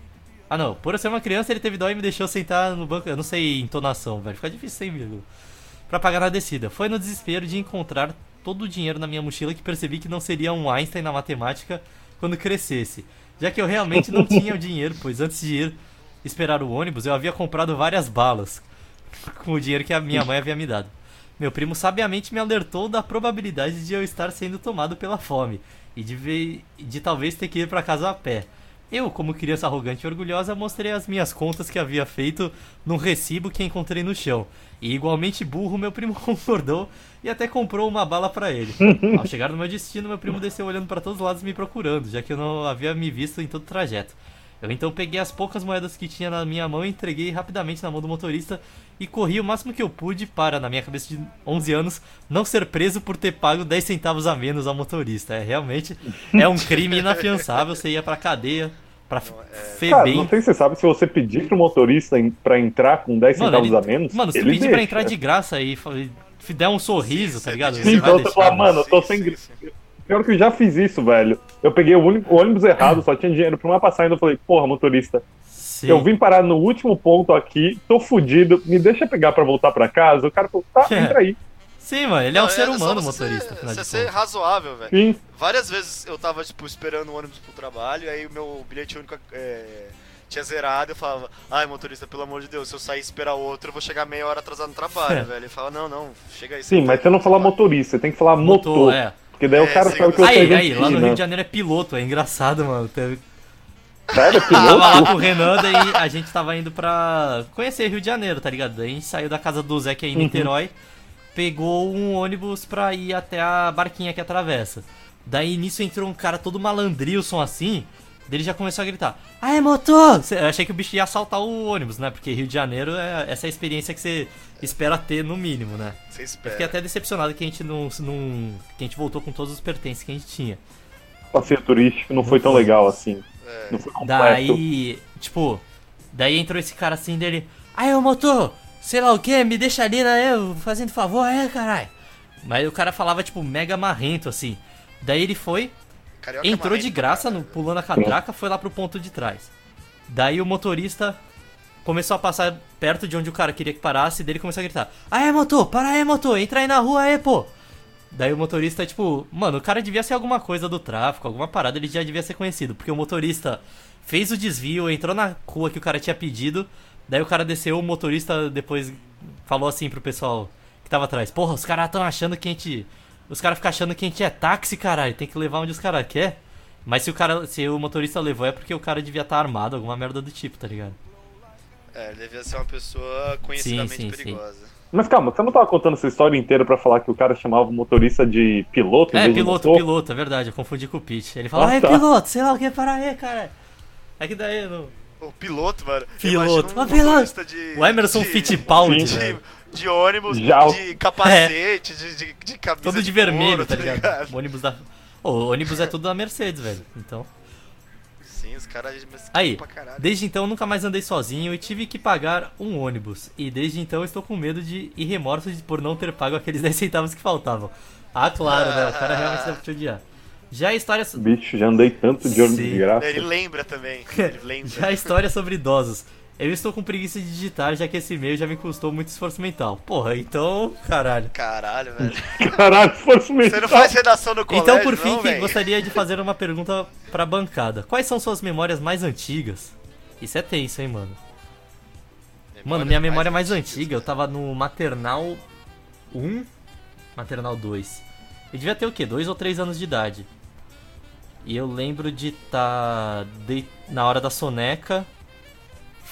Ah 0.50 0.58
não, 0.58 0.76
por 0.76 0.94
eu 0.94 1.00
ser 1.00 1.08
uma 1.08 1.22
criança 1.22 1.52
ele 1.52 1.60
teve 1.60 1.78
dó 1.78 1.90
e 1.90 1.96
me 1.96 2.02
deixou 2.02 2.28
sentar 2.28 2.76
no 2.76 2.86
banco. 2.86 3.10
Eu 3.10 3.16
não 3.16 3.24
sei 3.24 3.60
entonação, 3.60 4.22
velho. 4.22 4.36
Fica 4.36 4.50
difícil 4.50 4.78
sem 4.78 4.92
vírgula. 4.92 5.22
Pra 5.90 6.00
pagar 6.00 6.20
na 6.20 6.30
descida. 6.30 6.70
Foi 6.70 6.88
no 6.88 7.00
desespero 7.00 7.48
de 7.48 7.58
encontrar 7.58 8.16
todo 8.44 8.64
o 8.64 8.70
dinheiro 8.70 9.00
na 9.00 9.08
minha 9.08 9.22
mochila 9.22 9.54
que 9.54 9.62
percebi 9.62 9.98
que 9.98 10.08
não 10.08 10.20
seria 10.20 10.54
um 10.54 10.70
Einstein 10.70 11.02
na 11.02 11.12
matemática 11.12 11.82
quando 12.20 12.38
crescesse. 12.38 13.04
Já 13.42 13.50
que 13.50 13.60
eu 13.60 13.66
realmente 13.66 14.12
não 14.12 14.26
tinha 14.26 14.54
o 14.54 14.58
dinheiro, 14.60 14.96
pois 15.02 15.20
antes 15.20 15.42
de 15.42 15.56
ir 15.56 15.76
esperar 16.24 16.62
o 16.62 16.70
ônibus 16.70 17.06
eu 17.06 17.14
havia 17.14 17.32
comprado 17.32 17.76
várias 17.76 18.08
balas 18.08 18.62
com 19.44 19.54
o 19.54 19.60
dinheiro 19.60 19.84
que 19.84 19.94
a 19.94 20.02
minha 20.02 20.24
mãe 20.24 20.38
havia 20.38 20.56
me 20.56 20.66
dado. 20.66 20.88
Meu 21.40 21.52
primo 21.52 21.74
sabiamente 21.76 22.34
me 22.34 22.40
alertou 22.40 22.88
da 22.88 23.02
probabilidade 23.02 23.86
de 23.86 23.94
eu 23.94 24.04
estar 24.04 24.32
sendo 24.32 24.60
tomado 24.60 24.96
pela 24.96 25.18
fome 25.18 25.60
e 25.96 26.04
de, 26.04 26.64
de 26.78 27.00
talvez 27.00 27.36
ter 27.36 27.48
que 27.48 27.60
ir 27.60 27.68
para 27.68 27.84
casa 27.84 28.10
a 28.10 28.14
pé. 28.14 28.46
Eu, 28.92 29.10
como 29.10 29.34
criança 29.34 29.66
arrogante 29.66 30.06
e 30.06 30.08
orgulhosa, 30.08 30.54
mostrei 30.54 30.92
as 30.92 31.08
minhas 31.08 31.34
contas 31.34 31.68
que 31.68 31.80
havia 31.80 32.06
feito 32.06 32.52
num 32.86 32.96
recibo 32.96 33.50
que 33.50 33.64
encontrei 33.64 34.04
no 34.04 34.14
chão. 34.14 34.46
E 34.80 34.94
igualmente 34.94 35.44
burro, 35.44 35.80
meu 35.80 35.92
primo 35.92 36.14
concordou 36.22 36.88
e 37.24 37.30
até 37.30 37.48
comprou 37.48 37.88
uma 37.88 38.06
bala 38.06 38.30
para 38.30 38.52
ele. 38.52 38.72
Ao 39.18 39.26
chegar 39.26 39.50
no 39.50 39.58
meu 39.58 39.68
destino, 39.68 40.10
meu 40.10 40.20
primo 40.20 40.40
desceu 40.40 40.68
olhando 40.68 40.86
para 40.86 41.02
todos 41.02 41.20
os 41.20 41.26
lados 41.26 41.42
me 41.42 41.54
procurando, 41.54 42.08
já 42.08 42.22
que 42.22 42.34
eu 42.34 42.38
não 42.38 42.66
havia 42.66 42.94
me 42.94 43.10
visto 43.10 43.42
em 43.42 43.48
todo 43.48 43.64
o 43.64 43.66
trajeto. 43.66 44.14
Eu 44.64 44.72
então 44.72 44.90
peguei 44.90 45.20
as 45.20 45.30
poucas 45.30 45.62
moedas 45.62 45.98
que 45.98 46.08
tinha 46.08 46.30
na 46.30 46.46
minha 46.46 46.66
mão 46.70 46.86
e 46.86 46.90
entreguei 46.90 47.30
rapidamente 47.32 47.84
na 47.84 47.92
mão 47.92 48.00
do 48.00 48.08
motorista 48.08 48.62
e 48.98 49.06
corri 49.06 49.38
o 49.38 49.44
máximo 49.44 49.74
que 49.74 49.84
eu 49.84 49.90
pude 49.90 50.26
para, 50.26 50.58
na 50.58 50.70
minha 50.70 50.82
cabeça 50.82 51.10
de 51.14 51.20
11 51.46 51.74
anos, 51.74 52.02
não 52.30 52.46
ser 52.46 52.66
preso 52.68 53.02
por 53.02 53.18
ter 53.18 53.34
pago 53.34 53.66
10 53.66 53.84
centavos 53.84 54.26
a 54.26 54.34
menos 54.38 54.66
ao 54.66 54.74
motorista. 54.74 55.34
É 55.34 55.44
realmente 55.44 55.98
é 56.34 56.48
um 56.48 56.56
crime 56.58 56.98
inafiançável, 57.00 57.76
você 57.76 57.90
ia 57.90 58.02
pra 58.02 58.16
cadeia, 58.16 58.72
pra 59.10 59.20
é- 59.20 59.22
Cara, 59.22 60.04
Febem. 60.06 60.16
não 60.16 60.30
sei 60.30 60.40
se 60.40 60.46
você 60.46 60.54
sabe, 60.54 60.76
se 60.78 60.84
você 60.84 61.06
pedir 61.06 61.46
pro 61.50 61.58
motorista 61.58 62.16
pra 62.42 62.58
entrar 62.58 63.04
com 63.04 63.20
10 63.20 63.38
Mano, 63.40 63.52
centavos 63.52 63.68
ele- 63.68 63.78
a 63.78 63.82
menos. 64.00 64.14
Mano, 64.14 64.32
se 64.32 64.38
ele 64.38 64.52
pedir 64.52 64.60
pra 64.70 64.70
deixa. 64.78 64.84
entrar 64.84 65.04
de 65.04 65.16
graça 65.18 65.60
e 65.60 65.78
der 66.56 66.70
um 66.70 66.80
sorriso, 66.80 67.40
Sim, 67.40 67.46
tá 67.46 67.52
ligado? 67.52 67.76
Sim, 67.76 67.96
então 67.96 68.14
você 68.18 68.24
deixar, 68.24 68.32
fala, 68.44 68.56
mano. 68.56 68.80
eu 68.80 68.86
tô 68.86 69.02
sem 69.02 69.22
sim, 69.22 69.36
sim. 69.36 69.68
Pior 70.08 70.24
que 70.24 70.32
eu 70.32 70.38
já 70.38 70.52
fiz 70.52 70.76
isso, 70.76 71.04
velho. 71.04 71.40
Eu 71.62 71.72
peguei 71.72 71.96
o, 71.96 72.06
ônibus 72.30 72.64
errado, 72.64 73.02
só 73.02 73.16
tinha 73.16 73.32
dinheiro 73.32 73.58
pra 73.58 73.70
uma 73.70 73.80
passagem. 73.80 74.12
Eu 74.12 74.18
falei, 74.18 74.38
porra, 74.46 74.68
motorista, 74.68 75.24
Sim. 75.46 75.88
eu 75.88 76.02
vim 76.04 76.16
parar 76.16 76.44
no 76.44 76.58
último 76.58 76.96
ponto 76.98 77.34
aqui, 77.34 77.80
tô 77.88 78.00
fudido, 78.00 78.62
me 78.66 78.78
deixa 78.78 79.08
pegar 79.08 79.32
pra 79.32 79.44
voltar 79.44 79.72
pra 79.72 79.88
casa. 79.88 80.28
O 80.28 80.32
cara 80.32 80.50
falou, 80.50 80.66
tá, 80.74 80.88
É. 80.92 81.00
entra 81.00 81.20
aí. 81.20 81.38
Sim, 81.80 82.08
mano, 82.08 82.26
ele 82.26 82.38
é 82.38 82.42
um 82.42 82.46
Não, 82.46 82.50
ser 82.52 82.70
humano, 82.70 83.02
você 83.02 83.24
motorista, 83.24 83.56
Você 83.62 83.84
ser 83.84 84.08
razoável, 84.08 84.78
velho. 84.78 84.90
Sim. 84.90 85.16
Várias 85.38 85.70
vezes 85.70 86.06
eu 86.06 86.18
tava, 86.18 86.44
tipo, 86.44 86.66
esperando 86.66 87.10
o 87.10 87.16
ônibus 87.18 87.40
pro 87.40 87.52
trabalho, 87.54 88.10
aí 88.10 88.26
o 88.26 88.32
meu 88.32 88.66
bilhete 88.70 88.98
único 88.98 89.16
é, 89.34 89.88
tinha 90.30 90.44
zerado, 90.44 90.94
eu 90.94 90.96
falava, 90.96 91.30
ai 91.52 91.66
motorista, 91.66 92.08
pelo 92.08 92.24
amor 92.24 92.42
de 92.42 92.48
Deus, 92.48 92.70
se 92.70 92.76
eu 92.76 92.80
sair 92.80 93.00
e 93.00 93.02
esperar 93.02 93.34
outro, 93.34 93.68
eu 93.68 93.74
vou 93.74 93.82
chegar 93.82 94.06
meia 94.06 94.26
hora 94.26 94.40
atrasado 94.40 94.70
no 94.70 94.74
trabalho, 94.74 95.24
velho. 95.28 95.40
Ele 95.42 95.50
fala, 95.50 95.70
não, 95.72 95.90
não, 95.90 96.12
chega 96.32 96.56
aí. 96.56 96.64
Sim, 96.64 96.86
mas 96.86 97.02
você 97.02 97.10
não 97.10 97.20
fala 97.20 97.38
vai." 97.38 97.50
motorista, 97.50 97.92
você 97.92 98.00
tem 98.00 98.12
que 98.12 98.18
falar 98.18 98.38
motor. 98.38 98.94
é. 98.94 99.12
Porque 99.34 99.48
daí 99.48 99.60
É, 99.60 99.64
o 99.64 99.68
cara 99.74 99.92
sabe 99.92 100.14
que 100.14 100.22
você 100.22 100.24
Aí, 100.24 100.52
é 100.52 100.56
aí, 100.56 100.74
lá 100.74 100.90
no 100.90 101.00
Rio 101.00 101.08
né? 101.08 101.14
de 101.14 101.20
Janeiro 101.20 101.42
é 101.42 101.46
piloto, 101.46 101.96
é 101.96 102.02
engraçado, 102.02 102.64
mano. 102.66 102.88
Teve... 102.88 103.20
Sério, 104.14 104.42
Tava 104.50 104.74
lá 104.76 104.92
piloto? 104.94 105.12
com 105.12 105.14
o 105.14 105.18
Renan, 105.18 105.58
daí 105.62 105.76
a 105.96 106.08
gente 106.08 106.32
tava 106.32 106.56
indo 106.56 106.72
pra 106.72 107.46
conhecer 107.52 107.88
Rio 107.90 108.00
de 108.00 108.06
Janeiro, 108.06 108.40
tá 108.42 108.50
ligado? 108.50 108.76
Daí 108.76 108.92
a 108.92 108.94
gente 108.94 109.06
saiu 109.06 109.30
da 109.30 109.40
casa 109.40 109.64
do 109.64 109.80
Zé, 109.80 109.96
que 109.96 110.06
é 110.06 110.10
em 110.10 110.16
Niterói, 110.16 110.70
pegou 111.36 111.94
um 111.94 112.14
ônibus 112.14 112.66
pra 112.66 112.94
ir 112.94 113.14
até 113.14 113.42
a 113.42 113.72
barquinha 113.72 114.14
que 114.14 114.22
atravessa. 114.22 114.84
Daí 115.26 115.58
nisso 115.58 115.82
entrou 115.82 116.08
um 116.10 116.14
cara 116.14 116.38
todo 116.38 116.60
malandrilson 116.60 117.40
assim, 117.42 117.86
daí 118.28 118.38
ele 118.38 118.44
já 118.44 118.54
começou 118.54 118.82
a 118.82 118.86
gritar: 118.86 119.18
Aê, 119.42 119.62
motor! 119.62 120.22
Eu 120.32 120.48
achei 120.48 120.66
que 120.66 120.72
o 120.72 120.76
bicho 120.76 120.96
ia 120.96 121.04
assaltar 121.04 121.40
o 121.40 121.66
ônibus, 121.66 121.98
né? 121.98 122.10
Porque 122.12 122.34
Rio 122.34 122.46
de 122.46 122.54
Janeiro 122.54 122.96
é 122.96 123.26
essa 123.30 123.48
é 123.48 123.50
experiência 123.50 123.94
que 123.94 124.02
você 124.02 124.28
espera 124.66 124.98
ter 124.98 125.24
no 125.24 125.36
mínimo, 125.38 125.78
né? 125.78 125.94
Você 126.10 126.22
Eu 126.22 126.26
espera. 126.26 126.52
fiquei 126.52 126.66
até 126.66 126.82
decepcionado 126.82 127.34
que 127.34 127.44
a 127.44 127.48
gente 127.48 127.64
não, 127.64 127.90
não. 128.00 128.54
que 128.78 128.84
a 128.84 128.88
gente 128.88 128.98
voltou 128.98 129.22
com 129.22 129.32
todos 129.32 129.54
os 129.54 129.60
pertences 129.60 130.04
que 130.04 130.12
a 130.12 130.16
gente 130.16 130.28
tinha. 130.28 130.58
Passeio 131.32 131.62
turístico 131.62 132.14
não 132.14 132.24
foi 132.24 132.40
tão 132.40 132.54
legal 132.54 132.88
assim. 132.88 133.24
É. 133.46 133.68
Não 133.72 133.80
foi 133.80 133.92
completo. 133.92 134.22
Daí, 134.22 135.00
tipo, 135.20 135.60
daí 136.12 136.38
entrou 136.38 136.60
esse 136.60 136.74
cara 136.74 136.96
assim 136.96 137.18
dele. 137.18 137.48
Aí, 137.76 137.94
ô 137.94 138.02
motor, 138.02 138.54
sei 138.82 139.02
lá 139.02 139.12
o 139.14 139.20
que, 139.20 139.44
me 139.44 139.58
deixa 139.58 139.84
ali, 139.84 140.04
né? 140.04 140.34
Eu 140.34 140.56
fazendo 140.56 140.92
favor, 140.92 141.26
é, 141.26 141.48
caralho. 141.48 141.90
Mas 142.44 142.68
o 142.68 142.72
cara 142.72 142.92
falava, 142.92 143.24
tipo, 143.24 143.42
mega 143.44 143.76
marrento, 143.78 144.30
assim. 144.30 144.58
Daí 145.02 145.24
ele 145.24 145.36
foi, 145.36 145.72
Carioca 146.22 146.48
entrou 146.48 146.72
marrento 146.72 146.84
de 146.84 146.90
graça, 146.92 147.24
caralho, 147.24 147.40
no, 147.40 147.42
velho. 147.42 147.54
pulando 147.54 147.78
a 147.80 147.84
catraca, 147.84 148.34
foi 148.34 148.50
lá 148.50 148.58
pro 148.58 148.70
ponto 148.70 149.00
de 149.00 149.10
trás. 149.10 149.50
Daí 150.10 150.40
o 150.42 150.46
motorista 150.46 151.18
começou 151.84 152.16
a 152.16 152.20
passar 152.20 152.60
perto 152.80 153.08
de 153.08 153.18
onde 153.18 153.30
o 153.30 153.34
cara 153.34 153.54
queria 153.54 153.74
que 153.74 153.80
parasse, 153.80 154.22
e 154.22 154.26
dele 154.26 154.40
começou 154.40 154.62
a 154.62 154.64
gritar: 154.64 154.92
Aê, 155.10 155.32
motor, 155.32 155.68
para 155.68 155.90
aí, 155.90 156.04
motor, 156.04 156.38
entra 156.38 156.60
aí 156.60 156.68
na 156.68 156.80
rua 156.80 157.02
aí, 157.02 157.18
pô. 157.18 157.46
Daí 158.12 158.32
o 158.32 158.38
motorista, 158.38 158.86
tipo, 158.86 159.28
mano, 159.32 159.58
o 159.58 159.62
cara 159.62 159.82
devia 159.82 160.04
ser 160.04 160.14
alguma 160.14 160.40
coisa 160.40 160.70
do 160.70 160.78
tráfico, 160.78 161.28
alguma 161.28 161.48
parada, 161.48 161.78
ele 161.78 161.88
já 161.88 162.04
devia 162.04 162.22
ser 162.22 162.36
conhecido, 162.36 162.76
porque 162.76 162.92
o 162.92 162.96
motorista 162.96 163.60
fez 164.06 164.30
o 164.32 164.38
desvio, 164.38 164.90
entrou 164.90 165.16
na 165.16 165.36
rua 165.48 165.70
que 165.70 165.80
o 165.80 165.82
cara 165.82 166.00
tinha 166.00 166.14
pedido, 166.14 166.68
daí 167.10 167.22
o 167.22 167.26
cara 167.26 167.44
desceu, 167.44 167.80
o 167.80 167.82
motorista 167.82 168.50
depois 168.50 168.94
falou 169.46 169.68
assim 169.68 169.90
pro 169.90 170.02
pessoal 170.02 170.50
que 170.84 170.90
tava 170.90 171.06
atrás: 171.06 171.32
Porra, 171.32 171.54
os 171.54 171.66
caras 171.66 171.90
tão 171.90 172.04
achando 172.04 172.38
que 172.38 172.48
a 172.48 172.52
gente. 172.52 172.86
os 173.30 173.42
caras 173.42 173.58
ficam 173.58 173.70
achando 173.70 173.96
que 173.96 174.06
a 174.06 174.10
gente 174.10 174.24
é 174.24 174.30
táxi, 174.30 174.78
caralho. 174.78 175.14
Tem 175.14 175.28
que 175.28 175.38
levar 175.38 175.60
onde 175.60 175.72
os 175.72 175.80
caras 175.80 176.06
quer. 176.08 176.42
Mas 176.86 177.04
se 177.04 177.10
o 177.10 177.14
cara. 177.14 177.48
Se 177.48 177.68
o 177.68 177.80
motorista 177.80 178.20
levou 178.20 178.46
é 178.46 178.52
porque 178.52 178.74
o 178.74 178.80
cara 178.80 179.02
devia 179.02 179.22
estar 179.22 179.40
armado, 179.40 179.76
alguma 179.76 179.96
merda 179.96 180.22
do 180.22 180.32
tipo, 180.32 180.58
tá 180.58 180.68
ligado? 180.68 180.94
É, 181.96 182.08
ele 182.12 182.22
devia 182.22 182.44
ser 182.44 182.56
uma 182.56 182.66
pessoa 182.66 183.38
conhecidamente 183.42 183.96
Sim, 183.96 184.02
sim, 184.04 184.12
sim. 184.12 184.18
perigosa. 184.24 184.74
Mas 184.92 185.08
calma, 185.08 185.32
você 185.32 185.42
não 185.42 185.52
tava 185.52 185.66
contando 185.66 185.94
essa 185.94 186.08
história 186.08 186.38
inteira 186.38 186.64
pra 186.64 186.78
falar 186.78 187.00
que 187.00 187.10
o 187.10 187.16
cara 187.16 187.34
chamava 187.34 187.64
o 187.70 187.74
motorista 187.74 188.26
de 188.26 188.64
piloto? 188.72 189.18
É, 189.18 189.28
piloto, 189.28 189.68
motor? 189.68 189.78
piloto, 189.78 190.12
é 190.12 190.16
verdade, 190.16 190.50
eu 190.50 190.54
confundi 190.54 190.88
com 190.88 190.98
o 190.98 191.02
Pete. 191.02 191.38
Ele 191.40 191.50
fala, 191.50 191.68
Ah, 191.70 191.76
é 191.76 191.82
tá. 191.82 191.88
piloto, 191.90 192.30
sei 192.30 192.44
lá 192.44 192.54
o 192.54 192.60
que, 192.60 192.70
para 192.70 192.94
aí, 192.94 193.16
cara. 193.16 193.52
É 194.20 194.28
que 194.28 194.36
daí 194.36 194.68
no... 194.68 194.88
O 195.20 195.32
piloto, 195.32 195.86
mano. 195.86 196.06
Piloto. 196.20 196.78
Um 196.78 196.82
Ah, 196.82 196.86
piloto. 196.86 197.46
de, 197.46 197.74
O 197.78 197.86
Emerson 197.86 198.20
de, 198.20 198.26
Fittipaldi, 198.26 199.08
Sim. 199.08 199.18
de, 199.72 199.80
de 199.80 199.88
ônibus, 199.88 200.38
Já 200.38 200.68
de 200.68 200.96
capacete, 200.96 201.96
de, 201.96 202.16
de, 202.16 202.34
de 202.46 202.58
camisa 202.60 202.84
Todo 202.84 203.02
de 203.02 203.12
couro, 203.12 203.26
vermelho, 203.26 203.66
tá 203.66 203.76
ligado? 203.76 204.32
O 204.32 204.38
ônibus 204.38 204.62
da... 204.62 204.76
Ô, 205.24 205.32
o 205.32 205.52
ônibus 205.54 205.80
é 205.80 205.88
tudo 205.88 206.04
da 206.04 206.14
Mercedes, 206.14 206.62
velho. 206.62 206.86
Então... 206.98 207.26
Sim, 208.44 208.56
os 208.56 208.66
caras 208.66 208.94
mesquinhos 208.94 209.32
Aí, 209.34 209.56
pra 209.56 209.66
caralho. 209.68 210.02
desde 210.02 210.26
então 210.26 210.46
nunca 210.46 210.66
mais 210.66 210.84
andei 210.84 211.02
sozinho 211.02 211.54
e 211.54 211.58
tive 211.58 211.86
que 211.86 211.98
pagar 211.98 212.54
um 212.60 212.78
ônibus. 212.78 213.32
E 213.38 213.50
desde 213.50 213.80
então 213.80 214.04
estou 214.04 214.22
com 214.22 214.36
medo 214.36 214.62
de 214.62 214.92
e 214.98 215.06
remorso 215.06 215.50
de, 215.52 215.64
por 215.64 215.82
não 215.82 215.96
ter 215.96 216.12
pago 216.12 216.36
aqueles 216.36 216.62
10 216.62 216.76
centavos 216.76 217.14
que 217.14 217.22
faltavam. 217.22 217.72
Ah, 218.14 218.30
claro, 218.30 218.70
né? 218.70 218.90
O 218.90 218.94
cara 218.94 219.16
realmente 219.16 219.46
deve 219.46 219.62
te 219.62 219.72
odiar. 219.72 220.02
Já 220.52 220.70
a 220.70 220.76
história... 220.76 221.04
Bicho, 221.16 221.58
já 221.58 221.68
andei 221.68 221.90
tanto 221.90 222.30
de 222.30 222.40
ônibus 222.40 222.58
Sim. 222.64 222.72
de 222.74 222.78
graça. 222.78 223.08
Ele 223.08 223.22
lembra 223.22 223.64
também. 223.64 224.06
Ele 224.16 224.40
lembra. 224.44 224.70
Já 224.70 224.88
a 224.88 224.92
história 224.92 225.30
sobre 225.30 225.56
idosos. 225.56 226.06
Eu 226.38 226.52
estou 226.52 226.74
com 226.74 226.82
preguiça 226.82 227.20
de 227.20 227.30
digitar, 227.30 227.76
já 227.76 227.88
que 227.88 227.98
esse 227.98 228.16
e-mail 228.16 228.36
já 228.36 228.48
me 228.48 228.58
custou 228.58 228.92
muito 228.92 229.08
esforço 229.08 229.40
mental. 229.40 229.78
Porra, 229.86 230.16
então, 230.18 230.74
caralho. 230.88 231.30
Caralho, 231.32 231.94
velho. 231.94 232.14
Caralho, 232.58 232.92
Você 232.96 233.32
mental. 233.34 233.62
não 233.62 233.68
faz 233.70 233.94
redação 233.94 234.34
no 234.34 234.44
colégio, 234.44 234.64
Então, 234.64 234.84
por 234.84 234.98
fim, 234.98 235.22
não, 235.22 235.40
gostaria 235.40 235.82
de 235.82 235.90
fazer 235.92 236.20
uma 236.20 236.34
pergunta 236.34 236.88
pra 237.12 237.26
bancada. 237.26 237.84
Quais 237.84 238.08
são 238.08 238.20
suas 238.20 238.42
memórias 238.42 238.80
mais 238.80 239.04
antigas? 239.04 239.74
Isso 240.22 240.38
é 240.38 240.42
tenso, 240.42 240.82
hein, 240.82 240.88
mano? 240.88 241.16
Mano, 242.66 242.86
minha 242.86 243.00
memória 243.00 243.30
mais 243.30 243.52
antigas, 243.52 243.78
antiga, 243.78 243.96
eu 243.96 244.02
tava 244.02 244.26
no 244.26 244.56
maternal 244.56 245.38
1, 246.16 246.46
maternal 247.16 247.56
2. 247.56 248.02
Eu 248.54 248.60
devia 248.60 248.74
ter 248.76 248.86
o 248.86 248.92
quê? 248.92 249.06
2 249.06 249.28
ou 249.28 249.36
3 249.36 249.60
anos 249.60 249.78
de 249.78 249.84
idade. 249.84 250.26
E 251.46 251.56
eu 251.56 251.68
lembro 251.68 252.12
de 252.12 252.30
estar 252.30 253.28
na 253.90 254.06
hora 254.08 254.22
da 254.22 254.30
soneca 254.30 255.06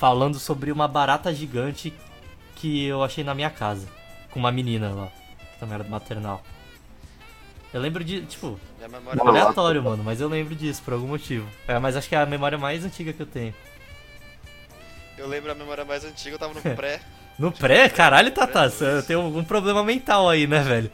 falando 0.01 0.39
sobre 0.39 0.71
uma 0.71 0.87
barata 0.87 1.31
gigante 1.31 1.93
que 2.55 2.85
eu 2.87 3.03
achei 3.03 3.23
na 3.23 3.35
minha 3.35 3.51
casa. 3.51 3.87
Com 4.31 4.39
uma 4.39 4.51
menina 4.51 4.89
lá, 4.89 5.07
que 5.53 5.59
também 5.59 5.75
era 5.75 5.83
do 5.83 5.91
maternal. 5.91 6.41
Eu 7.71 7.79
lembro 7.79 8.03
de, 8.03 8.21
tipo, 8.25 8.59
Nossa. 9.15 9.29
aleatório, 9.29 9.83
mano, 9.83 10.03
mas 10.03 10.19
eu 10.19 10.27
lembro 10.27 10.55
disso 10.55 10.81
por 10.83 10.93
algum 10.93 11.07
motivo. 11.07 11.47
É, 11.67 11.77
mas 11.77 11.95
acho 11.95 12.09
que 12.09 12.15
é 12.15 12.17
a 12.19 12.25
memória 12.25 12.57
mais 12.57 12.83
antiga 12.83 13.13
que 13.13 13.21
eu 13.21 13.27
tenho. 13.27 13.53
Eu 15.19 15.27
lembro 15.27 15.51
a 15.51 15.55
memória 15.55 15.85
mais 15.85 16.03
antiga, 16.03 16.33
eu 16.35 16.39
tava 16.39 16.53
no 16.55 16.61
pré. 16.75 16.99
No 17.37 17.51
pré? 17.51 17.87
Caralho, 17.87 18.31
Tata, 18.31 18.69
você 18.71 19.03
tem 19.03 19.15
algum 19.15 19.43
problema 19.43 19.83
mental 19.83 20.27
aí, 20.27 20.47
né, 20.47 20.63
velho? 20.63 20.89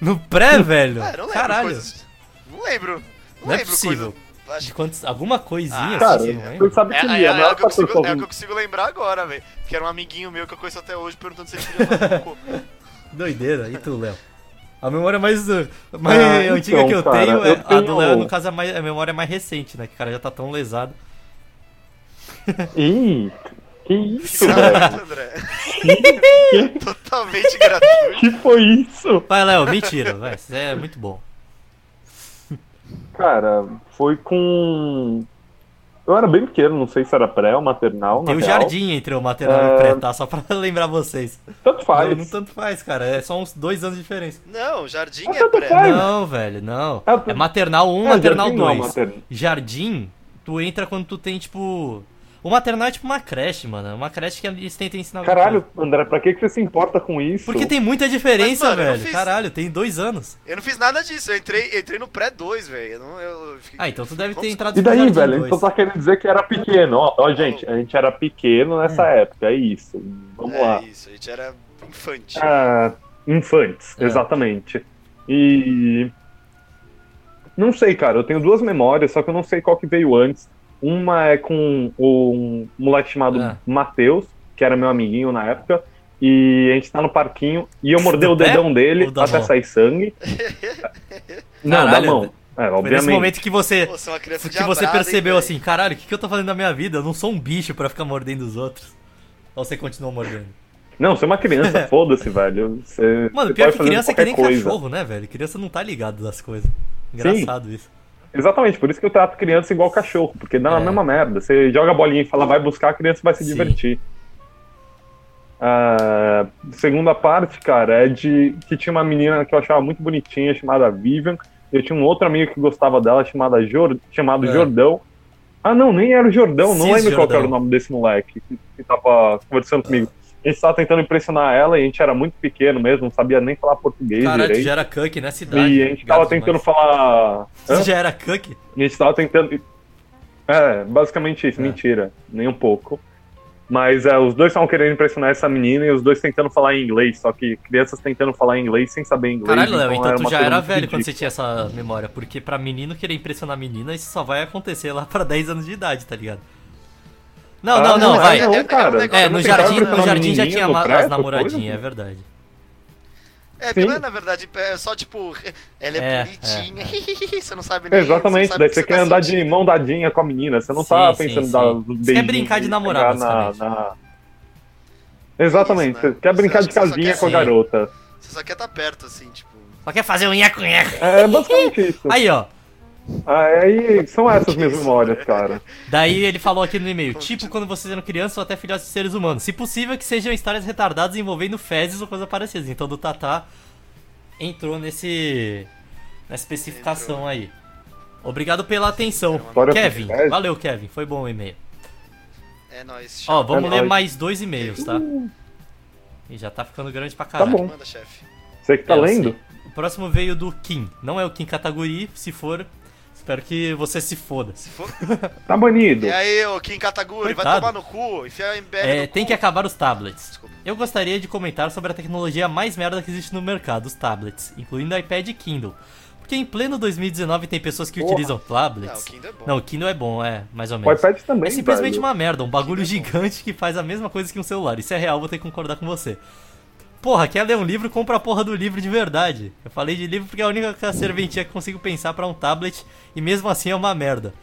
No 0.00 0.18
pré, 0.18 0.58
velho? 0.62 1.02
Ah, 1.02 1.10
eu 1.10 1.18
não 1.18 1.24
lembro 1.26 1.32
Caralho. 1.40 1.68
coisas. 1.68 2.06
Não 2.50 2.64
lembro. 2.64 2.92
Não, 3.40 3.46
Não 3.48 3.52
é 3.52 3.56
lembro 3.58 3.70
possível. 3.72 4.12
coisa- 4.12 4.29
Acho 4.29 4.29
De 4.58 4.74
quantos, 4.74 5.04
alguma 5.04 5.38
coisinha 5.38 5.96
Ah, 5.96 5.98
Cara, 5.98 6.16
assim, 6.16 6.32
não 6.32 6.44
lembro? 6.50 6.68
você 6.68 6.74
sabe 6.74 6.94
É, 6.94 7.00
que 7.00 7.06
é, 7.06 7.10
é, 7.10 7.22
é, 7.22 7.26
é, 7.26 7.46
o 7.52 7.56
que 7.56 7.62
eu 7.62 7.66
consigo, 7.66 8.06
é 8.06 8.12
o 8.12 8.16
que 8.16 8.22
eu 8.24 8.26
consigo 8.26 8.54
lembrar 8.54 8.86
agora, 8.88 9.26
velho. 9.26 9.42
Que 9.68 9.76
era 9.76 9.84
um 9.84 9.88
amiguinho 9.88 10.30
meu 10.30 10.46
que 10.46 10.54
eu 10.54 10.58
conheço 10.58 10.78
até 10.78 10.96
hoje 10.96 11.16
perguntando 11.16 11.48
se 11.48 11.56
ele 11.56 11.64
queria 11.66 12.18
cocô. 12.20 12.36
Doideira. 13.12 13.68
E 13.68 13.76
tu, 13.78 13.98
Léo? 13.98 14.14
A 14.82 14.90
memória 14.90 15.18
mais, 15.18 15.46
mais 15.46 16.18
Ah, 16.18 16.52
antiga 16.54 16.78
então, 16.78 16.88
que 16.88 16.94
eu 16.94 17.02
cara, 17.02 17.18
tenho 17.26 17.44
é 17.44 17.50
eu 17.50 17.76
a 17.76 17.80
do 17.80 17.96
Léo, 17.96 18.16
no 18.16 18.26
caso, 18.26 18.46
é 18.46 18.48
a, 18.48 18.52
mais, 18.52 18.74
a 18.74 18.80
memória 18.80 19.12
mais 19.12 19.28
recente, 19.28 19.76
né? 19.76 19.86
Que 19.86 19.94
o 19.94 19.96
cara 19.98 20.10
já 20.10 20.18
tá 20.18 20.30
tão 20.30 20.50
lesado. 20.50 20.94
Ih, 22.76 23.30
que 23.84 23.94
isso, 23.94 24.46
gratuito, 24.48 25.02
André. 25.04 25.34
Totalmente 26.82 27.58
gratuito. 27.58 28.20
que 28.20 28.30
foi 28.38 28.62
isso? 28.62 29.22
Vai, 29.28 29.44
Léo, 29.44 29.66
mentira, 29.66 30.14
vai. 30.14 30.34
Isso 30.36 30.54
é 30.54 30.74
muito 30.74 30.98
bom. 30.98 31.20
Cara, 33.16 33.64
foi 33.90 34.16
com. 34.16 35.24
Eu 36.06 36.16
era 36.16 36.26
bem 36.26 36.44
pequeno, 36.46 36.76
não 36.76 36.88
sei 36.88 37.04
se 37.04 37.14
era 37.14 37.28
pré 37.28 37.54
ou 37.54 37.62
maternal. 37.62 38.24
Tem 38.24 38.34
real. 38.36 38.46
jardim 38.60 38.90
entre 38.92 39.14
o 39.14 39.20
maternal 39.22 39.60
e 39.60 39.64
É. 39.70 39.74
o 39.74 39.76
pré, 39.76 39.94
tá? 39.94 40.12
Só 40.12 40.26
pra 40.26 40.42
lembrar 40.56 40.86
vocês. 40.88 41.38
Tanto 41.62 41.84
faz. 41.84 42.10
Não, 42.10 42.16
não 42.16 42.24
tanto 42.26 42.50
faz, 42.50 42.82
cara. 42.82 43.04
É 43.04 43.20
só 43.20 43.38
uns 43.40 43.52
dois 43.52 43.84
anos 43.84 43.96
de 43.96 44.02
diferença. 44.02 44.40
Não, 44.46 44.88
jardim 44.88 45.24
Ah, 45.28 45.36
é 45.36 45.48
pré. 45.48 45.68
faz. 45.68 45.94
Não, 45.94 46.26
velho, 46.26 46.62
não. 46.62 47.02
É, 47.06 47.30
É 47.30 47.34
maternal 47.34 47.94
1, 47.94 48.06
É, 48.06 48.08
maternal 48.08 48.46
jardim 48.46 48.58
não 48.60 48.70
é 48.70 48.74
2. 48.76 48.86
maternal. 48.88 49.14
Jardim, 49.30 50.10
tu 50.44 50.60
entra 50.60 50.86
quando 50.86 51.04
tu 51.04 51.16
tem, 51.18 51.38
tipo. 51.38 52.02
O 52.42 52.48
maternal 52.48 52.88
é 52.88 52.90
tipo 52.90 53.04
uma 53.06 53.20
creche, 53.20 53.68
mano. 53.68 53.94
Uma 53.94 54.08
creche 54.08 54.40
que 54.40 54.46
eles 54.46 54.74
tentam 54.74 54.98
ensinar 54.98 55.22
Caralho, 55.24 55.60
coisa. 55.62 55.86
André, 55.86 56.04
pra 56.06 56.18
que, 56.20 56.32
que 56.32 56.40
você 56.40 56.48
se 56.48 56.60
importa 56.60 56.98
com 56.98 57.20
isso? 57.20 57.44
Porque 57.44 57.66
tem 57.66 57.78
muita 57.80 58.08
diferença, 58.08 58.64
Mas, 58.68 58.76
mano, 58.78 58.90
velho. 58.92 59.02
fiz- 59.02 59.12
Caralho, 59.12 59.50
tem 59.50 59.70
dois 59.70 59.98
anos. 59.98 60.38
Eu 60.46 60.56
não 60.56 60.62
fiz 60.62 60.78
nada 60.78 61.02
disso, 61.02 61.30
eu 61.30 61.36
entrei, 61.36 61.78
entrei 61.78 61.98
no 61.98 62.08
pré 62.08 62.30
2, 62.30 62.66
velho. 62.66 62.94
Eu 62.94 62.98
não- 63.00 63.20
eu 63.20 63.58
fiquei- 63.60 63.78
Ah, 63.78 63.88
então 63.90 64.06
tu 64.06 64.14
deve 64.14 64.34
ter 64.36 64.48
entrado 64.48 64.78
E 64.78 64.82
daí, 64.82 65.10
velho? 65.10 65.32
2. 65.40 65.46
Então 65.46 65.58
tá 65.58 65.70
querendo 65.70 65.98
dizer 65.98 66.18
que 66.18 66.26
era 66.26 66.42
pequeno. 66.42 66.96
Ó, 66.96 67.14
ó, 67.18 67.34
gente, 67.34 67.68
a 67.68 67.76
gente 67.76 67.94
era 67.94 68.10
pequeno 68.10 68.78
nessa 68.80 69.02
Hum. 69.02 69.06
época, 69.06 69.46
é 69.46 69.54
isso. 69.54 70.02
Vamos 70.34 70.54
é 70.54 70.60
lá. 70.62 70.82
isso, 70.82 71.10
a 71.10 71.12
gente 71.12 71.30
era 71.30 71.54
infante. 71.86 72.38
Ah, 72.40 72.92
infantes, 73.26 73.96
É. 73.98 74.04
exatamente. 74.04 74.82
E. 75.28 76.10
Não 77.56 77.72
sei, 77.72 77.94
cara, 77.94 78.16
eu 78.16 78.24
tenho 78.24 78.40
duas 78.40 78.62
memórias, 78.62 79.10
só 79.12 79.22
que 79.22 79.28
eu 79.28 79.34
não 79.34 79.42
sei 79.42 79.60
qual 79.60 79.76
que 79.76 79.86
veio 79.86 80.14
antes. 80.16 80.48
Uma 80.82 81.26
é 81.26 81.36
com 81.36 81.92
um 81.98 82.68
moleque 82.78 83.10
chamado 83.10 83.40
Ah. 83.40 83.56
Matheus, 83.66 84.24
que 84.56 84.64
era 84.64 84.76
meu 84.76 84.88
amiguinho 84.88 85.30
na 85.32 85.44
época, 85.46 85.82
e 86.20 86.68
a 86.70 86.74
gente 86.74 86.90
tá 86.90 87.00
no 87.02 87.08
parquinho 87.08 87.68
e 87.82 87.92
eu 87.92 88.00
mordei 88.00 88.28
o 88.28 88.36
pé 88.36 88.44
dedão 88.48 88.72
dele 88.72 89.10
até 89.16 89.32
mão? 89.38 89.42
sair 89.42 89.64
sangue. 89.64 90.14
não, 91.64 91.84
Caralho, 91.86 91.90
da 91.90 92.00
mão. 92.12 92.24
É, 92.56 92.64
Foi 92.64 92.64
nesse 92.64 92.74
obviamente. 92.78 93.10
momento 93.14 93.40
que 93.40 93.48
você. 93.50 93.86
Pô, 93.86 93.94
é 93.94 94.18
Que 94.48 94.62
você 94.64 94.84
hein, 94.84 94.90
percebeu 94.92 95.34
velho? 95.34 95.38
assim, 95.38 95.58
caralho, 95.58 95.94
o 95.94 95.96
que, 95.98 96.06
que 96.06 96.12
eu 96.12 96.18
tô 96.18 96.28
fazendo 96.28 96.46
na 96.46 96.54
minha 96.54 96.72
vida? 96.74 96.98
Eu 96.98 97.02
não 97.02 97.14
sou 97.14 97.30
um 97.30 97.38
bicho 97.38 97.74
pra 97.74 97.88
ficar 97.88 98.04
mordendo 98.04 98.42
os 98.42 98.56
outros. 98.56 98.94
Ou 99.54 99.64
você 99.64 99.76
continuou 99.76 100.12
mordendo? 100.12 100.46
Não, 100.98 101.16
você 101.16 101.24
é 101.24 101.26
uma 101.26 101.38
criança, 101.38 101.86
foda-se, 101.88 102.28
velho. 102.28 102.82
Você, 102.84 103.30
Mano, 103.32 103.48
você 103.48 103.54
pior 103.54 103.72
que 103.72 103.78
criança 103.78 104.10
é 104.12 104.14
que 104.14 104.24
nem 104.24 104.34
coisa. 104.34 104.62
cachorro, 104.62 104.88
né, 104.90 105.02
velho? 105.04 105.26
Criança 105.26 105.58
não 105.58 105.68
tá 105.70 105.82
ligado 105.82 106.22
das 106.22 106.40
coisas. 106.42 106.70
Engraçado 107.14 107.72
isso. 107.72 107.90
Exatamente, 108.32 108.78
por 108.78 108.88
isso 108.90 109.00
que 109.00 109.06
eu 109.06 109.10
trato 109.10 109.36
criança 109.36 109.72
igual 109.72 109.90
cachorro, 109.90 110.32
porque 110.38 110.58
dá 110.58 110.70
É. 110.70 110.72
na 110.74 110.80
mesma 110.80 111.02
merda. 111.02 111.40
Você 111.40 111.72
joga 111.72 111.90
a 111.90 111.94
bolinha 111.94 112.22
e 112.22 112.26
fala, 112.26 112.46
vai 112.46 112.60
buscar, 112.60 112.90
a 112.90 112.94
criança 112.94 113.20
vai 113.24 113.34
se 113.34 113.42
Sim. 113.44 113.50
divertir. 113.50 113.98
A 115.60 116.46
segunda 116.72 117.14
parte, 117.14 117.58
cara, 117.60 118.04
é 118.04 118.08
de 118.08 118.54
que 118.66 118.76
tinha 118.76 118.90
uma 118.92 119.04
menina 119.04 119.44
que 119.44 119.54
eu 119.54 119.58
achava 119.58 119.80
muito 119.80 120.02
bonitinha, 120.02 120.54
chamada 120.54 120.90
Vivian. 120.90 121.36
Eu 121.72 121.82
tinha 121.82 121.96
um 121.98 122.02
outro 122.02 122.26
amigo 122.26 122.52
que 122.54 122.60
gostava 122.60 123.00
dela, 123.00 123.24
chamada 123.24 123.62
Jor... 123.66 123.96
chamado 124.10 124.46
É. 124.46 124.52
Jordão. 124.52 125.00
Ah, 125.62 125.74
não, 125.74 125.92
nem 125.92 126.14
era 126.14 126.26
o 126.26 126.30
Jordão, 126.32 126.68
não 126.74 126.86
Cis 126.86 127.04
lembro 127.04 127.14
qual 127.16 127.26
que 127.28 127.34
era 127.34 127.40
o 127.40 127.42
Jordão. 127.42 127.58
nome 127.60 127.70
desse 127.70 127.92
moleque 127.92 128.40
que, 128.48 128.58
que 128.76 128.82
tava 128.82 129.38
conversando 129.48 129.82
comigo. 129.82 130.10
A 130.44 130.48
gente 130.48 130.60
tava 130.60 130.74
tentando 130.74 131.02
impressionar 131.02 131.54
ela 131.54 131.78
e 131.78 131.82
a 131.82 131.84
gente 131.84 132.00
era 132.00 132.14
muito 132.14 132.32
pequeno 132.40 132.80
mesmo, 132.80 133.04
não 133.04 133.10
sabia 133.10 133.40
nem 133.40 133.54
falar 133.56 133.76
português 133.76 134.24
Caralho, 134.24 134.42
direito. 134.44 134.64
já 134.64 134.72
era 134.72 134.84
cuck 134.84 135.20
nessa 135.20 135.44
idade. 135.44 135.72
E 135.74 135.82
a 135.82 135.86
gente 135.86 136.06
tava 136.06 136.26
tentando 136.26 136.58
demais. 136.58 136.64
falar. 136.64 137.46
Tu 137.66 137.82
já 137.84 137.96
era 137.96 138.10
cuck? 138.12 138.56
E 138.76 138.82
a 138.82 138.88
gente 138.88 138.96
tava 138.98 139.12
tentando. 139.14 139.60
É, 140.48 140.84
basicamente 140.84 141.46
isso, 141.46 141.60
É. 141.60 141.62
mentira. 141.64 142.12
Nem 142.28 142.48
um 142.48 142.52
pouco. 142.54 142.98
Mas 143.68 144.04
é, 144.04 144.18
os 144.18 144.34
dois 144.34 144.50
estavam 144.50 144.66
querendo 144.66 144.94
impressionar 144.94 145.30
essa 145.30 145.48
menina 145.48 145.86
e 145.86 145.92
os 145.92 146.02
dois 146.02 146.20
tentando 146.20 146.50
falar 146.50 146.74
em 146.74 146.82
inglês, 146.82 147.20
só 147.20 147.30
que 147.32 147.56
crianças 147.58 148.00
tentando 148.00 148.32
falar 148.34 148.58
inglês 148.58 148.90
sem 148.92 149.04
saber 149.04 149.30
inglês. 149.30 149.48
Caralho, 149.48 149.76
Léo, 149.76 149.92
então 149.92 150.06
era 150.08 150.16
tu 150.18 150.28
já 150.28 150.40
era 150.40 150.58
velho 150.60 150.88
quando 150.88 151.04
você 151.04 151.12
tinha 151.12 151.28
essa 151.28 151.70
memória. 151.72 152.08
Porque 152.08 152.40
pra 152.40 152.58
menino 152.58 152.96
querer 152.96 153.14
impressionar 153.14 153.56
menina, 153.56 153.94
isso 153.94 154.10
só 154.10 154.24
vai 154.24 154.42
acontecer 154.42 154.92
lá 154.92 155.06
pra 155.06 155.22
10 155.22 155.50
anos 155.50 155.66
de 155.66 155.72
idade, 155.72 156.04
tá 156.04 156.16
ligado? 156.16 156.40
Não, 157.62 157.74
Ah, 157.76 157.80
não, 157.80 157.98
não, 157.98 158.10
não, 158.12 158.16
vai. 158.16 158.40
é- 158.40 158.46
Não, 158.46 158.54
é- 158.54 158.64
cara. 158.64 159.04
é 159.04 159.22
É, 159.24 159.28
no 159.28 159.40
jardim, 159.42 159.80
no 159.80 160.02
jardim 160.02 160.34
já 160.34 160.46
tinha 160.46 160.66
as 160.66 161.08
namoradinhas, 161.08 161.74
é 161.74 161.78
verdade. 161.78 162.18
É, 163.62 163.74
Sim. 163.74 163.84
não 163.84 163.92
é, 163.96 163.98
na 163.98 164.08
verdade, 164.08 164.48
é 164.54 164.76
só 164.78 164.96
tipo, 164.96 165.36
ela 165.78 165.98
é, 165.98 166.00
É, 166.00 166.24
bonitinha, 166.24 166.86
você 167.42 167.54
não 167.54 167.62
sabe 167.62 167.90
nem 167.90 168.00
Exatamente, 168.00 168.48
sabe 168.48 168.58
daí 168.60 168.68
você 168.70 168.82
quer 168.82 168.96
tá 168.96 169.02
andar 169.02 169.20
de 169.20 169.26
sentindo. 169.32 169.50
mão 169.50 169.66
dadinha 169.66 170.10
com 170.10 170.20
a 170.22 170.24
menina, 170.24 170.62
você 170.62 170.72
não 170.72 170.82
Sim, 170.82 170.88
tá 170.88 171.12
sim, 171.14 171.24
pensando 171.28 171.42
sim. 171.42 171.48
em 171.48 171.52
dar 171.52 171.66
os 171.72 171.84
Você 172.06 172.14
quer 172.14 172.22
brincar 172.22 172.58
de 172.62 172.68
namorar, 172.68 173.12
pegar 173.12 173.26
na, 173.26 173.52
na- 173.52 173.92
Exatamente, 175.38 175.96
Isso, 175.98 176.06
né? 176.06 176.12
você 176.14 176.20
quer 176.20 176.34
brincar 176.34 176.62
Você 176.62 176.68
de 176.68 176.74
casinha 176.74 177.12
quer- 177.12 177.18
com 177.18 177.26
a 177.26 177.28
Sim. 177.28 177.32
garota. 177.34 177.90
Você 178.20 178.34
só 178.34 178.42
quer 178.42 178.52
estar 178.52 178.68
perto, 178.68 179.06
assim, 179.06 179.28
tipo. 179.30 179.50
Só 179.84 179.92
quer 179.92 180.02
fazer 180.02 180.28
um 180.28 180.32
nheco-nheco. 180.34 181.02
É 181.04 181.26
basicamente 181.26 181.80
isso. 181.88 182.00
Aí, 182.10 182.28
ó. 182.28 182.44
Aí 183.26 184.06
são 184.06 184.30
essas 184.30 184.54
minhas 184.56 184.72
memórias, 184.76 185.24
cara. 185.24 185.60
Daí 185.88 186.24
ele 186.24 186.38
falou 186.38 186.62
aqui 186.62 186.78
no 186.78 186.88
e-mail, 186.88 187.14
tipo 187.14 187.48
quando 187.48 187.66
vocês 187.66 187.90
eram 187.90 188.02
crianças 188.02 188.36
ou 188.38 188.42
até 188.42 188.56
filhotes 188.56 188.86
de 188.86 188.92
seres 188.92 189.14
humanos. 189.14 189.42
Se 189.42 189.52
possível 189.52 189.96
que 189.98 190.04
sejam 190.04 190.32
histórias 190.32 190.64
retardadas 190.64 191.16
envolvendo 191.16 191.58
fezes 191.58 192.00
ou 192.00 192.06
coisa 192.06 192.26
parecida. 192.26 192.70
Então 192.70 192.88
do 192.88 192.96
Tatá 192.98 193.44
entrou 194.38 194.78
nesse 194.78 195.66
nessa 196.28 196.42
especificação 196.44 197.26
aí. 197.26 197.50
Obrigado 198.22 198.64
pela 198.64 198.88
atenção. 198.88 199.36
História 199.36 199.72
Kevin, 199.72 200.06
valeu 200.28 200.54
Kevin, 200.56 200.88
foi 200.88 201.04
bom 201.06 201.22
o 201.22 201.28
e-mail. 201.28 201.54
É 202.72 202.84
nóis. 202.84 203.24
Ó, 203.28 203.40
Tchau. 203.42 203.46
vamos 203.46 203.64
É 203.64 203.68
ler 203.74 203.76
nóis. 203.78 203.88
mais 203.88 204.16
dois 204.16 204.40
e-mails, 204.40 204.84
tá? 204.84 205.00
E 206.28 206.38
já 206.38 206.50
tá 206.50 206.64
ficando 206.64 206.92
grande 206.92 207.16
pra 207.16 207.24
Tá 207.26 207.32
caralho. 207.38 207.50
bom. 207.50 207.66
Manda, 207.66 207.84
chefe. 207.84 208.24
Você 208.62 208.78
que 208.78 208.84
tá 208.84 208.94
É, 208.94 209.00
lendo? 209.00 209.30
sei. 209.30 209.36
O 209.66 209.70
próximo 209.72 210.08
veio 210.10 210.34
do 210.36 210.52
Kim. 210.52 210.88
Não 211.02 211.18
é 211.18 211.24
o 211.24 211.30
Kim 211.30 211.44
Kataguri, 211.44 212.08
se 212.14 212.30
for, 212.30 212.64
espero 213.20 213.42
que 213.42 213.74
você 213.74 214.00
se 214.00 214.16
foda. 214.16 214.52
Se 214.54 214.68
for... 214.70 214.90
Tá 215.46 215.56
banido. 215.56 216.06
E 216.06 216.12
aí, 216.12 216.44
ô 216.46 216.60
Kim 216.60 216.78
Kataguri, 216.78 217.34
vai 217.34 217.44
tomar 217.60 217.72
no 217.72 217.82
cu, 217.82 218.26
enfia 218.26 218.56
em 218.56 218.64
É, 218.72 219.02
no 219.02 219.08
tem 219.08 219.22
cu. 219.24 219.28
que 219.28 219.32
acabar 219.34 219.64
os 219.66 219.74
tablets. 219.74 220.28
Desculpa. 220.30 220.54
Eu 220.64 220.74
gostaria 220.76 221.18
de 221.20 221.28
comentar 221.28 221.70
sobre 221.70 221.90
a 221.92 221.94
tecnologia 221.94 222.48
mais 222.48 222.76
merda 222.76 223.00
que 223.02 223.10
existe 223.10 223.32
no 223.32 223.40
mercado, 223.40 223.86
os 223.86 223.94
tablets, 223.94 224.52
incluindo 224.58 224.96
iPad 224.96 225.28
e 225.28 225.34
Kindle. 225.34 225.74
Porque 226.20 226.36
em 226.36 226.44
pleno 226.44 226.78
2019 226.78 227.46
tem 227.46 227.58
pessoas 227.58 227.90
que 227.90 227.98
Porra. 228.00 228.12
utilizam 228.12 228.36
Não, 228.38 228.56
tablets. 228.56 229.02
o 229.02 229.04
Kindle 229.06 229.30
é 229.30 229.32
bom. 229.32 229.44
Não, 229.46 229.56
o 229.56 229.62
Kindle 229.62 229.88
é 229.88 229.94
bom, 229.94 230.24
é, 230.24 230.44
mais 230.52 230.70
ou 230.70 230.78
O 230.78 230.80
menos. 230.80 230.98
iPad 230.98 231.18
também, 231.22 231.48
É 231.48 231.50
simplesmente 231.50 231.92
velho. 231.94 232.02
uma 232.04 232.14
merda, 232.14 232.44
um 232.44 232.48
bagulho 232.48 232.82
é 232.82 232.84
gigante 232.84 233.42
que 233.42 233.52
faz 233.52 233.76
a 233.76 233.82
mesma 233.82 234.08
coisa 234.08 234.32
que 234.32 234.38
um 234.38 234.42
celular. 234.42 234.78
Isso 234.78 234.94
é 234.94 234.96
real, 234.96 235.18
vou 235.18 235.28
ter 235.28 235.38
que 235.38 235.42
concordar 235.44 235.76
com 235.76 235.86
você. 235.86 236.16
Porra, 237.02 237.26
quer 237.26 237.44
ler 237.44 237.56
um 237.56 237.64
livro, 237.64 237.88
compra 237.88 238.16
a 238.16 238.20
porra 238.20 238.44
do 238.44 238.54
livro 238.54 238.80
de 238.80 238.88
verdade. 238.88 239.52
Eu 239.64 239.70
falei 239.70 239.96
de 239.96 240.06
livro 240.06 240.28
porque 240.28 240.42
é 240.42 240.44
a 240.44 240.48
única 240.48 240.92
serventia 240.92 241.44
que 241.44 241.50
consigo 241.50 241.78
pensar 241.78 242.12
pra 242.12 242.26
um 242.26 242.34
tablet 242.34 242.84
e 243.16 243.20
mesmo 243.20 243.48
assim 243.48 243.70
é 243.70 243.74
uma 243.74 243.94
merda. 243.94 244.34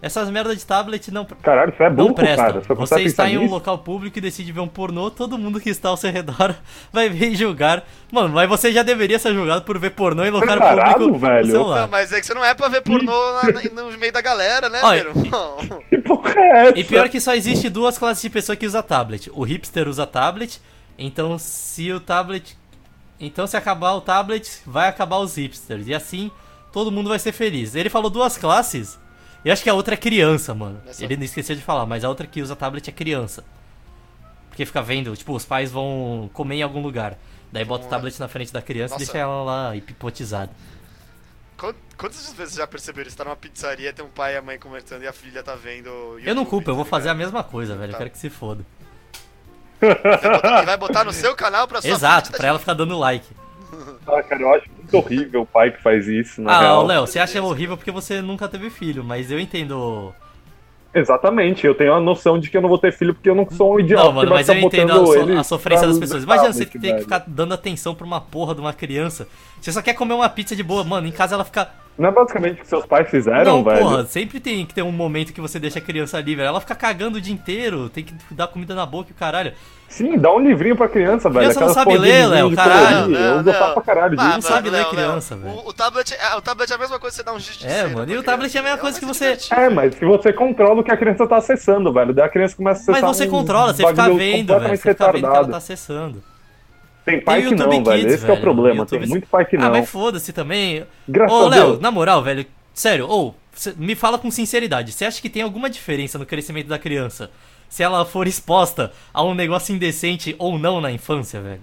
Essas 0.00 0.30
merdas 0.30 0.56
de 0.56 0.64
tablet 0.64 1.10
não, 1.10 1.24
Caralho, 1.24 1.74
você 1.76 1.82
é 1.82 1.88
não 1.90 1.96
burro, 1.96 2.14
prestam. 2.14 2.46
cara. 2.46 2.60
Você, 2.76 3.02
está 3.02 3.28
em 3.28 3.36
um 3.36 3.40
nisso? 3.40 3.52
local 3.54 3.78
público 3.78 4.16
e 4.16 4.20
decide 4.20 4.52
ver 4.52 4.60
um 4.60 4.68
pornô, 4.68 5.10
todo 5.10 5.36
mundo 5.36 5.58
que 5.60 5.70
está 5.70 5.88
ao 5.88 5.96
seu 5.96 6.12
redor 6.12 6.54
vai 6.92 7.08
ver 7.08 7.30
e 7.32 7.34
julgar. 7.34 7.84
Mano, 8.12 8.28
mas 8.32 8.48
você 8.48 8.70
já 8.70 8.84
deveria 8.84 9.18
ser 9.18 9.34
julgado 9.34 9.62
por 9.62 9.76
ver 9.76 9.90
pornô 9.90 10.24
em 10.24 10.30
local 10.30 10.56
Preparado, 10.56 10.98
público 11.00 11.18
velho? 11.18 11.52
Não, 11.52 11.88
mas 11.88 12.12
é 12.12 12.20
que 12.20 12.26
você 12.26 12.32
não 12.32 12.44
é 12.44 12.54
pra 12.54 12.68
ver 12.68 12.82
pornô 12.82 13.12
na- 13.74 13.82
no 13.90 13.98
meio 13.98 14.12
da 14.12 14.20
galera, 14.20 14.68
né, 14.68 14.78
Olha, 14.84 15.02
meu 15.12 15.24
irmão? 15.24 15.56
Que 15.90 15.98
porra 15.98 16.32
é 16.36 16.68
essa? 16.68 16.78
E 16.78 16.84
pior 16.84 17.08
que 17.08 17.20
só 17.20 17.34
existe 17.34 17.68
duas 17.68 17.98
classes 17.98 18.22
de 18.22 18.30
pessoa 18.30 18.54
que 18.54 18.66
usa 18.66 18.80
tablet. 18.84 19.28
O 19.34 19.42
hipster 19.42 19.88
usa 19.88 20.06
tablet, 20.06 20.60
então 20.98 21.38
se 21.38 21.90
o 21.92 22.00
tablet. 22.00 22.56
Então 23.20 23.46
se 23.46 23.56
acabar 23.56 23.92
o 23.94 24.00
tablet, 24.00 24.60
vai 24.66 24.88
acabar 24.88 25.18
os 25.18 25.36
hipsters. 25.36 25.86
E 25.86 25.94
assim 25.94 26.30
todo 26.72 26.92
mundo 26.92 27.08
vai 27.08 27.18
ser 27.18 27.32
feliz. 27.32 27.74
Ele 27.74 27.88
falou 27.88 28.10
duas 28.10 28.36
classes. 28.36 28.98
E 29.44 29.50
acho 29.50 29.62
que 29.62 29.70
a 29.70 29.74
outra 29.74 29.94
é 29.94 29.96
criança, 29.96 30.52
mano. 30.54 30.80
Ele 30.98 31.16
não 31.16 31.22
esqueceu 31.24 31.54
de 31.56 31.62
falar, 31.62 31.86
mas 31.86 32.04
a 32.04 32.08
outra 32.08 32.26
que 32.26 32.42
usa 32.42 32.54
tablet 32.56 32.88
é 32.88 32.92
criança. 32.92 33.44
Porque 34.50 34.66
fica 34.66 34.82
vendo, 34.82 35.16
tipo, 35.16 35.32
os 35.34 35.44
pais 35.44 35.70
vão 35.70 36.28
comer 36.32 36.56
em 36.56 36.62
algum 36.62 36.82
lugar. 36.82 37.16
Daí 37.52 37.64
bota 37.64 37.86
o 37.86 37.88
tablet 37.88 38.18
na 38.18 38.28
frente 38.28 38.52
da 38.52 38.60
criança 38.60 38.94
e 38.94 38.98
Nossa. 38.98 39.04
deixa 39.04 39.18
ela 39.18 39.42
lá 39.44 39.76
hipnotizada. 39.76 40.50
Qu- 41.56 41.74
Quantas 41.96 42.32
vezes 42.34 42.54
já 42.56 42.66
perceberam? 42.66 43.08
Você 43.10 43.16
tá 43.16 43.24
numa 43.24 43.36
pizzaria, 43.36 43.92
tem 43.92 44.04
um 44.04 44.08
pai 44.08 44.34
e 44.34 44.36
a 44.36 44.42
mãe 44.42 44.58
conversando 44.58 45.02
e 45.02 45.06
a 45.08 45.12
filha 45.12 45.42
tá 45.42 45.54
vendo. 45.54 45.88
Eu 45.88 46.34
não 46.34 46.42
YouTube, 46.42 46.46
culpo, 46.50 46.70
eu 46.70 46.74
vou 46.76 46.84
tá 46.84 46.90
fazer 46.90 47.08
a 47.08 47.14
mesma 47.14 47.42
coisa, 47.42 47.74
velho. 47.76 47.90
Eu 47.90 47.92
Tá. 47.92 47.98
quero 47.98 48.10
que 48.10 48.18
se 48.18 48.28
foda. 48.30 48.64
Vai 49.80 49.94
botar- 49.94 50.62
E 50.62 50.66
vai 50.66 50.76
botar 50.76 51.04
no 51.04 51.12
seu 51.12 51.34
canal 51.34 51.66
pra 51.68 51.80
sua 51.80 51.90
Exato, 51.90 52.32
pra 52.32 52.48
ela 52.48 52.58
ficar 52.58 52.74
dando 52.74 52.98
like. 52.98 53.26
Ah, 54.06 54.22
cara, 54.22 54.40
eu 54.40 54.54
acho 54.54 54.66
muito 54.76 54.94
horrível 54.96 55.42
o 55.42 55.46
pai 55.46 55.70
que 55.70 55.82
faz 55.82 56.08
isso, 56.08 56.40
na 56.40 56.52
Ah, 56.56 56.60
real. 56.60 56.78
ô, 56.82 56.86
Léo, 56.86 57.06
você 57.06 57.18
acha 57.18 57.42
horrível 57.42 57.76
porque 57.76 57.90
você 57.90 58.22
nunca 58.22 58.48
teve 58.48 58.70
filho, 58.70 59.04
mas 59.04 59.30
eu 59.30 59.38
entendo. 59.38 60.12
Exatamente, 60.94 61.66
eu 61.66 61.74
tenho 61.74 61.92
a 61.92 62.00
noção 62.00 62.38
de 62.40 62.48
que 62.48 62.56
eu 62.56 62.62
não 62.62 62.68
vou 62.68 62.78
ter 62.78 62.92
filho 62.92 63.12
porque 63.14 63.28
eu 63.28 63.34
não 63.34 63.48
sou 63.50 63.74
um 63.74 63.80
idiota 63.80 64.04
Não, 64.04 64.12
mano, 64.12 64.30
mas 64.30 64.48
eu 64.48 64.54
entendo 64.58 64.92
a, 64.92 65.06
so- 65.06 65.38
a 65.40 65.44
sofrência 65.44 65.86
das 65.86 65.98
pessoas. 65.98 66.22
Imagina 66.24 66.52
você 66.52 66.64
ter 66.64 66.78
que 66.94 67.00
ficar 67.02 67.24
dando 67.26 67.52
atenção 67.52 67.94
pra 67.94 68.06
uma 68.06 68.20
porra 68.20 68.54
de 68.54 68.60
uma 68.62 68.72
criança. 68.72 69.28
Você 69.60 69.70
só 69.70 69.82
quer 69.82 69.92
comer 69.92 70.14
uma 70.14 70.28
pizza 70.30 70.56
de 70.56 70.62
boa, 70.62 70.82
mano. 70.82 71.06
Em 71.06 71.12
casa 71.12 71.34
ela 71.34 71.44
fica. 71.44 71.68
Não 71.98 72.08
é 72.10 72.12
basicamente 72.12 72.54
o 72.60 72.62
que 72.62 72.68
seus 72.68 72.86
pais 72.86 73.10
fizeram, 73.10 73.56
não, 73.58 73.64
velho? 73.64 73.80
porra, 73.80 74.06
sempre 74.06 74.38
tem 74.38 74.64
que 74.64 74.72
ter 74.72 74.82
um 74.82 74.92
momento 74.92 75.32
que 75.32 75.40
você 75.40 75.58
deixa 75.58 75.80
a 75.80 75.82
criança 75.82 76.22
velho. 76.22 76.42
Ela 76.48 76.60
fica 76.60 76.74
cagando 76.76 77.18
o 77.18 77.20
dia 77.20 77.34
inteiro, 77.34 77.88
tem 77.88 78.04
que 78.04 78.14
dar 78.30 78.46
comida 78.46 78.72
na 78.74 78.86
boca 78.86 79.10
e 79.10 79.12
o 79.12 79.16
caralho. 79.16 79.52
Sim, 79.88 80.16
dá 80.18 80.32
um 80.32 80.38
livrinho 80.38 80.76
pra 80.76 80.86
criança, 80.88 81.28
velho. 81.28 81.40
Criança 81.50 81.60
não 81.60 81.74
sabe 81.74 81.96
ler, 81.98 82.26
Léo, 82.26 82.54
caralho. 82.54 83.06
colorir, 83.06 83.20
Eu 83.20 83.34
uso 83.38 83.44
pra 83.74 83.82
caralho 83.82 84.16
Ah, 84.20 84.24
não 84.34 84.40
sabe 84.42 84.70
ler 84.70 84.84
criança, 84.90 85.34
velho. 85.34 85.54
O, 85.54 85.68
o 85.70 85.72
tablet 85.72 86.14
é, 86.14 86.36
o 86.36 86.42
tablet 86.42 86.70
é 86.70 86.74
a 86.74 86.78
mesma 86.78 86.98
coisa 87.00 87.16
que 87.16 87.22
você 87.22 87.24
dá 87.24 87.32
um 87.32 87.40
giz 87.40 87.56
de 87.56 87.66
É, 87.66 87.84
mano, 87.86 88.06
pra 88.06 88.14
e 88.14 88.18
o 88.18 88.22
tablet 88.22 88.54
é 88.56 88.60
a 88.60 88.62
mesma 88.62 88.78
coisa 88.78 88.98
que 89.00 89.04
vai 89.06 89.14
você- 89.14 89.38
É, 89.54 89.68
mas 89.68 89.94
se 89.94 90.04
você 90.04 90.32
controla 90.32 90.80
o 90.80 90.84
que 90.84 90.92
a 90.92 90.96
criança 90.96 91.26
tá 91.26 91.38
acessando, 91.38 91.92
velho, 91.92 92.12
daí 92.14 92.26
a 92.26 92.28
criança 92.28 92.54
começa 92.54 92.82
a 92.82 92.92
Mas 92.92 93.02
acessar 93.02 93.14
você 93.14 93.26
um 93.26 93.30
controla, 93.30 93.72
você 93.74 93.84
fica 93.86 94.02
vendo, 94.04 94.18
velho. 94.18 94.38
completamente 94.38 94.76
Você 94.76 94.90
fica 94.90 95.04
vendo 95.06 95.12
que 95.12 95.18
ela 95.18 95.28
retardado. 95.28 95.50
tá 95.50 95.56
acessando. 95.56 96.22
Tem 97.08 97.20
pai 97.20 97.42
que 97.42 97.54
não, 97.54 97.66
YouTube 97.72 97.84
velho. 97.90 98.00
Kids, 98.00 98.14
Esse 98.14 98.24
que 98.24 98.30
é 98.30 98.32
o 98.32 98.36
velho. 98.36 98.44
problema. 98.44 98.76
YouTube- 98.80 99.00
Tem 99.00 99.08
muito 99.08 99.26
pai 99.28 99.44
que 99.44 99.56
Ah, 99.56 99.60
não. 99.60 99.70
mas 99.70 99.88
foda-se 99.88 100.32
também. 100.32 100.84
Graças 101.08 101.36
Ô, 101.36 101.48
Léo, 101.48 101.80
na 101.80 101.90
moral, 101.90 102.22
velho, 102.22 102.44
sério, 102.74 103.06
ou 103.08 103.34
cê- 103.52 103.74
me 103.76 103.94
fala 103.94 104.18
com 104.18 104.30
sinceridade, 104.30 104.92
você 104.92 105.04
acha 105.04 105.20
que 105.22 105.28
tem 105.30 105.42
alguma 105.42 105.68
diferença 105.70 106.18
no 106.18 106.26
crescimento 106.26 106.68
da 106.68 106.78
criança 106.78 107.30
se 107.68 107.82
ela 107.82 108.04
for 108.04 108.26
exposta 108.26 108.92
a 109.12 109.22
um 109.22 109.34
negócio 109.34 109.74
indecente 109.74 110.34
ou 110.38 110.58
não 110.58 110.80
na 110.80 110.90
infância, 110.90 111.40
velho? 111.40 111.60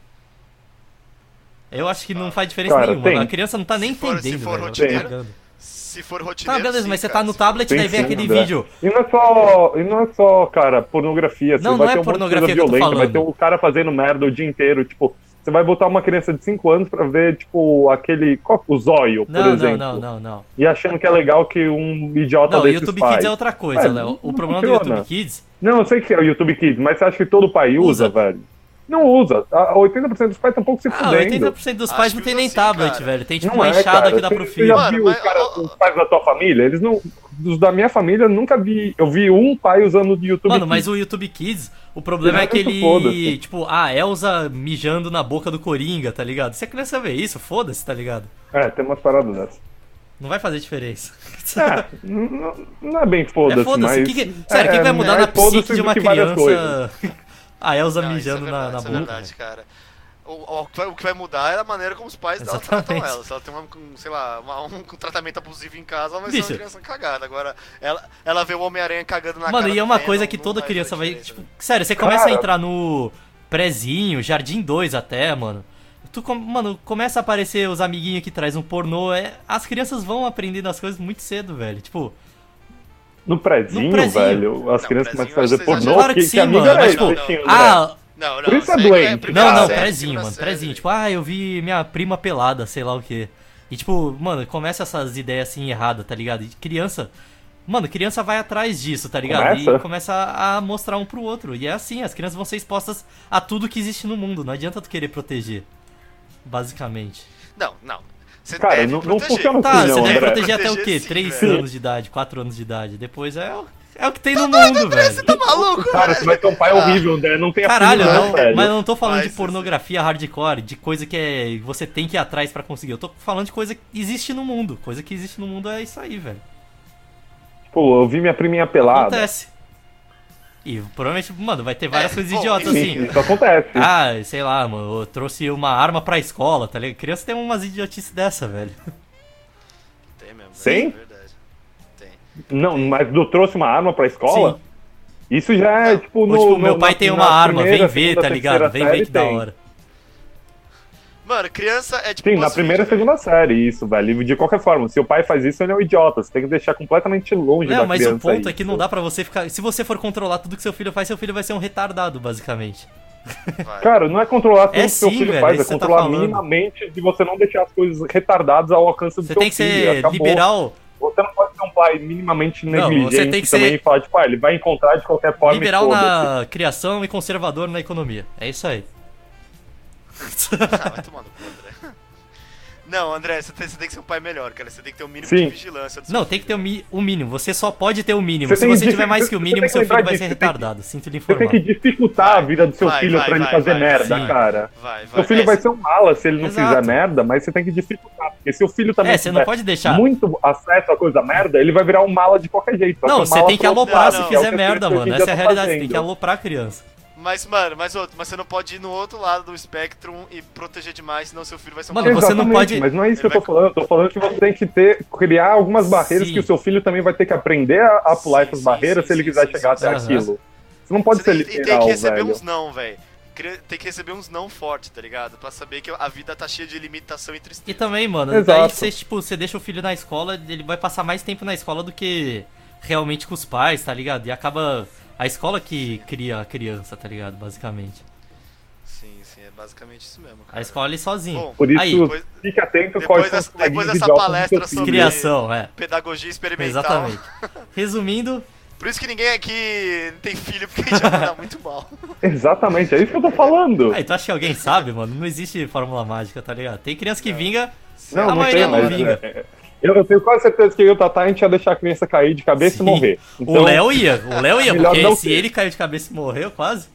Eu 1.71 1.87
acho 1.87 2.05
que 2.05 2.13
não 2.13 2.31
faz 2.31 2.47
diferença 2.47 2.75
Cara, 2.75 2.87
nenhuma. 2.87 3.03
tem. 3.03 3.17
A 3.19 3.25
criança 3.25 3.57
não 3.57 3.65
tá 3.65 3.77
nem 3.77 3.93
Se 3.93 3.99
for- 3.99 4.13
se 4.21 4.29
entendendo, 4.29 4.41
for 4.43 4.49
velho. 4.51 4.61
tá 4.61 4.67
rotineiro. 4.67 5.25
Se 5.57 6.03
for 6.03 6.19
Tá, 6.19 6.25
rotineiro. 6.25 6.61
beleza, 6.63 6.83
sim, 6.83 6.89
mas 6.89 6.99
você 6.99 7.09
tá 7.09 7.23
no 7.23 7.31
se- 7.31 7.37
tablet, 7.37 7.69
Sim, 7.69 7.77
daí 7.77 7.87
vem 7.87 8.01
aquele 8.01 8.27
vídeo. 8.27 8.65
E 8.83 8.87
não 8.87 8.97
é 8.97 9.09
só, 9.09 9.73
e 9.77 9.83
não 9.83 10.01
é 10.01 10.07
só, 10.13 10.45
cara, 10.47 10.81
pornografia. 10.81 11.57
Você 11.57 11.63
Não, 11.63 11.77
vai 11.77 11.87
não 11.87 11.91
é 11.91 11.95
ter 11.95 12.01
um 12.01 12.03
pornografia 12.03 12.39
coisa 12.47 12.53
que 12.55 12.59
eu 12.61 12.65
tô 12.65 12.71
violenta, 12.77 12.97
vai 12.97 13.07
ter 13.07 13.17
um 13.17 13.31
cara 13.31 13.57
fazendo 13.57 13.91
merda 13.91 14.25
o 14.25 14.31
dia 14.31 14.45
inteiro. 14.45 14.83
Tipo, 14.85 15.15
você 15.45 15.51
vai 15.51 15.63
botar 15.63 15.85
uma 15.87 16.01
criança 16.01 16.33
de 16.33 16.43
5 16.43 16.69
anos 16.71 16.89
pra 16.89 17.05
ver, 17.07 17.37
tipo, 17.37 17.89
aquele. 17.91 18.35
qual- 18.37 18.63
O 18.67 18.77
zóio, 18.79 19.25
por 19.25 19.31
Não, 19.31 19.43
não, 19.45 19.53
exemplo. 19.53 19.77
não, 19.77 19.99
não, 19.99 20.19
não. 20.19 20.45
E 20.57 20.65
achando 20.65 20.97
que 20.99 21.05
é 21.05 21.09
legal 21.09 21.45
que 21.45 21.67
um 21.67 22.11
idiota 22.17 22.53
Não, 22.55 22.61
o 22.61 22.63
desses 22.63 22.81
YouTube 22.81 22.99
faz. 22.99 23.11
Kids 23.13 23.25
é 23.25 23.29
outra 23.29 23.51
coisa, 23.53 23.81
É, 23.83 23.87
Léo. 23.87 24.19
O 24.23 24.27
não 24.27 24.33
problema 24.33 24.61
do 24.61 24.67
funciona. 24.67 24.95
YouTube 24.95 25.07
Kids 25.07 25.45
Não, 25.61 25.77
eu 25.79 25.85
sei 25.85 26.01
que 26.01 26.13
é 26.13 26.17
o 26.19 26.23
YouTube 26.23 26.55
Kids, 26.55 26.79
mas 26.79 26.97
você 26.97 27.05
acha 27.05 27.17
que 27.17 27.25
todo 27.25 27.47
pai 27.49 27.77
usa, 27.77 28.05
Usa. 28.05 28.09
velho? 28.09 28.39
Não 28.87 29.03
usa. 29.07 29.43
A- 29.51 29.73
80% 29.77 30.27
dos 30.29 30.37
pais 30.37 30.51
estão 30.51 30.61
um 30.61 30.65
pouco 30.65 30.79
se 30.81 30.87
Ah, 30.89 30.91
fudendo. 30.91 31.17
80% 31.17 31.77
dos 31.77 31.91
pais 31.91 32.07
Acho 32.07 32.15
não 32.17 32.23
tem 32.23 32.35
nem 32.35 32.49
sim, 32.49 32.55
tablet, 32.55 32.91
cara. 32.93 33.05
velho. 33.05 33.25
Tem 33.25 33.39
tipo 33.39 33.55
Não 33.55 33.63
uma 33.63 33.67
é, 33.67 33.79
enxada 33.79 34.11
que 34.11 34.21
dá 34.21 34.29
pro 34.29 34.45
Você 34.45 34.51
filho. 34.51 34.67
já 34.67 34.75
Mano, 34.75 34.91
viu 34.97 35.05
mas- 35.05 35.15
os, 35.17 35.23
cara- 35.23 35.59
os 35.59 35.75
pais 35.75 35.95
da 35.95 36.05
tua 36.05 36.19
família? 36.23 36.63
Eles 36.63 36.81
não. 36.81 37.01
Dos 37.37 37.57
da 37.59 37.71
minha 37.71 37.89
família, 37.89 38.25
eu 38.25 38.29
nunca 38.29 38.55
vi. 38.57 38.93
Eu 38.97 39.07
vi 39.09 39.29
um 39.31 39.57
pai 39.57 39.83
usando 39.83 40.11
o 40.15 40.25
YouTube 40.25 40.49
Mano, 40.51 40.67
mas 40.67 40.85
Kids. 40.85 40.87
o 40.87 40.95
YouTube 40.97 41.27
Kids, 41.29 41.71
o 41.95 42.01
problema 42.01 42.41
é 42.41 42.47
que 42.47 42.59
Isso, 42.59 42.69
ele. 43.07 43.37
Tipo, 43.37 43.65
a 43.67 43.91
Elsa 43.95 44.49
mijando 44.49 45.09
na 45.09 45.23
boca 45.23 45.49
do 45.49 45.57
Coringa, 45.57 46.11
tá 46.11 46.23
ligado? 46.23 46.53
Se 46.53 46.65
a 46.65 46.67
criança 46.67 46.99
vê 46.99 47.13
isso, 47.13 47.39
foda-se, 47.39 47.83
tá 47.85 47.93
ligado? 47.93 48.25
É, 48.53 48.69
tem 48.69 48.85
umas 48.85 48.99
paradas 48.99 49.33
dessas. 49.35 49.59
Não 50.19 50.29
vai 50.29 50.39
fazer 50.39 50.59
diferença. 50.59 51.13
É, 51.57 51.85
não, 52.03 52.53
não 52.81 52.99
é 53.01 53.05
bem 53.05 53.25
foda-se, 53.25 53.61
é 53.61 53.63
foda-se. 53.63 53.99
mas... 53.99 54.07
Que 54.07 54.13
que- 54.25 54.33
Sério, 54.47 54.69
o 54.69 54.73
que 54.73 54.79
é, 54.79 54.83
vai 54.83 54.91
mudar 54.91 55.15
é 55.15 55.17
na 55.21 55.27
psique 55.27 55.73
de 55.73 55.81
uma 55.81 55.93
que 55.93 55.99
criança? 56.01 56.91
a 57.61 57.77
Elsa 57.77 58.01
Não, 58.01 58.11
é 58.11 58.13
mijando 58.13 58.45
na, 58.45 58.69
verdade, 58.69 58.71
na 58.73 58.77
isso 58.79 58.87
é 58.87 58.91
boca. 58.91 59.05
verdade, 59.05 59.35
cara. 59.35 59.63
O, 60.25 60.31
o- 60.31 60.61
o 60.61 60.65
que 60.65 60.77
vai- 60.77 60.87
o 60.87 60.95
que 60.95 61.03
vai 61.03 61.13
mudar 61.13 61.53
é 61.53 61.59
a 61.59 61.63
maneira 61.63 61.93
como 61.93 62.07
os 62.07 62.15
pais 62.15 62.41
dela 62.41 62.57
tratam 62.59 62.97
ela. 62.97 63.23
Se 63.23 63.31
ela 63.31 63.39
tem 63.41 63.53
uma, 63.53 63.61
um, 63.61 63.95
sei 63.95 64.09
lá, 64.09 64.39
uma- 64.39 64.63
um, 64.65 64.81
tratamento 64.97 65.37
abusivo 65.37 65.77
em 65.77 65.83
casa, 65.83 66.15
ela 66.15 66.21
vai 66.23 66.31
Bicho. 66.31 66.47
ser 66.47 66.53
uma 66.53 66.57
criança 66.57 66.79
cagada. 66.79 67.25
Agora, 67.25 67.55
ela, 67.79 68.03
ela 68.25 68.43
vê 68.43 68.55
o 68.55 68.61
Homem-Aranha 68.61 69.05
cagando 69.05 69.39
na 69.39 69.51
Mano, 69.51 69.59
cara 69.67 69.73
e 69.73 69.77
é 69.77 69.83
uma 69.83 69.95
Venom, 69.97 70.05
coisa 70.07 70.25
que 70.25 70.37
não 70.37 70.43
toda 70.43 70.61
vai 70.61 70.67
criança 70.67 70.95
vai. 70.95 71.13
Tipo, 71.15 71.43
sério, 71.59 71.85
você 71.85 71.95
começa 71.95 72.25
a 72.27 72.31
entrar 72.31 72.57
no 72.57 73.11
prézinho, 73.49 74.21
Jardim 74.23 74.61
2 74.61 74.95
até, 74.95 75.35
mano. 75.35 75.63
Tu, 76.11 76.23
mano, 76.33 76.79
começa 76.85 77.19
a 77.19 77.21
aparecer 77.21 77.69
os 77.69 77.79
amiguinhos 77.81 78.23
que 78.23 78.31
traz 78.31 78.55
um 78.55 78.61
pornô. 78.61 79.13
É, 79.13 79.33
as 79.47 79.65
crianças 79.67 80.03
vão 80.03 80.25
aprendendo 80.25 80.69
as 80.69 80.79
coisas 80.79 80.99
muito 80.99 81.21
cedo, 81.21 81.55
velho. 81.55 81.81
Tipo, 81.81 82.13
No 83.27 83.37
prezinho, 83.39 83.85
No 83.85 83.91
prezinho. 83.91 84.23
velho, 84.25 84.71
as 84.71 84.81
Não, 84.83 84.87
crianças 84.87 85.11
começam 85.13 85.33
a 85.33 85.35
fazer 85.35 85.57
pornô, 85.65 85.93
Claro 85.95 86.13
que 86.13 86.19
que, 86.21 86.25
sim, 86.27 86.37
que 86.39 86.45
mano, 86.47 86.65
era 86.65 86.79
mas, 86.79 86.91
tipo, 86.91 87.05
ah, 87.47 87.95
Não, 88.17 88.37
não, 88.37 88.43
Por 88.43 88.53
isso 88.53 88.71
é 88.71 88.77
doente. 88.77 89.17
primeira 89.19 89.49
Não, 89.51 89.59
não, 89.61 89.67
série, 89.67 89.79
prezinho, 89.81 90.09
segunda 90.11 90.21
mano, 90.23 90.35
série. 90.35 90.45
prezinho. 90.47 90.73
Tipo, 90.73 90.87
ah, 90.89 91.11
eu 91.11 91.21
vi 91.21 91.61
minha 91.61 91.83
prima 91.83 92.17
pelada, 92.17 92.65
sei 92.65 92.83
lá 92.83 92.93
o 92.95 93.01
quê. 93.01 93.27
E 93.69 93.75
tipo, 93.75 94.15
mano, 94.19 94.45
começa 94.47 94.83
essas 94.83 95.17
ideias 95.17 95.49
assim 95.49 95.69
erradas, 95.69 96.05
tá 96.05 96.15
ligado? 96.15 96.43
E 96.43 96.47
criança. 96.47 97.11
Mano, 97.67 97.87
criança 97.89 98.21
vai 98.21 98.37
atrás 98.37 98.81
disso, 98.81 99.09
tá 99.09 99.19
ligado? 99.19 99.47
Começa? 99.57 99.71
E 99.75 99.79
começa 99.79 100.13
a 100.35 100.61
mostrar 100.61 100.97
um 100.97 101.05
pro 101.05 101.21
outro. 101.23 101.55
E 101.55 101.65
é 101.65 101.71
assim, 101.71 102.03
as 102.03 102.13
crianças 102.13 102.35
vão 102.35 102.45
ser 102.45 102.57
expostas 102.57 103.03
a 103.29 103.41
tudo 103.41 103.67
que 103.67 103.79
existe 103.79 104.05
no 104.05 104.15
mundo. 104.15 104.43
Não 104.45 104.53
adianta 104.53 104.79
tu 104.79 104.87
querer 104.89 105.07
proteger. 105.07 105.63
Basicamente. 106.45 107.23
Não, 107.57 107.73
não. 107.81 107.99
Você 108.43 108.59
Cara, 108.59 108.75
deve 108.75 108.91
não- 108.91 108.99
não 108.99 109.17
proteger. 109.17 109.27
funciona 109.37 109.61
Tá, 109.61 109.71
assim, 109.79 109.87
você 109.87 109.95
não, 109.95 110.03
deve 110.03 110.17
André. 110.17 110.31
proteger 110.31 110.55
até 110.55 110.69
o 110.71 110.75
quê? 110.75 110.81
Proteger 110.81 111.01
sim, 111.01 111.07
3 111.07 111.39
velho. 111.41 111.53
anos 111.57 111.71
de 111.71 111.77
idade, 111.77 112.09
4 112.11 112.41
anos 112.41 112.55
de 112.55 112.61
idade. 112.61 112.97
Depois 112.97 113.35
é, 113.35 113.51
é 113.95 114.07
o 114.07 114.11
que 114.11 114.19
tem 114.19 114.35
no 114.35 114.47
mundo, 114.47 114.89
velho. 114.89 115.23
Tá 115.25 115.35
maluco, 115.37 115.89
Cara, 115.91 116.07
velho? 116.07 116.19
você 116.19 116.25
vai 116.25 116.37
ter 116.37 116.47
um 116.47 116.55
pai 116.55 116.73
horrível, 116.73 117.13
André, 117.15 117.37
não 117.37 117.51
tem 117.51 117.65
Caralho, 117.65 118.05
não, 118.05 118.33
velho. 118.33 118.55
mas 118.55 118.67
eu 118.67 118.73
não 118.73 118.83
tô 118.83 118.95
falando 118.95 119.17
Vai, 119.17 119.25
de 119.27 119.31
sim, 119.31 119.37
pornografia 119.37 120.01
hardcore, 120.01 120.61
de 120.61 120.75
coisa 120.75 121.05
que 121.05 121.15
é 121.17 121.57
você 121.63 121.87
tem 121.87 122.07
que 122.07 122.15
ir 122.15 122.19
atrás 122.19 122.51
pra 122.51 122.61
conseguir. 122.63 122.91
Eu 122.93 122.97
tô 122.97 123.09
falando 123.19 123.45
de 123.45 123.51
coisa 123.51 123.73
que 123.73 123.81
existe 123.93 124.33
no 124.33 124.43
mundo. 124.45 124.77
Coisa 124.83 125.01
que 125.01 125.13
existe 125.13 125.39
no 125.39 125.47
mundo 125.47 125.69
é 125.69 125.81
isso 125.81 125.99
aí, 125.99 126.17
velho. 126.17 126.41
Pô, 127.71 128.01
eu 128.03 128.07
vi 128.07 128.21
minha 128.21 128.33
priminha 128.33 128.65
pelada. 128.67 129.07
Acontece. 129.07 129.47
E 130.65 130.81
provavelmente, 130.95 131.31
mano, 131.33 131.63
vai 131.63 131.75
ter 131.75 131.87
várias 131.87 132.11
É, 132.11 132.15
coisas 132.15 132.31
bom, 132.33 132.39
idiotas 132.39 132.73
Sim, 132.73 132.91
assim. 132.91 133.05
isso 133.05 133.19
acontece. 133.19 133.69
Ah, 133.75 134.07
sei 134.23 134.41
lá, 134.41 134.67
mano, 134.67 135.01
eu 135.01 135.05
trouxe 135.05 135.49
uma 135.51 135.69
arma 135.69 136.01
pra 136.01 136.17
escola, 136.17 136.67
tá 136.67 136.79
ligado? 136.79 136.97
Criança 136.97 137.25
tem 137.25 137.35
umas 137.35 137.63
idiotices 137.63 138.11
dessa, 138.11 138.47
velho. 138.47 138.71
Tem 140.17 140.33
mesmo. 140.33 140.51
Tem? 140.63 140.95
É. 142.37 142.53
Não, 142.53 142.77
mas 142.77 143.07
tu 143.11 143.25
trouxe 143.25 143.55
uma 143.55 143.67
arma 143.67 143.93
pra 143.93 144.07
escola? 144.07 144.53
Sim. 144.53 144.59
Isso 145.37 145.55
já 145.57 145.89
é, 145.89 145.97
tipo, 145.97 146.19
Ou, 146.19 146.27
no. 146.27 146.37
tipo, 146.37 146.57
meu 146.57 146.73
no- 146.73 146.79
pai 146.79 146.91
na- 146.91 146.97
tem 146.97 147.09
uma 147.11 147.25
arma, 147.29 147.61
primeira, 147.63 147.87
vem 147.87 148.13
ver, 148.15 148.21
tá 148.21 148.29
ligado? 148.29 148.69
Vem 148.71 148.85
ver 148.85 149.05
que 149.05 149.11
da 149.11 149.21
tem. 149.21 149.37
hora. 149.37 149.55
Mano, 151.25 151.49
criança 151.49 151.99
é 152.05 152.13
tipo. 152.13 152.29
Sim, 152.29 152.35
na 152.35 152.51
primeira 152.51 152.83
e 152.83 152.85
segunda 152.85 153.17
série, 153.17 153.55
isso, 153.67 153.87
velho. 153.87 154.23
De 154.23 154.35
qualquer 154.35 154.59
forma, 154.59 154.87
se 154.87 154.99
o 154.99 155.03
pai 155.03 155.23
faz 155.23 155.43
isso, 155.43 155.63
ele 155.63 155.71
é 155.71 155.75
um 155.75 155.81
idiota. 155.81 156.21
Você 156.21 156.31
tem 156.31 156.43
que 156.43 156.47
deixar 156.47 156.75
completamente 156.75 157.33
longe 157.33 157.67
Não, 157.67 157.77
da 157.77 157.85
mas 157.87 158.01
o 158.01 158.03
criança. 158.05 158.21
ponto 158.21 158.47
é 158.47 158.51
isso. 158.51 158.53
que 158.53 158.63
não 158.63 158.77
dá 158.77 158.87
pra 158.87 159.01
você 159.01 159.23
ficar. 159.23 159.49
Se 159.49 159.59
você 159.59 159.83
for 159.83 159.97
controlar 159.97 160.37
tudo 160.37 160.55
que 160.55 160.61
seu 160.61 160.71
filho 160.71 160.91
faz, 160.91 161.07
seu 161.07 161.17
filho 161.17 161.33
vai 161.33 161.41
ser 161.41 161.53
um 161.53 161.57
retardado, 161.57 162.19
basicamente. 162.19 162.87
Vai. 163.65 163.81
Cara, 163.81 164.07
não 164.07 164.21
é 164.21 164.25
controlar 164.27 164.67
tudo 164.67 164.77
É 164.79 164.83
que 164.83 164.89
seu 164.89 165.09
sim, 165.09 165.17
filho 165.17 165.31
velho, 165.31 165.41
faz, 165.41 165.57
é 165.57 165.61
é 165.61 165.63
você 165.63 165.69
tá 165.73 165.79
controlar 165.79 166.03
falando. 166.03 166.19
minimamente 166.21 166.91
de 166.91 167.01
você 167.01 167.25
não 167.25 167.35
deixar 167.35 167.63
as 167.63 167.71
coisas 167.71 168.07
retardadas 168.07 168.69
ao 168.69 168.87
alcance 168.87 169.15
do 169.15 169.23
Você 169.23 169.33
seu 169.33 169.39
tem 169.39 169.49
que 169.49 169.55
filho. 169.55 169.69
ser 169.93 169.97
Acabou. 169.97 170.11
liberal. 170.27 170.73
Você 171.01 171.23
não 171.23 171.33
pode 171.33 171.53
ser 171.53 171.54
pai 171.75 171.99
minimamente 171.99 172.65
Não, 172.65 172.71
você 172.71 172.87
negligente 172.89 173.31
tem 173.31 173.41
que 173.41 173.49
também 173.51 173.69
ser- 173.69 173.75
e 173.75 173.77
falar, 173.79 174.01
tipo, 174.01 174.17
ah, 174.17 174.25
ele 174.25 174.37
vai 174.37 174.55
encontrar 174.55 174.95
de 174.95 175.03
qualquer 175.03 175.37
forma. 175.37 175.53
Liberal 175.53 175.87
na 175.89 176.47
criação 176.49 177.03
e 177.03 177.07
conservador 177.07 177.67
na 177.67 177.79
economia. 177.79 178.25
É 178.39 178.47
isso 178.49 178.65
aí. 178.67 178.83
Ah, 180.53 180.89
vai 180.89 180.99
André. 180.99 181.95
Não, 182.87 183.13
André, 183.15 183.41
você 183.41 183.51
tem, 183.51 183.67
você 183.67 183.77
tem 183.77 183.87
que 183.87 183.93
ser 183.95 183.99
um 183.99 184.03
pai 184.03 184.19
melhor, 184.19 184.51
cara. 184.51 184.69
Você 184.69 184.79
tem 184.81 184.91
que 184.93 184.97
ter 184.99 185.03
um 185.03 185.07
mínimo 185.07 185.27
Sim. 185.27 185.45
de 185.45 185.49
vigilância. 185.49 186.01
do 186.01 186.05
seu 186.07 186.13
Não, 186.13 186.23
tem 186.23 186.39
que 186.39 186.45
ter 186.45 186.53
o, 186.53 186.57
mi- 186.57 186.85
o 186.91 187.01
mínimo. 187.01 187.31
Você 187.31 187.51
só 187.51 187.71
pode 187.71 188.03
ter 188.03 188.13
o 188.13 188.21
mínimo. 188.21 188.49
Você 188.49 188.57
Se 188.57 188.61
tem 188.67 188.69
você 188.77 188.85
que 188.85 188.91
tiver 188.91 189.07
mais 189.07 189.27
que 189.27 189.35
o 189.35 189.39
mínimo, 189.39 189.67
seu 189.67 189.81
filho 189.81 189.87
vai 189.93 190.03
disso, 190.03 190.17
ser 190.19 190.23
que- 190.25 190.29
retardado. 190.29 190.83
Sinto 190.83 191.09
lhe 191.09 191.19
Você 191.19 191.25
tem 191.25 191.35
informar. 191.47 191.51
que 191.51 191.59
dificultar 191.73 192.27
Vai, 192.33 192.37
a 192.37 192.41
vida 192.41 192.67
do 192.67 192.75
seu 192.75 192.87
vai, 192.87 192.99
filho 192.99 193.17
vai, 193.17 193.25
pra 193.27 193.35
ele 193.37 193.43
vai, 193.45 193.53
fazer 193.53 193.71
vai, 193.71 193.79
merda, 193.79 194.19
sim. 194.19 194.27
cara. 194.27 194.71
Vai, 194.81 195.05
vai. 195.07 195.15
Seu 195.15 195.23
filho 195.23 195.41
É, 195.41 195.45
vai 195.45 195.57
ser 195.57 195.69
um 195.69 195.75
mala 195.75 196.13
se 196.15 196.27
ele 196.27 196.37
não 196.41 196.47
Exato. 196.47 196.67
fizer 196.69 196.85
merda, 196.85 197.23
mas 197.23 197.43
você 197.43 197.51
tem 197.51 197.63
que 197.65 197.71
dificultar. 197.71 198.24
Porque 198.45 198.53
se 198.53 198.63
o 198.63 198.67
filho 198.69 198.93
também 198.93 199.13
É, 199.13 199.17
você 199.17 199.31
não 199.31 199.43
pode 199.43 199.63
deixar. 199.63 199.93
muito 199.97 200.37
acesso 200.43 200.91
a 200.91 200.95
coisa 200.95 201.19
merda, 201.23 201.57
ele 201.57 201.71
vai 201.71 201.83
virar 201.83 202.03
um 202.03 202.07
mala 202.07 202.37
de 202.37 202.47
qualquer 202.47 202.77
jeito. 202.77 202.99
Vai 203.01 203.09
Não, 203.09 203.25
você 203.25 203.41
tem 203.43 203.57
que 203.57 203.65
aloprar 203.65 204.11
se 204.11 204.19
não, 204.19 204.25
é 204.25 204.27
fizer 204.29 204.49
as 204.49 204.53
merda, 204.55 204.87
mano. 204.87 205.11
Essa 205.11 205.21
é 205.21 205.23
a 205.23 205.25
dia 205.25 205.35
realidade. 205.35 205.71
Você 205.71 205.79
tem 205.79 205.87
que 205.87 205.97
aloprar 205.97 206.35
a 206.35 206.37
criança. 206.37 206.83
Mas, 207.17 207.43
mano, 207.47 207.75
mas, 207.75 207.95
outro, 207.95 208.15
mas 208.15 208.27
você 208.27 208.37
não 208.37 208.45
pode 208.45 208.75
ir 208.75 208.79
no 208.79 208.91
outro 208.91 209.19
lado 209.19 209.45
do 209.45 209.55
espectro 209.55 210.13
e 210.29 210.43
proteger 210.43 210.93
demais, 210.93 211.29
senão 211.29 211.43
seu 211.43 211.57
filho 211.57 211.73
vai 211.73 211.83
ser 211.83 211.91
um 211.91 211.95
Mano, 211.95 212.13
você 212.13 212.35
não 212.35 212.47
pode- 212.47 212.79
Mas 212.79 212.93
não 212.93 213.03
é 213.03 213.09
isso 213.09 213.21
que 213.21 213.25
eu 213.25 213.31
Ele 213.31 213.39
tô 213.39 213.45
falando. 213.45 213.65
Eu 213.65 213.73
tô 213.73 213.87
falando 213.87 214.09
que 214.09 214.19
você 214.19 214.35
tem 214.35 214.53
que 214.53 214.67
ter, 214.67 215.03
criar 215.17 215.53
algumas 215.53 215.89
barreiras 215.89 216.27
Sim. 216.27 216.33
que 216.35 216.39
o 216.39 216.43
seu 216.43 216.59
filho 216.59 216.83
também 216.83 217.01
vai 217.01 217.15
ter 217.15 217.25
que 217.25 217.33
aprender 217.33 217.81
a, 217.81 217.97
a 218.05 218.15
pular 218.15 218.41
Sim, 218.41 218.47
essas 218.49 218.59
sim, 218.59 218.65
barreiras 218.65 219.05
sim, 219.05 219.07
se 219.07 219.13
ele 219.13 219.23
quiser 219.23 219.47
sim, 219.47 219.53
chegar 219.53 219.75
sim. 219.75 219.87
até 219.87 219.95
aquilo. 219.97 220.39
Você 220.85 220.93
não 220.93 221.01
pode 221.01 221.23
Você 221.23 221.33
ser 221.33 221.37
tem, 221.37 221.41
e 221.41 221.45
tem 221.45 221.57
literal, 221.61 221.79
que 221.79 221.85
receber 221.87 222.15
velho. 222.17 222.27
uns 222.31 222.41
não, 222.43 222.71
velho. 222.71 222.97
Tem 223.67 223.77
que 223.77 223.85
receber 223.85 224.11
uns 224.13 224.29
não 224.29 224.47
fortes, 224.49 224.89
tá 224.89 225.01
ligado? 225.01 225.37
Pra 225.37 225.51
saber 225.51 225.81
que 225.81 225.91
a 225.91 226.07
vida 226.07 226.35
tá 226.35 226.47
cheia 226.47 226.67
de 226.67 226.79
limitação 226.79 227.35
e 227.35 227.39
tristeza. 227.39 227.69
E 227.69 227.73
também, 227.73 228.07
mano, 228.07 228.33
Exato. 228.33 228.59
daí 228.61 228.69
você, 228.69 228.91
tipo, 228.91 229.21
você 229.21 229.35
deixa 229.35 229.57
o 229.57 229.59
filho 229.59 229.81
na 229.81 229.93
escola, 229.93 230.35
ele 230.47 230.63
vai 230.63 230.77
passar 230.77 231.03
mais 231.03 231.21
tempo 231.21 231.43
na 231.43 231.53
escola 231.53 231.83
do 231.83 231.91
que 231.91 232.45
realmente 232.81 233.27
com 233.27 233.33
os 233.33 233.43
pais, 233.45 233.83
tá 233.83 233.93
ligado? 233.93 234.27
E 234.27 234.31
acaba 234.31 234.87
a 235.17 235.25
escola 235.25 235.59
que 235.59 235.97
cria 236.07 236.39
a 236.39 236.45
criança, 236.45 236.95
tá 236.95 237.07
ligado? 237.07 237.35
Basicamente. 237.35 238.03
Sim, 238.85 239.19
sim, 239.23 239.41
é 239.41 239.49
basicamente 239.55 240.01
isso 240.01 240.21
mesmo. 240.21 240.37
Cara. 240.45 240.59
A 240.59 240.61
escola 240.61 240.87
ele 240.87 240.97
sozinho. 240.97 241.39
Bom, 241.39 241.53
Por 241.55 241.69
isso, 241.71 241.81
Aí, 241.81 241.99
depois- 241.99 242.23
fique 242.41 242.59
atento 242.61 242.99
depois 242.99 243.31
dessa- 243.31 243.51
depois 243.57 243.87
dessa 243.87 244.13
palestra 244.13 244.67
sobre- 244.67 244.85
criação, 244.91 245.53
é. 245.53 245.69
Pedagogia 245.75 246.29
experimental. 246.29 246.67
Exatamente. 247.09 247.19
Resumindo, 247.75 248.43
Por 248.85 248.89
isso 248.91 248.99
que 248.99 249.07
ninguém 249.07 249.29
aqui 249.29 250.13
tem 250.21 250.35
filho, 250.35 250.67
porque 250.67 250.93
a 250.93 250.97
gente 250.99 251.09
vai 251.09 251.19
dar 251.19 251.35
muito 251.35 251.59
mal. 251.59 251.89
Exatamente, 252.21 252.93
é 252.93 252.99
isso 252.99 253.07
que 253.07 253.17
eu 253.17 253.21
tô 253.23 253.31
falando. 253.31 253.91
aí 253.91 254.03
tu 254.03 254.13
acha 254.13 254.25
que 254.25 254.31
alguém 254.31 254.53
sabe, 254.53 254.91
mano? 254.91 255.15
Não 255.15 255.25
existe 255.25 255.65
fórmula 255.65 256.05
mágica, 256.05 256.39
tá 256.39 256.53
ligado? 256.53 256.77
Tem 256.77 256.95
criança 256.95 257.19
que 257.19 257.33
vinga, 257.33 257.71
Não, 258.11 258.25
a 258.25 258.27
não 258.27 258.35
maioria 258.35 258.67
tem, 258.67 258.71
não 258.71 258.83
mas 258.83 258.95
vinga. 258.95 259.19
é, 259.23 259.27
é, 259.27 259.45
eu, 259.81 259.95
eu 259.95 260.05
tenho 260.05 260.21
quase 260.21 260.43
certeza 260.43 260.75
que 260.75 260.83
eu 260.83 260.85
e 260.85 260.91
o 260.91 260.95
Tatá 260.95 261.21
a 261.21 261.27
gente 261.27 261.41
ia 261.41 261.49
deixar 261.49 261.71
a 261.71 261.75
criança 261.75 262.05
cair 262.05 262.35
de 262.35 262.43
cabeça 262.43 262.77
Sim. 262.77 262.83
e 262.83 262.85
morrer. 262.85 263.19
Então, 263.39 263.55
o 263.55 263.63
Léo 263.63 263.91
ia, 263.91 264.23
o 264.23 264.39
Léo 264.39 264.61
ia, 264.61 264.75
porque 264.75 265.01
não 265.01 265.15
se 265.15 265.29
ter. 265.29 265.33
ele 265.33 265.49
caiu 265.49 265.71
de 265.71 265.77
cabeça 265.77 266.13
e 266.13 266.15
morreu 266.15 266.51
quase. 266.51 266.87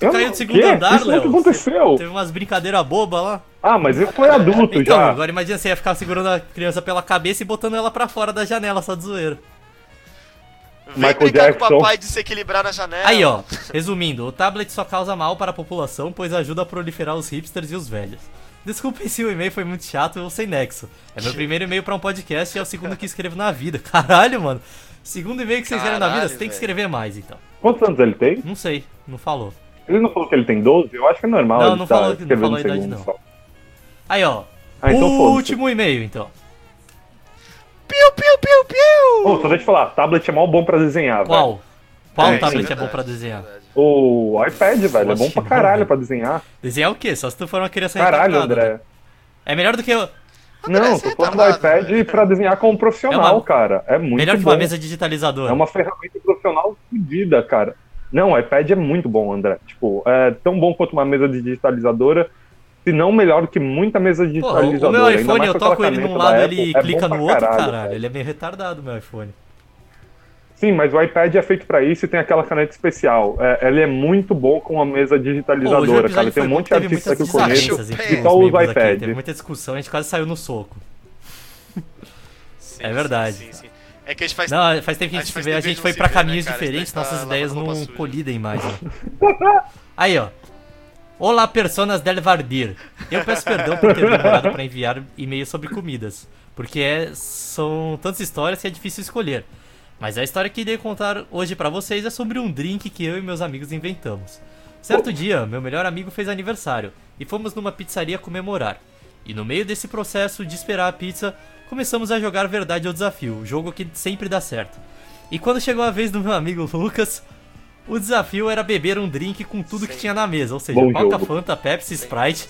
eu 0.00 0.10
caiu 0.10 0.30
do 0.30 0.36
segundo 0.36 0.58
quê? 0.58 0.64
andar, 0.66 0.96
Isso 0.96 1.06
Léo. 1.06 1.16
nunca 1.18 1.28
aconteceu. 1.28 1.94
Teve 1.96 2.10
umas 2.10 2.32
brincadeiras 2.32 2.84
bobas 2.84 3.22
lá. 3.22 3.40
Ah, 3.62 3.78
mas 3.78 3.96
isso 3.98 4.12
foi 4.12 4.28
adulto 4.30 4.80
Então, 4.80 4.96
já. 4.96 5.10
agora 5.10 5.30
imagina 5.30 5.56
você 5.56 5.68
ia 5.68 5.76
ficar 5.76 5.94
segurando 5.94 6.28
a 6.28 6.40
criança 6.40 6.82
pela 6.82 7.04
cabeça 7.04 7.44
e 7.44 7.46
botando 7.46 7.76
ela 7.76 7.88
pra 7.92 8.08
fora 8.08 8.32
da 8.32 8.44
janela, 8.44 8.82
só 8.82 8.96
de 8.96 9.04
zoeira. 9.04 9.38
Vem 10.86 10.96
Michael 10.96 11.18
brincar 11.18 11.40
com 11.52 11.56
o 11.56 11.58
Jackson. 11.68 11.78
papai 11.78 11.98
de 11.98 12.04
se 12.04 12.20
equilibrar 12.20 12.62
na 12.64 12.72
janela. 12.72 13.08
Aí, 13.08 13.24
ó, 13.24 13.42
resumindo, 13.72 14.24
o 14.26 14.32
tablet 14.32 14.70
só 14.70 14.84
causa 14.84 15.16
mal 15.16 15.36
para 15.36 15.50
a 15.50 15.54
população, 15.54 16.12
pois 16.12 16.32
ajuda 16.32 16.62
a 16.62 16.66
proliferar 16.66 17.16
os 17.16 17.28
hipsters 17.28 17.70
e 17.70 17.74
os 17.74 17.88
velhos. 17.88 18.20
Desculpem 18.64 19.08
se 19.08 19.22
o 19.24 19.30
e-mail 19.30 19.50
foi 19.52 19.64
muito 19.64 19.84
chato 19.84 20.18
ou 20.20 20.30
sem 20.30 20.46
nexo. 20.46 20.88
É 21.14 21.20
meu 21.20 21.32
primeiro 21.34 21.64
e-mail 21.64 21.82
pra 21.82 21.94
um 21.94 21.98
podcast 21.98 22.56
e 22.56 22.58
é 22.58 22.62
o 22.62 22.66
segundo 22.66 22.96
que 22.96 23.06
escrevo 23.06 23.36
na 23.36 23.50
vida. 23.52 23.78
Caralho, 23.82 24.40
mano. 24.40 24.60
Segundo 25.02 25.40
e-mail 25.42 25.62
que 25.62 25.68
você 25.68 25.76
escreve 25.76 25.98
na 25.98 26.08
vida, 26.08 26.28
você 26.28 26.36
tem 26.36 26.48
que 26.48 26.54
escrever 26.54 26.88
mais, 26.88 27.16
então. 27.16 27.38
Quantos 27.60 27.82
anos 27.82 27.98
ele 28.00 28.14
tem? 28.14 28.42
Não 28.44 28.56
sei, 28.56 28.84
não 29.06 29.18
falou. 29.18 29.52
Ele 29.88 30.00
não 30.00 30.10
falou 30.12 30.28
que 30.28 30.34
ele 30.34 30.44
tem 30.44 30.60
12? 30.60 30.90
Eu 30.92 31.06
acho 31.08 31.20
que 31.20 31.26
é 31.26 31.28
normal 31.28 31.60
Não, 31.60 31.68
ele 31.68 31.76
não 31.78 31.86
tá 31.86 31.94
falou- 31.96 32.16
não 32.18 32.36
falou 32.38 32.56
a 32.56 32.60
idade, 32.60 32.86
não. 32.88 33.04
só. 33.04 33.14
Aí, 34.08 34.24
ó. 34.24 34.42
Ah, 34.82 34.92
então 34.92 35.08
último 35.08 35.68
e-mail, 35.68 36.02
então. 36.02 36.28
Piu, 37.88 38.12
piu, 38.16 38.38
piu, 38.40 38.64
piu! 38.68 39.30
Ô, 39.32 39.40
só 39.40 39.48
deixa 39.48 39.62
eu 39.62 39.66
falar, 39.66 39.86
tablet 39.86 40.28
é 40.28 40.32
mal 40.32 40.46
bom 40.48 40.64
pra 40.64 40.78
desenhar, 40.78 41.18
velho. 41.18 41.28
Qual? 41.28 41.60
Qual 42.14 42.28
É, 42.32 42.38
tablet 42.38 42.64
isso 42.64 42.72
é 42.72 42.76
bom 42.76 42.88
pra 42.88 43.00
é 43.02 43.04
desenhar? 43.04 43.42
verdade. 43.42 43.64
O 43.74 44.42
iPad, 44.46 44.78
velho, 44.80 45.12
é 45.12 45.14
bom 45.14 45.30
pra 45.30 45.42
caralho 45.42 45.86
pra 45.86 45.96
desenhar. 45.96 46.42
Desenhar 46.62 46.90
o 46.90 46.94
quê? 46.94 47.14
Só 47.14 47.28
se 47.28 47.36
tu 47.36 47.46
for 47.46 47.60
uma 47.60 47.68
criança 47.68 47.98
Caralho, 47.98 48.32
retardada, 48.32 48.60
André. 48.62 48.72
né? 48.74 48.80
É 49.44 49.54
melhor 49.54 49.76
do 49.76 49.82
que. 49.82 49.90
eu- 49.90 50.08
Não, 50.66 50.98
tô 50.98 51.10
falando 51.10 51.36
do 51.36 51.56
iPad 51.56 51.86
velho. 51.86 52.04
pra 52.06 52.24
desenhar 52.24 52.56
como 52.56 52.76
profissional, 52.78 53.20
É 53.20 53.32
uma- 53.34 53.42
cara. 53.42 53.84
É 53.86 53.98
muito 53.98 54.16
melhor 54.16 54.36
que 54.36 54.42
bom. 54.42 54.50
uma 54.50 54.56
mesa 54.56 54.78
digitalizadora. 54.78 55.50
É 55.50 55.54
uma 55.54 55.66
ferramenta 55.66 56.18
profissional 56.24 56.76
fodida, 56.90 57.42
cara. 57.42 57.74
Não, 58.10 58.32
o 58.32 58.38
iPad 58.38 58.70
é 58.70 58.74
muito 58.74 59.08
bom, 59.08 59.32
André. 59.32 59.58
Tipo, 59.66 60.02
é 60.06 60.30
tão 60.42 60.58
bom 60.58 60.72
quanto 60.74 60.92
uma 60.94 61.04
mesa 61.04 61.28
digitalizadora, 61.28 62.30
se 62.86 62.92
não 62.92 63.10
melhor 63.10 63.42
do 63.42 63.48
que 63.48 63.58
muita 63.58 63.98
mesa 63.98 64.22
Pô, 64.24 64.30
digitalizadora. 64.30 64.88
o 64.88 64.92
meu 65.10 65.20
iPhone 65.20 65.44
eu 65.44 65.54
toco 65.58 65.84
ele 65.84 66.00
num 66.00 66.16
lado, 66.16 66.40
ele 66.40 66.70
Apple, 66.70 66.76
é 66.76 66.80
clica 66.82 67.08
no 67.08 67.20
outro, 67.22 67.40
caralho, 67.40 67.64
caralho. 67.64 67.94
Ele 67.94 68.06
é 68.06 68.08
meio 68.08 68.24
retardado, 68.24 68.80
meu 68.80 68.96
iPhone. 68.96 69.34
Sim, 70.54 70.70
mas 70.70 70.94
o 70.94 71.02
iPad 71.02 71.34
é 71.34 71.42
feito 71.42 71.66
pra 71.66 71.82
isso 71.82 72.04
e 72.04 72.08
tem 72.08 72.20
aquela 72.20 72.44
caneta 72.44 72.70
especial. 72.70 73.36
É, 73.40 73.66
ele 73.66 73.80
é 73.80 73.86
muito 73.86 74.36
bom 74.36 74.60
com 74.60 74.80
a 74.80 74.86
mesa 74.86 75.16
Pô, 75.16 75.22
digitalizadora, 75.24 75.82
episódio 76.06 76.14
cara. 76.14 76.30
Tem 76.30 76.44
um 76.44 76.48
monte 76.48 76.68
de 76.68 76.74
artista 76.74 77.16
que 77.16 77.22
eu 77.22 77.26
conheço 77.26 77.76
que 77.76 78.22
só 78.22 78.38
usa 78.38 78.44
membros 78.44 78.60
aqui. 78.60 78.70
iPad. 78.70 79.00
Teve 79.00 79.14
muita 79.14 79.32
discussão, 79.32 79.74
a 79.74 79.78
gente 79.78 79.90
quase 79.90 80.08
saiu 80.08 80.24
no 80.24 80.36
soco. 80.36 80.76
Sim, 82.60 82.84
É 82.84 82.92
verdade. 82.92 83.34
Sim, 83.34 83.52
sim. 83.52 83.66
É 84.06 84.14
que 84.14 84.22
a 84.22 84.26
gente 84.28 84.36
faz. 84.36 84.50
Não, 84.52 84.80
faz 84.82 84.96
tempo 84.96 85.10
que 85.10 85.16
a 85.16 85.20
a 85.20 85.22
gente 85.24 85.34
gente 85.34 85.44
vê, 85.44 85.50
a 85.50 85.54
tempo 85.56 85.62
que 85.62 85.68
gente 85.70 85.80
foi 85.80 85.92
né, 86.08 86.08
caminhos? 86.08 86.46
A 86.46 86.50
gente 86.52 86.60
diferentes, 86.60 86.92
tá 86.92 87.00
nossas 87.00 87.24
ideias 87.24 87.52
não 87.52 87.84
colidem 87.86 88.38
mais. 88.38 88.62
né? 88.62 88.72
Aí, 89.96 90.16
ó. 90.16 90.28
Olá, 91.18 91.46
personas 91.48 92.00
del 92.02 92.20
Vardir. 92.20 92.76
Eu 93.10 93.24
peço 93.24 93.44
perdão 93.44 93.76
por 93.78 93.94
ter 93.94 94.02
demorado 94.10 94.50
pra 94.52 94.64
enviar 94.64 95.02
e-mail 95.16 95.46
sobre 95.46 95.68
comidas, 95.68 96.28
porque 96.54 96.80
é- 96.80 97.10
são 97.14 97.98
tantas 98.02 98.20
histórias 98.20 98.60
que 98.60 98.66
é 98.66 98.70
difícil 98.70 99.00
escolher. 99.02 99.44
Mas 99.98 100.18
a 100.18 100.24
história 100.24 100.50
que 100.50 100.60
irei 100.60 100.76
contar 100.76 101.24
hoje 101.30 101.56
pra 101.56 101.70
vocês 101.70 102.04
é 102.04 102.10
sobre 102.10 102.38
um 102.38 102.50
drink 102.50 102.90
que 102.90 103.04
eu 103.04 103.16
e 103.16 103.22
meus 103.22 103.40
amigos 103.40 103.72
inventamos. 103.72 104.40
Certo 104.82 105.10
dia, 105.12 105.46
meu 105.46 105.60
melhor 105.62 105.86
amigo 105.86 106.10
fez 106.10 106.28
aniversário 106.28 106.92
e 107.18 107.24
fomos 107.24 107.54
numa 107.54 107.72
pizzaria 107.72 108.18
comemorar. 108.18 108.78
E 109.24 109.32
no 109.32 109.44
meio 109.44 109.64
desse 109.64 109.88
processo 109.88 110.44
de 110.44 110.54
esperar 110.54 110.86
a 110.86 110.92
pizza, 110.92 111.34
começamos 111.70 112.12
a 112.12 112.20
jogar 112.20 112.46
Verdade 112.46 112.86
ou 112.86 112.92
Desafio, 112.92 113.40
jogo 113.44 113.72
que 113.72 113.88
sempre 113.94 114.28
dá 114.28 114.40
certo. 114.40 114.78
E 115.30 115.38
quando 115.38 115.60
chegou 115.62 115.82
a 115.82 115.90
vez 115.90 116.10
do 116.10 116.20
meu 116.20 116.32
amigo 116.32 116.68
Lucas, 116.74 117.22
o 117.88 117.98
desafio 117.98 118.50
era 118.50 118.62
beber 118.62 118.98
um 118.98 119.08
drink 119.08 119.44
com 119.44 119.62
tudo 119.62 119.86
que 119.86 119.96
tinha 119.96 120.14
na 120.14 120.26
mesa, 120.26 120.54
ou 120.54 120.60
seja, 120.60 120.80
Bom 120.80 120.92
Coca, 120.92 121.10
jogo. 121.10 121.26
Fanta, 121.26 121.56
Pepsi, 121.56 121.94
Sprite, 121.94 122.48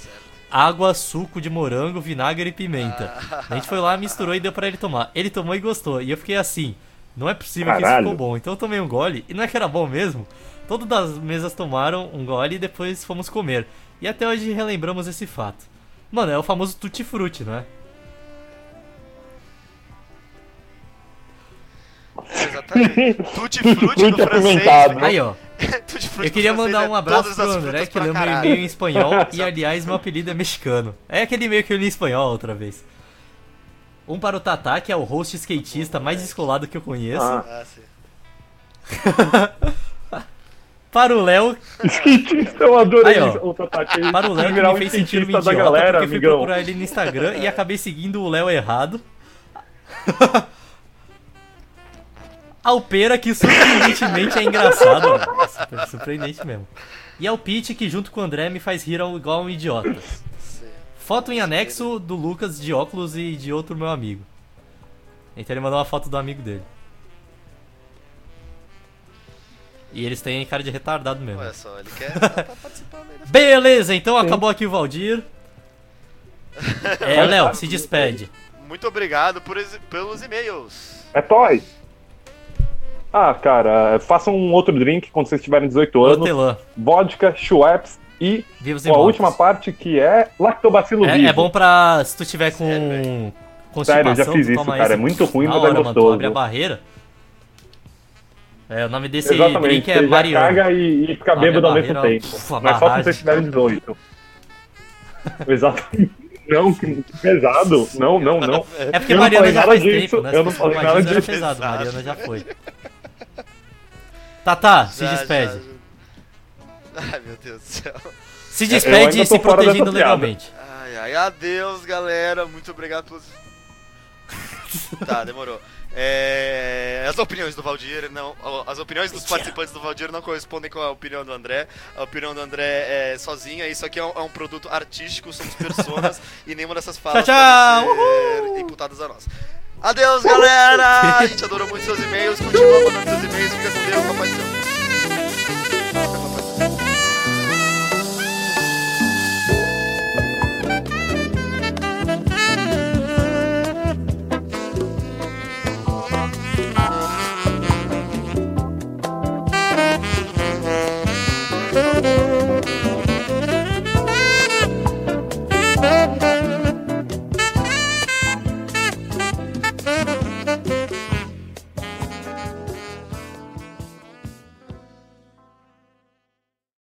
água, 0.50 0.94
suco 0.94 1.40
de 1.40 1.50
morango, 1.50 2.00
vinagre 2.00 2.50
e 2.50 2.52
pimenta. 2.52 3.12
A 3.48 3.54
gente 3.54 3.68
foi 3.68 3.78
lá, 3.78 3.96
misturou 3.96 4.34
e 4.34 4.40
deu 4.40 4.52
pra 4.52 4.66
ele 4.66 4.76
tomar. 4.76 5.10
Ele 5.14 5.30
tomou 5.30 5.54
e 5.54 5.60
gostou. 5.60 6.00
E 6.00 6.10
eu 6.10 6.16
fiquei 6.16 6.36
assim, 6.36 6.74
não 7.16 7.28
é 7.28 7.34
possível 7.34 7.72
que 7.72 7.78
isso 7.78 7.86
Caralho. 7.86 8.10
ficou 8.10 8.16
bom. 8.16 8.36
Então 8.36 8.52
eu 8.52 8.56
tomei 8.56 8.80
um 8.80 8.88
gole, 8.88 9.24
e 9.28 9.34
não 9.34 9.42
é 9.42 9.48
que 9.48 9.56
era 9.56 9.68
bom 9.68 9.86
mesmo. 9.86 10.26
Todas 10.68 11.10
as 11.10 11.18
mesas 11.18 11.52
tomaram 11.52 12.10
um 12.12 12.24
gole 12.24 12.56
e 12.56 12.58
depois 12.58 13.04
fomos 13.04 13.28
comer. 13.28 13.66
E 14.00 14.08
até 14.08 14.26
hoje 14.26 14.52
relembramos 14.52 15.06
esse 15.06 15.26
fato. 15.26 15.64
Mano, 16.10 16.32
é 16.32 16.38
o 16.38 16.42
famoso 16.42 16.76
tutti 16.76 17.02
frutti, 17.04 17.44
não 17.44 17.54
é? 17.54 17.64
Exatamente. 22.30 23.14
Tutti 23.34 23.58
frutti 23.60 23.64
no 23.64 23.76
Frutti 23.76 24.12
francês. 24.12 24.22
apimentado. 24.22 24.94
velho. 24.94 25.06
Aí, 25.06 25.20
ó. 25.20 25.34
Eu 26.22 26.30
queria 26.30 26.52
mandar 26.52 26.84
é 26.84 26.88
um 26.88 26.94
abraço 26.94 27.34
todas 27.34 27.56
pro 27.56 27.66
André, 27.66 27.86
que 27.86 27.98
leu 27.98 28.12
meu 28.12 28.22
e-mail 28.22 28.56
em 28.56 28.64
espanhol. 28.64 29.12
e 29.32 29.42
aliás, 29.42 29.86
meu 29.86 29.94
apelido 29.94 30.30
é 30.30 30.34
mexicano. 30.34 30.94
É 31.08 31.22
aquele 31.22 31.46
e-mail 31.46 31.64
que 31.64 31.72
eu 31.72 31.76
li 31.76 31.86
em 31.86 31.88
espanhol 31.88 32.30
outra 32.30 32.54
vez. 32.54 32.84
Um 34.06 34.18
para 34.18 34.36
o 34.36 34.40
Tatá, 34.40 34.80
que 34.80 34.92
é 34.92 34.96
o 34.96 35.02
host 35.02 35.36
skatista 35.36 35.98
mais 35.98 36.20
descolado 36.20 36.68
que 36.68 36.76
eu 36.76 36.80
conheço. 36.82 37.22
Ah. 37.22 37.44
Ah, 37.48 37.64
sim. 37.64 37.82
Para 40.92 41.14
o 41.14 41.20
Léo, 41.22 41.56
Cientista, 42.02 42.64
eu 42.64 42.78
adorei 42.78 43.16
Aí, 43.16 43.20
ó. 43.20 43.50
o 43.50 43.54
para 43.54 44.30
o 44.30 44.32
Léo 44.32 44.54
que 44.54 44.62
me 44.62 44.78
fez 44.78 44.92
sentir 44.92 45.18
um 45.18 45.22
idiota 45.24 45.44
da 45.44 45.54
galera, 45.54 45.98
porque 45.98 46.06
fui 46.06 46.16
amigão. 46.16 46.36
procurar 46.38 46.60
ele 46.60 46.72
no 46.72 46.82
Instagram 46.82 47.36
e 47.36 47.46
acabei 47.46 47.76
seguindo 47.76 48.22
o 48.22 48.28
Léo 48.30 48.48
errado. 48.48 48.98
Alpera 52.66 53.16
que 53.16 53.32
surpreendentemente 53.32 54.36
é 54.38 54.42
engraçado, 54.42 55.08
mano. 55.08 55.86
Surpreendente 55.88 56.44
mesmo. 56.44 56.66
E 57.20 57.26
ao 57.26 57.38
Pete 57.38 57.74
que 57.76 57.88
junto 57.88 58.10
com 58.10 58.20
o 58.20 58.24
André 58.24 58.48
me 58.50 58.58
faz 58.58 58.82
rir 58.84 59.00
ao- 59.00 59.16
igual 59.16 59.42
um 59.44 59.48
idiota. 59.48 59.94
Sim. 60.40 60.66
Foto 60.98 61.30
em 61.32 61.40
anexo 61.40 62.00
do 62.00 62.16
Lucas 62.16 62.60
de 62.60 62.74
óculos 62.74 63.16
e 63.16 63.36
de 63.36 63.52
outro 63.52 63.76
meu 63.76 63.86
amigo. 63.88 64.22
Então 65.36 65.54
ele 65.54 65.60
mandou 65.60 65.78
uma 65.78 65.84
foto 65.84 66.08
do 66.08 66.16
amigo 66.16 66.42
dele. 66.42 66.62
E 69.92 70.04
eles 70.04 70.20
têm 70.20 70.44
cara 70.44 70.62
de 70.62 70.70
retardado 70.70 71.20
mesmo. 71.20 71.40
Olha 71.40 71.54
só, 71.54 71.78
ele 71.78 71.88
quer 71.96 72.18
tá, 72.18 72.28
tá 72.42 72.56
participando 72.60 73.06
aí 73.12 73.18
da 73.18 73.26
Beleza, 73.26 73.94
então 73.94 74.16
acabou 74.16 74.48
aqui 74.48 74.66
o 74.66 74.70
Valdir. 74.70 75.22
É, 77.00 77.22
Léo, 77.24 77.54
se 77.54 77.66
despede. 77.68 78.28
Muito 78.66 78.88
obrigado 78.88 79.40
por 79.40 79.56
pelos 79.88 80.20
e-mails. 80.22 80.96
É 81.14 81.22
toy. 81.22 81.62
Ah, 83.18 83.32
cara, 83.34 83.98
façam 84.00 84.34
um 84.36 84.52
outro 84.52 84.78
drink 84.78 85.10
quando 85.10 85.26
vocês 85.26 85.42
tiverem 85.42 85.68
18 85.68 86.04
anos. 86.04 86.18
Hortelã. 86.18 86.56
Vodka, 86.76 87.32
Schweppes 87.34 87.98
e 88.20 88.44
Vivos 88.60 88.84
a 88.84 88.88
mortos. 88.90 89.06
última 89.06 89.32
parte 89.32 89.72
que 89.72 89.98
é 89.98 90.28
lactobacilo 90.38 91.06
É, 91.06 91.16
vivo. 91.16 91.28
é 91.28 91.32
bom 91.32 91.48
pra. 91.48 92.02
Se 92.04 92.16
tu 92.16 92.24
tiver 92.26 92.50
com. 92.52 92.66
Sério, 92.68 93.32
constipação, 93.72 93.84
Sério, 93.84 94.10
eu 94.10 94.14
já 94.16 94.24
fiz 94.32 94.48
isso, 94.48 94.64
cara, 94.66 94.84
esse. 94.84 94.92
é 94.92 94.96
muito 94.96 95.24
ruim, 95.24 95.46
mas 95.46 95.56
é 95.56 95.58
hora, 95.60 95.68
mano, 95.72 95.82
tu 95.84 95.84
gostoso. 95.94 96.12
abre 96.14 96.26
a 96.26 96.30
barreira. 96.30 96.80
É, 98.68 98.84
o 98.84 98.88
nome 98.88 99.08
desse 99.08 99.32
Exatamente, 99.32 99.62
drink 99.62 99.90
é 99.92 100.02
Mariano. 100.02 100.46
caga 100.48 100.72
e, 100.72 101.04
e 101.04 101.16
fica 101.16 101.36
bêbado 101.36 101.66
ao 101.68 101.72
mesmo 101.74 102.02
tempo. 102.02 102.26
puf, 102.26 102.54
a 102.54 102.60
Mas 102.60 102.72
só 102.72 102.78
quando 102.78 102.80
barragem. 102.80 103.04
vocês 103.04 103.18
tiverem 103.18 103.42
18. 103.44 103.96
Exatamente. 105.48 106.10
Não, 106.48 106.72
que 106.72 107.02
pesado. 107.20 107.88
Não, 107.98 108.20
não, 108.20 108.38
não. 108.40 108.64
É 108.92 108.98
porque 109.00 109.14
Eu 109.14 109.18
Mariana 109.18 109.52
já 109.52 109.62
faz 109.62 109.82
disso, 109.82 110.16
tempo, 110.16 110.22
né? 110.22 110.30
eu 110.32 110.44
não 110.44 110.50
Se 110.52 110.56
falei 110.58 110.80
nada 110.80 111.02
disso. 111.02 111.22
pesado, 111.22 111.58
Exato. 111.60 111.76
Mariana 111.76 112.02
já 112.02 112.14
foi. 112.14 112.46
Tatá, 114.46 114.86
se 114.86 115.04
Já, 115.04 115.12
despede. 115.12 115.54
já, 115.54 115.58
já. 115.58 117.12
Ai, 117.14 117.20
meu 117.26 117.36
Deus 117.36 117.60
do 117.60 117.66
céu. 117.66 117.94
Se 118.48 118.62
Eu 118.62 118.68
despede 118.68 119.18
tô 119.18 119.24
se 119.24 119.38
protegendo 119.40 119.90
legalmente. 119.90 120.52
Ai, 120.56 120.96
ai, 120.98 121.14
adeus, 121.16 121.84
galera. 121.84 122.46
Muito 122.46 122.70
obrigado 122.70 123.06
pelos. 123.06 123.24
tá, 125.04 125.24
demorou. 125.24 125.60
É, 125.92 127.04
As 127.08 127.18
opiniões 127.18 127.56
do 127.56 127.62
Valdir 127.62 128.08
não. 128.12 128.36
As 128.68 128.78
opiniões 128.78 129.10
dos 129.10 129.24
participantes 129.24 129.74
do 129.74 129.80
Valdir 129.80 130.12
não 130.12 130.22
correspondem 130.22 130.70
com 130.70 130.78
a 130.78 130.90
opinião 130.90 131.24
do 131.24 131.32
André. 131.32 131.66
A 131.96 132.04
opinião 132.04 132.32
do 132.32 132.40
André 132.40 133.12
é 133.14 133.18
sozinha. 133.18 133.66
Isso 133.66 133.84
aqui 133.84 133.98
é 133.98 134.04
um, 134.04 134.10
é 134.10 134.20
um 134.20 134.28
produto 134.28 134.68
artístico, 134.68 135.32
somos 135.32 135.54
personas 135.54 136.20
e 136.46 136.54
nenhuma 136.54 136.76
dessas 136.76 136.96
falas 136.96 137.24
Tchau, 137.24 137.34
tchau. 137.34 137.96
podem 137.96 138.54
ser 138.54 138.60
imputadas 138.60 139.00
a 139.00 139.08
nós. 139.08 139.26
Adeus, 139.86 140.24
galera! 140.24 141.18
A 141.18 141.26
gente 141.28 141.44
adorou 141.44 141.68
muito 141.68 141.84
seus 141.84 142.00
e-mails. 142.00 142.40
Continua 142.40 142.90
mandando 142.90 143.08
seus 143.08 143.22
e-mails. 143.22 143.52
Fica 143.52 143.70
com 143.70 143.84
Deus, 143.88 144.04
papai 144.04 144.28
do 144.28 144.34
céu. 144.34 144.46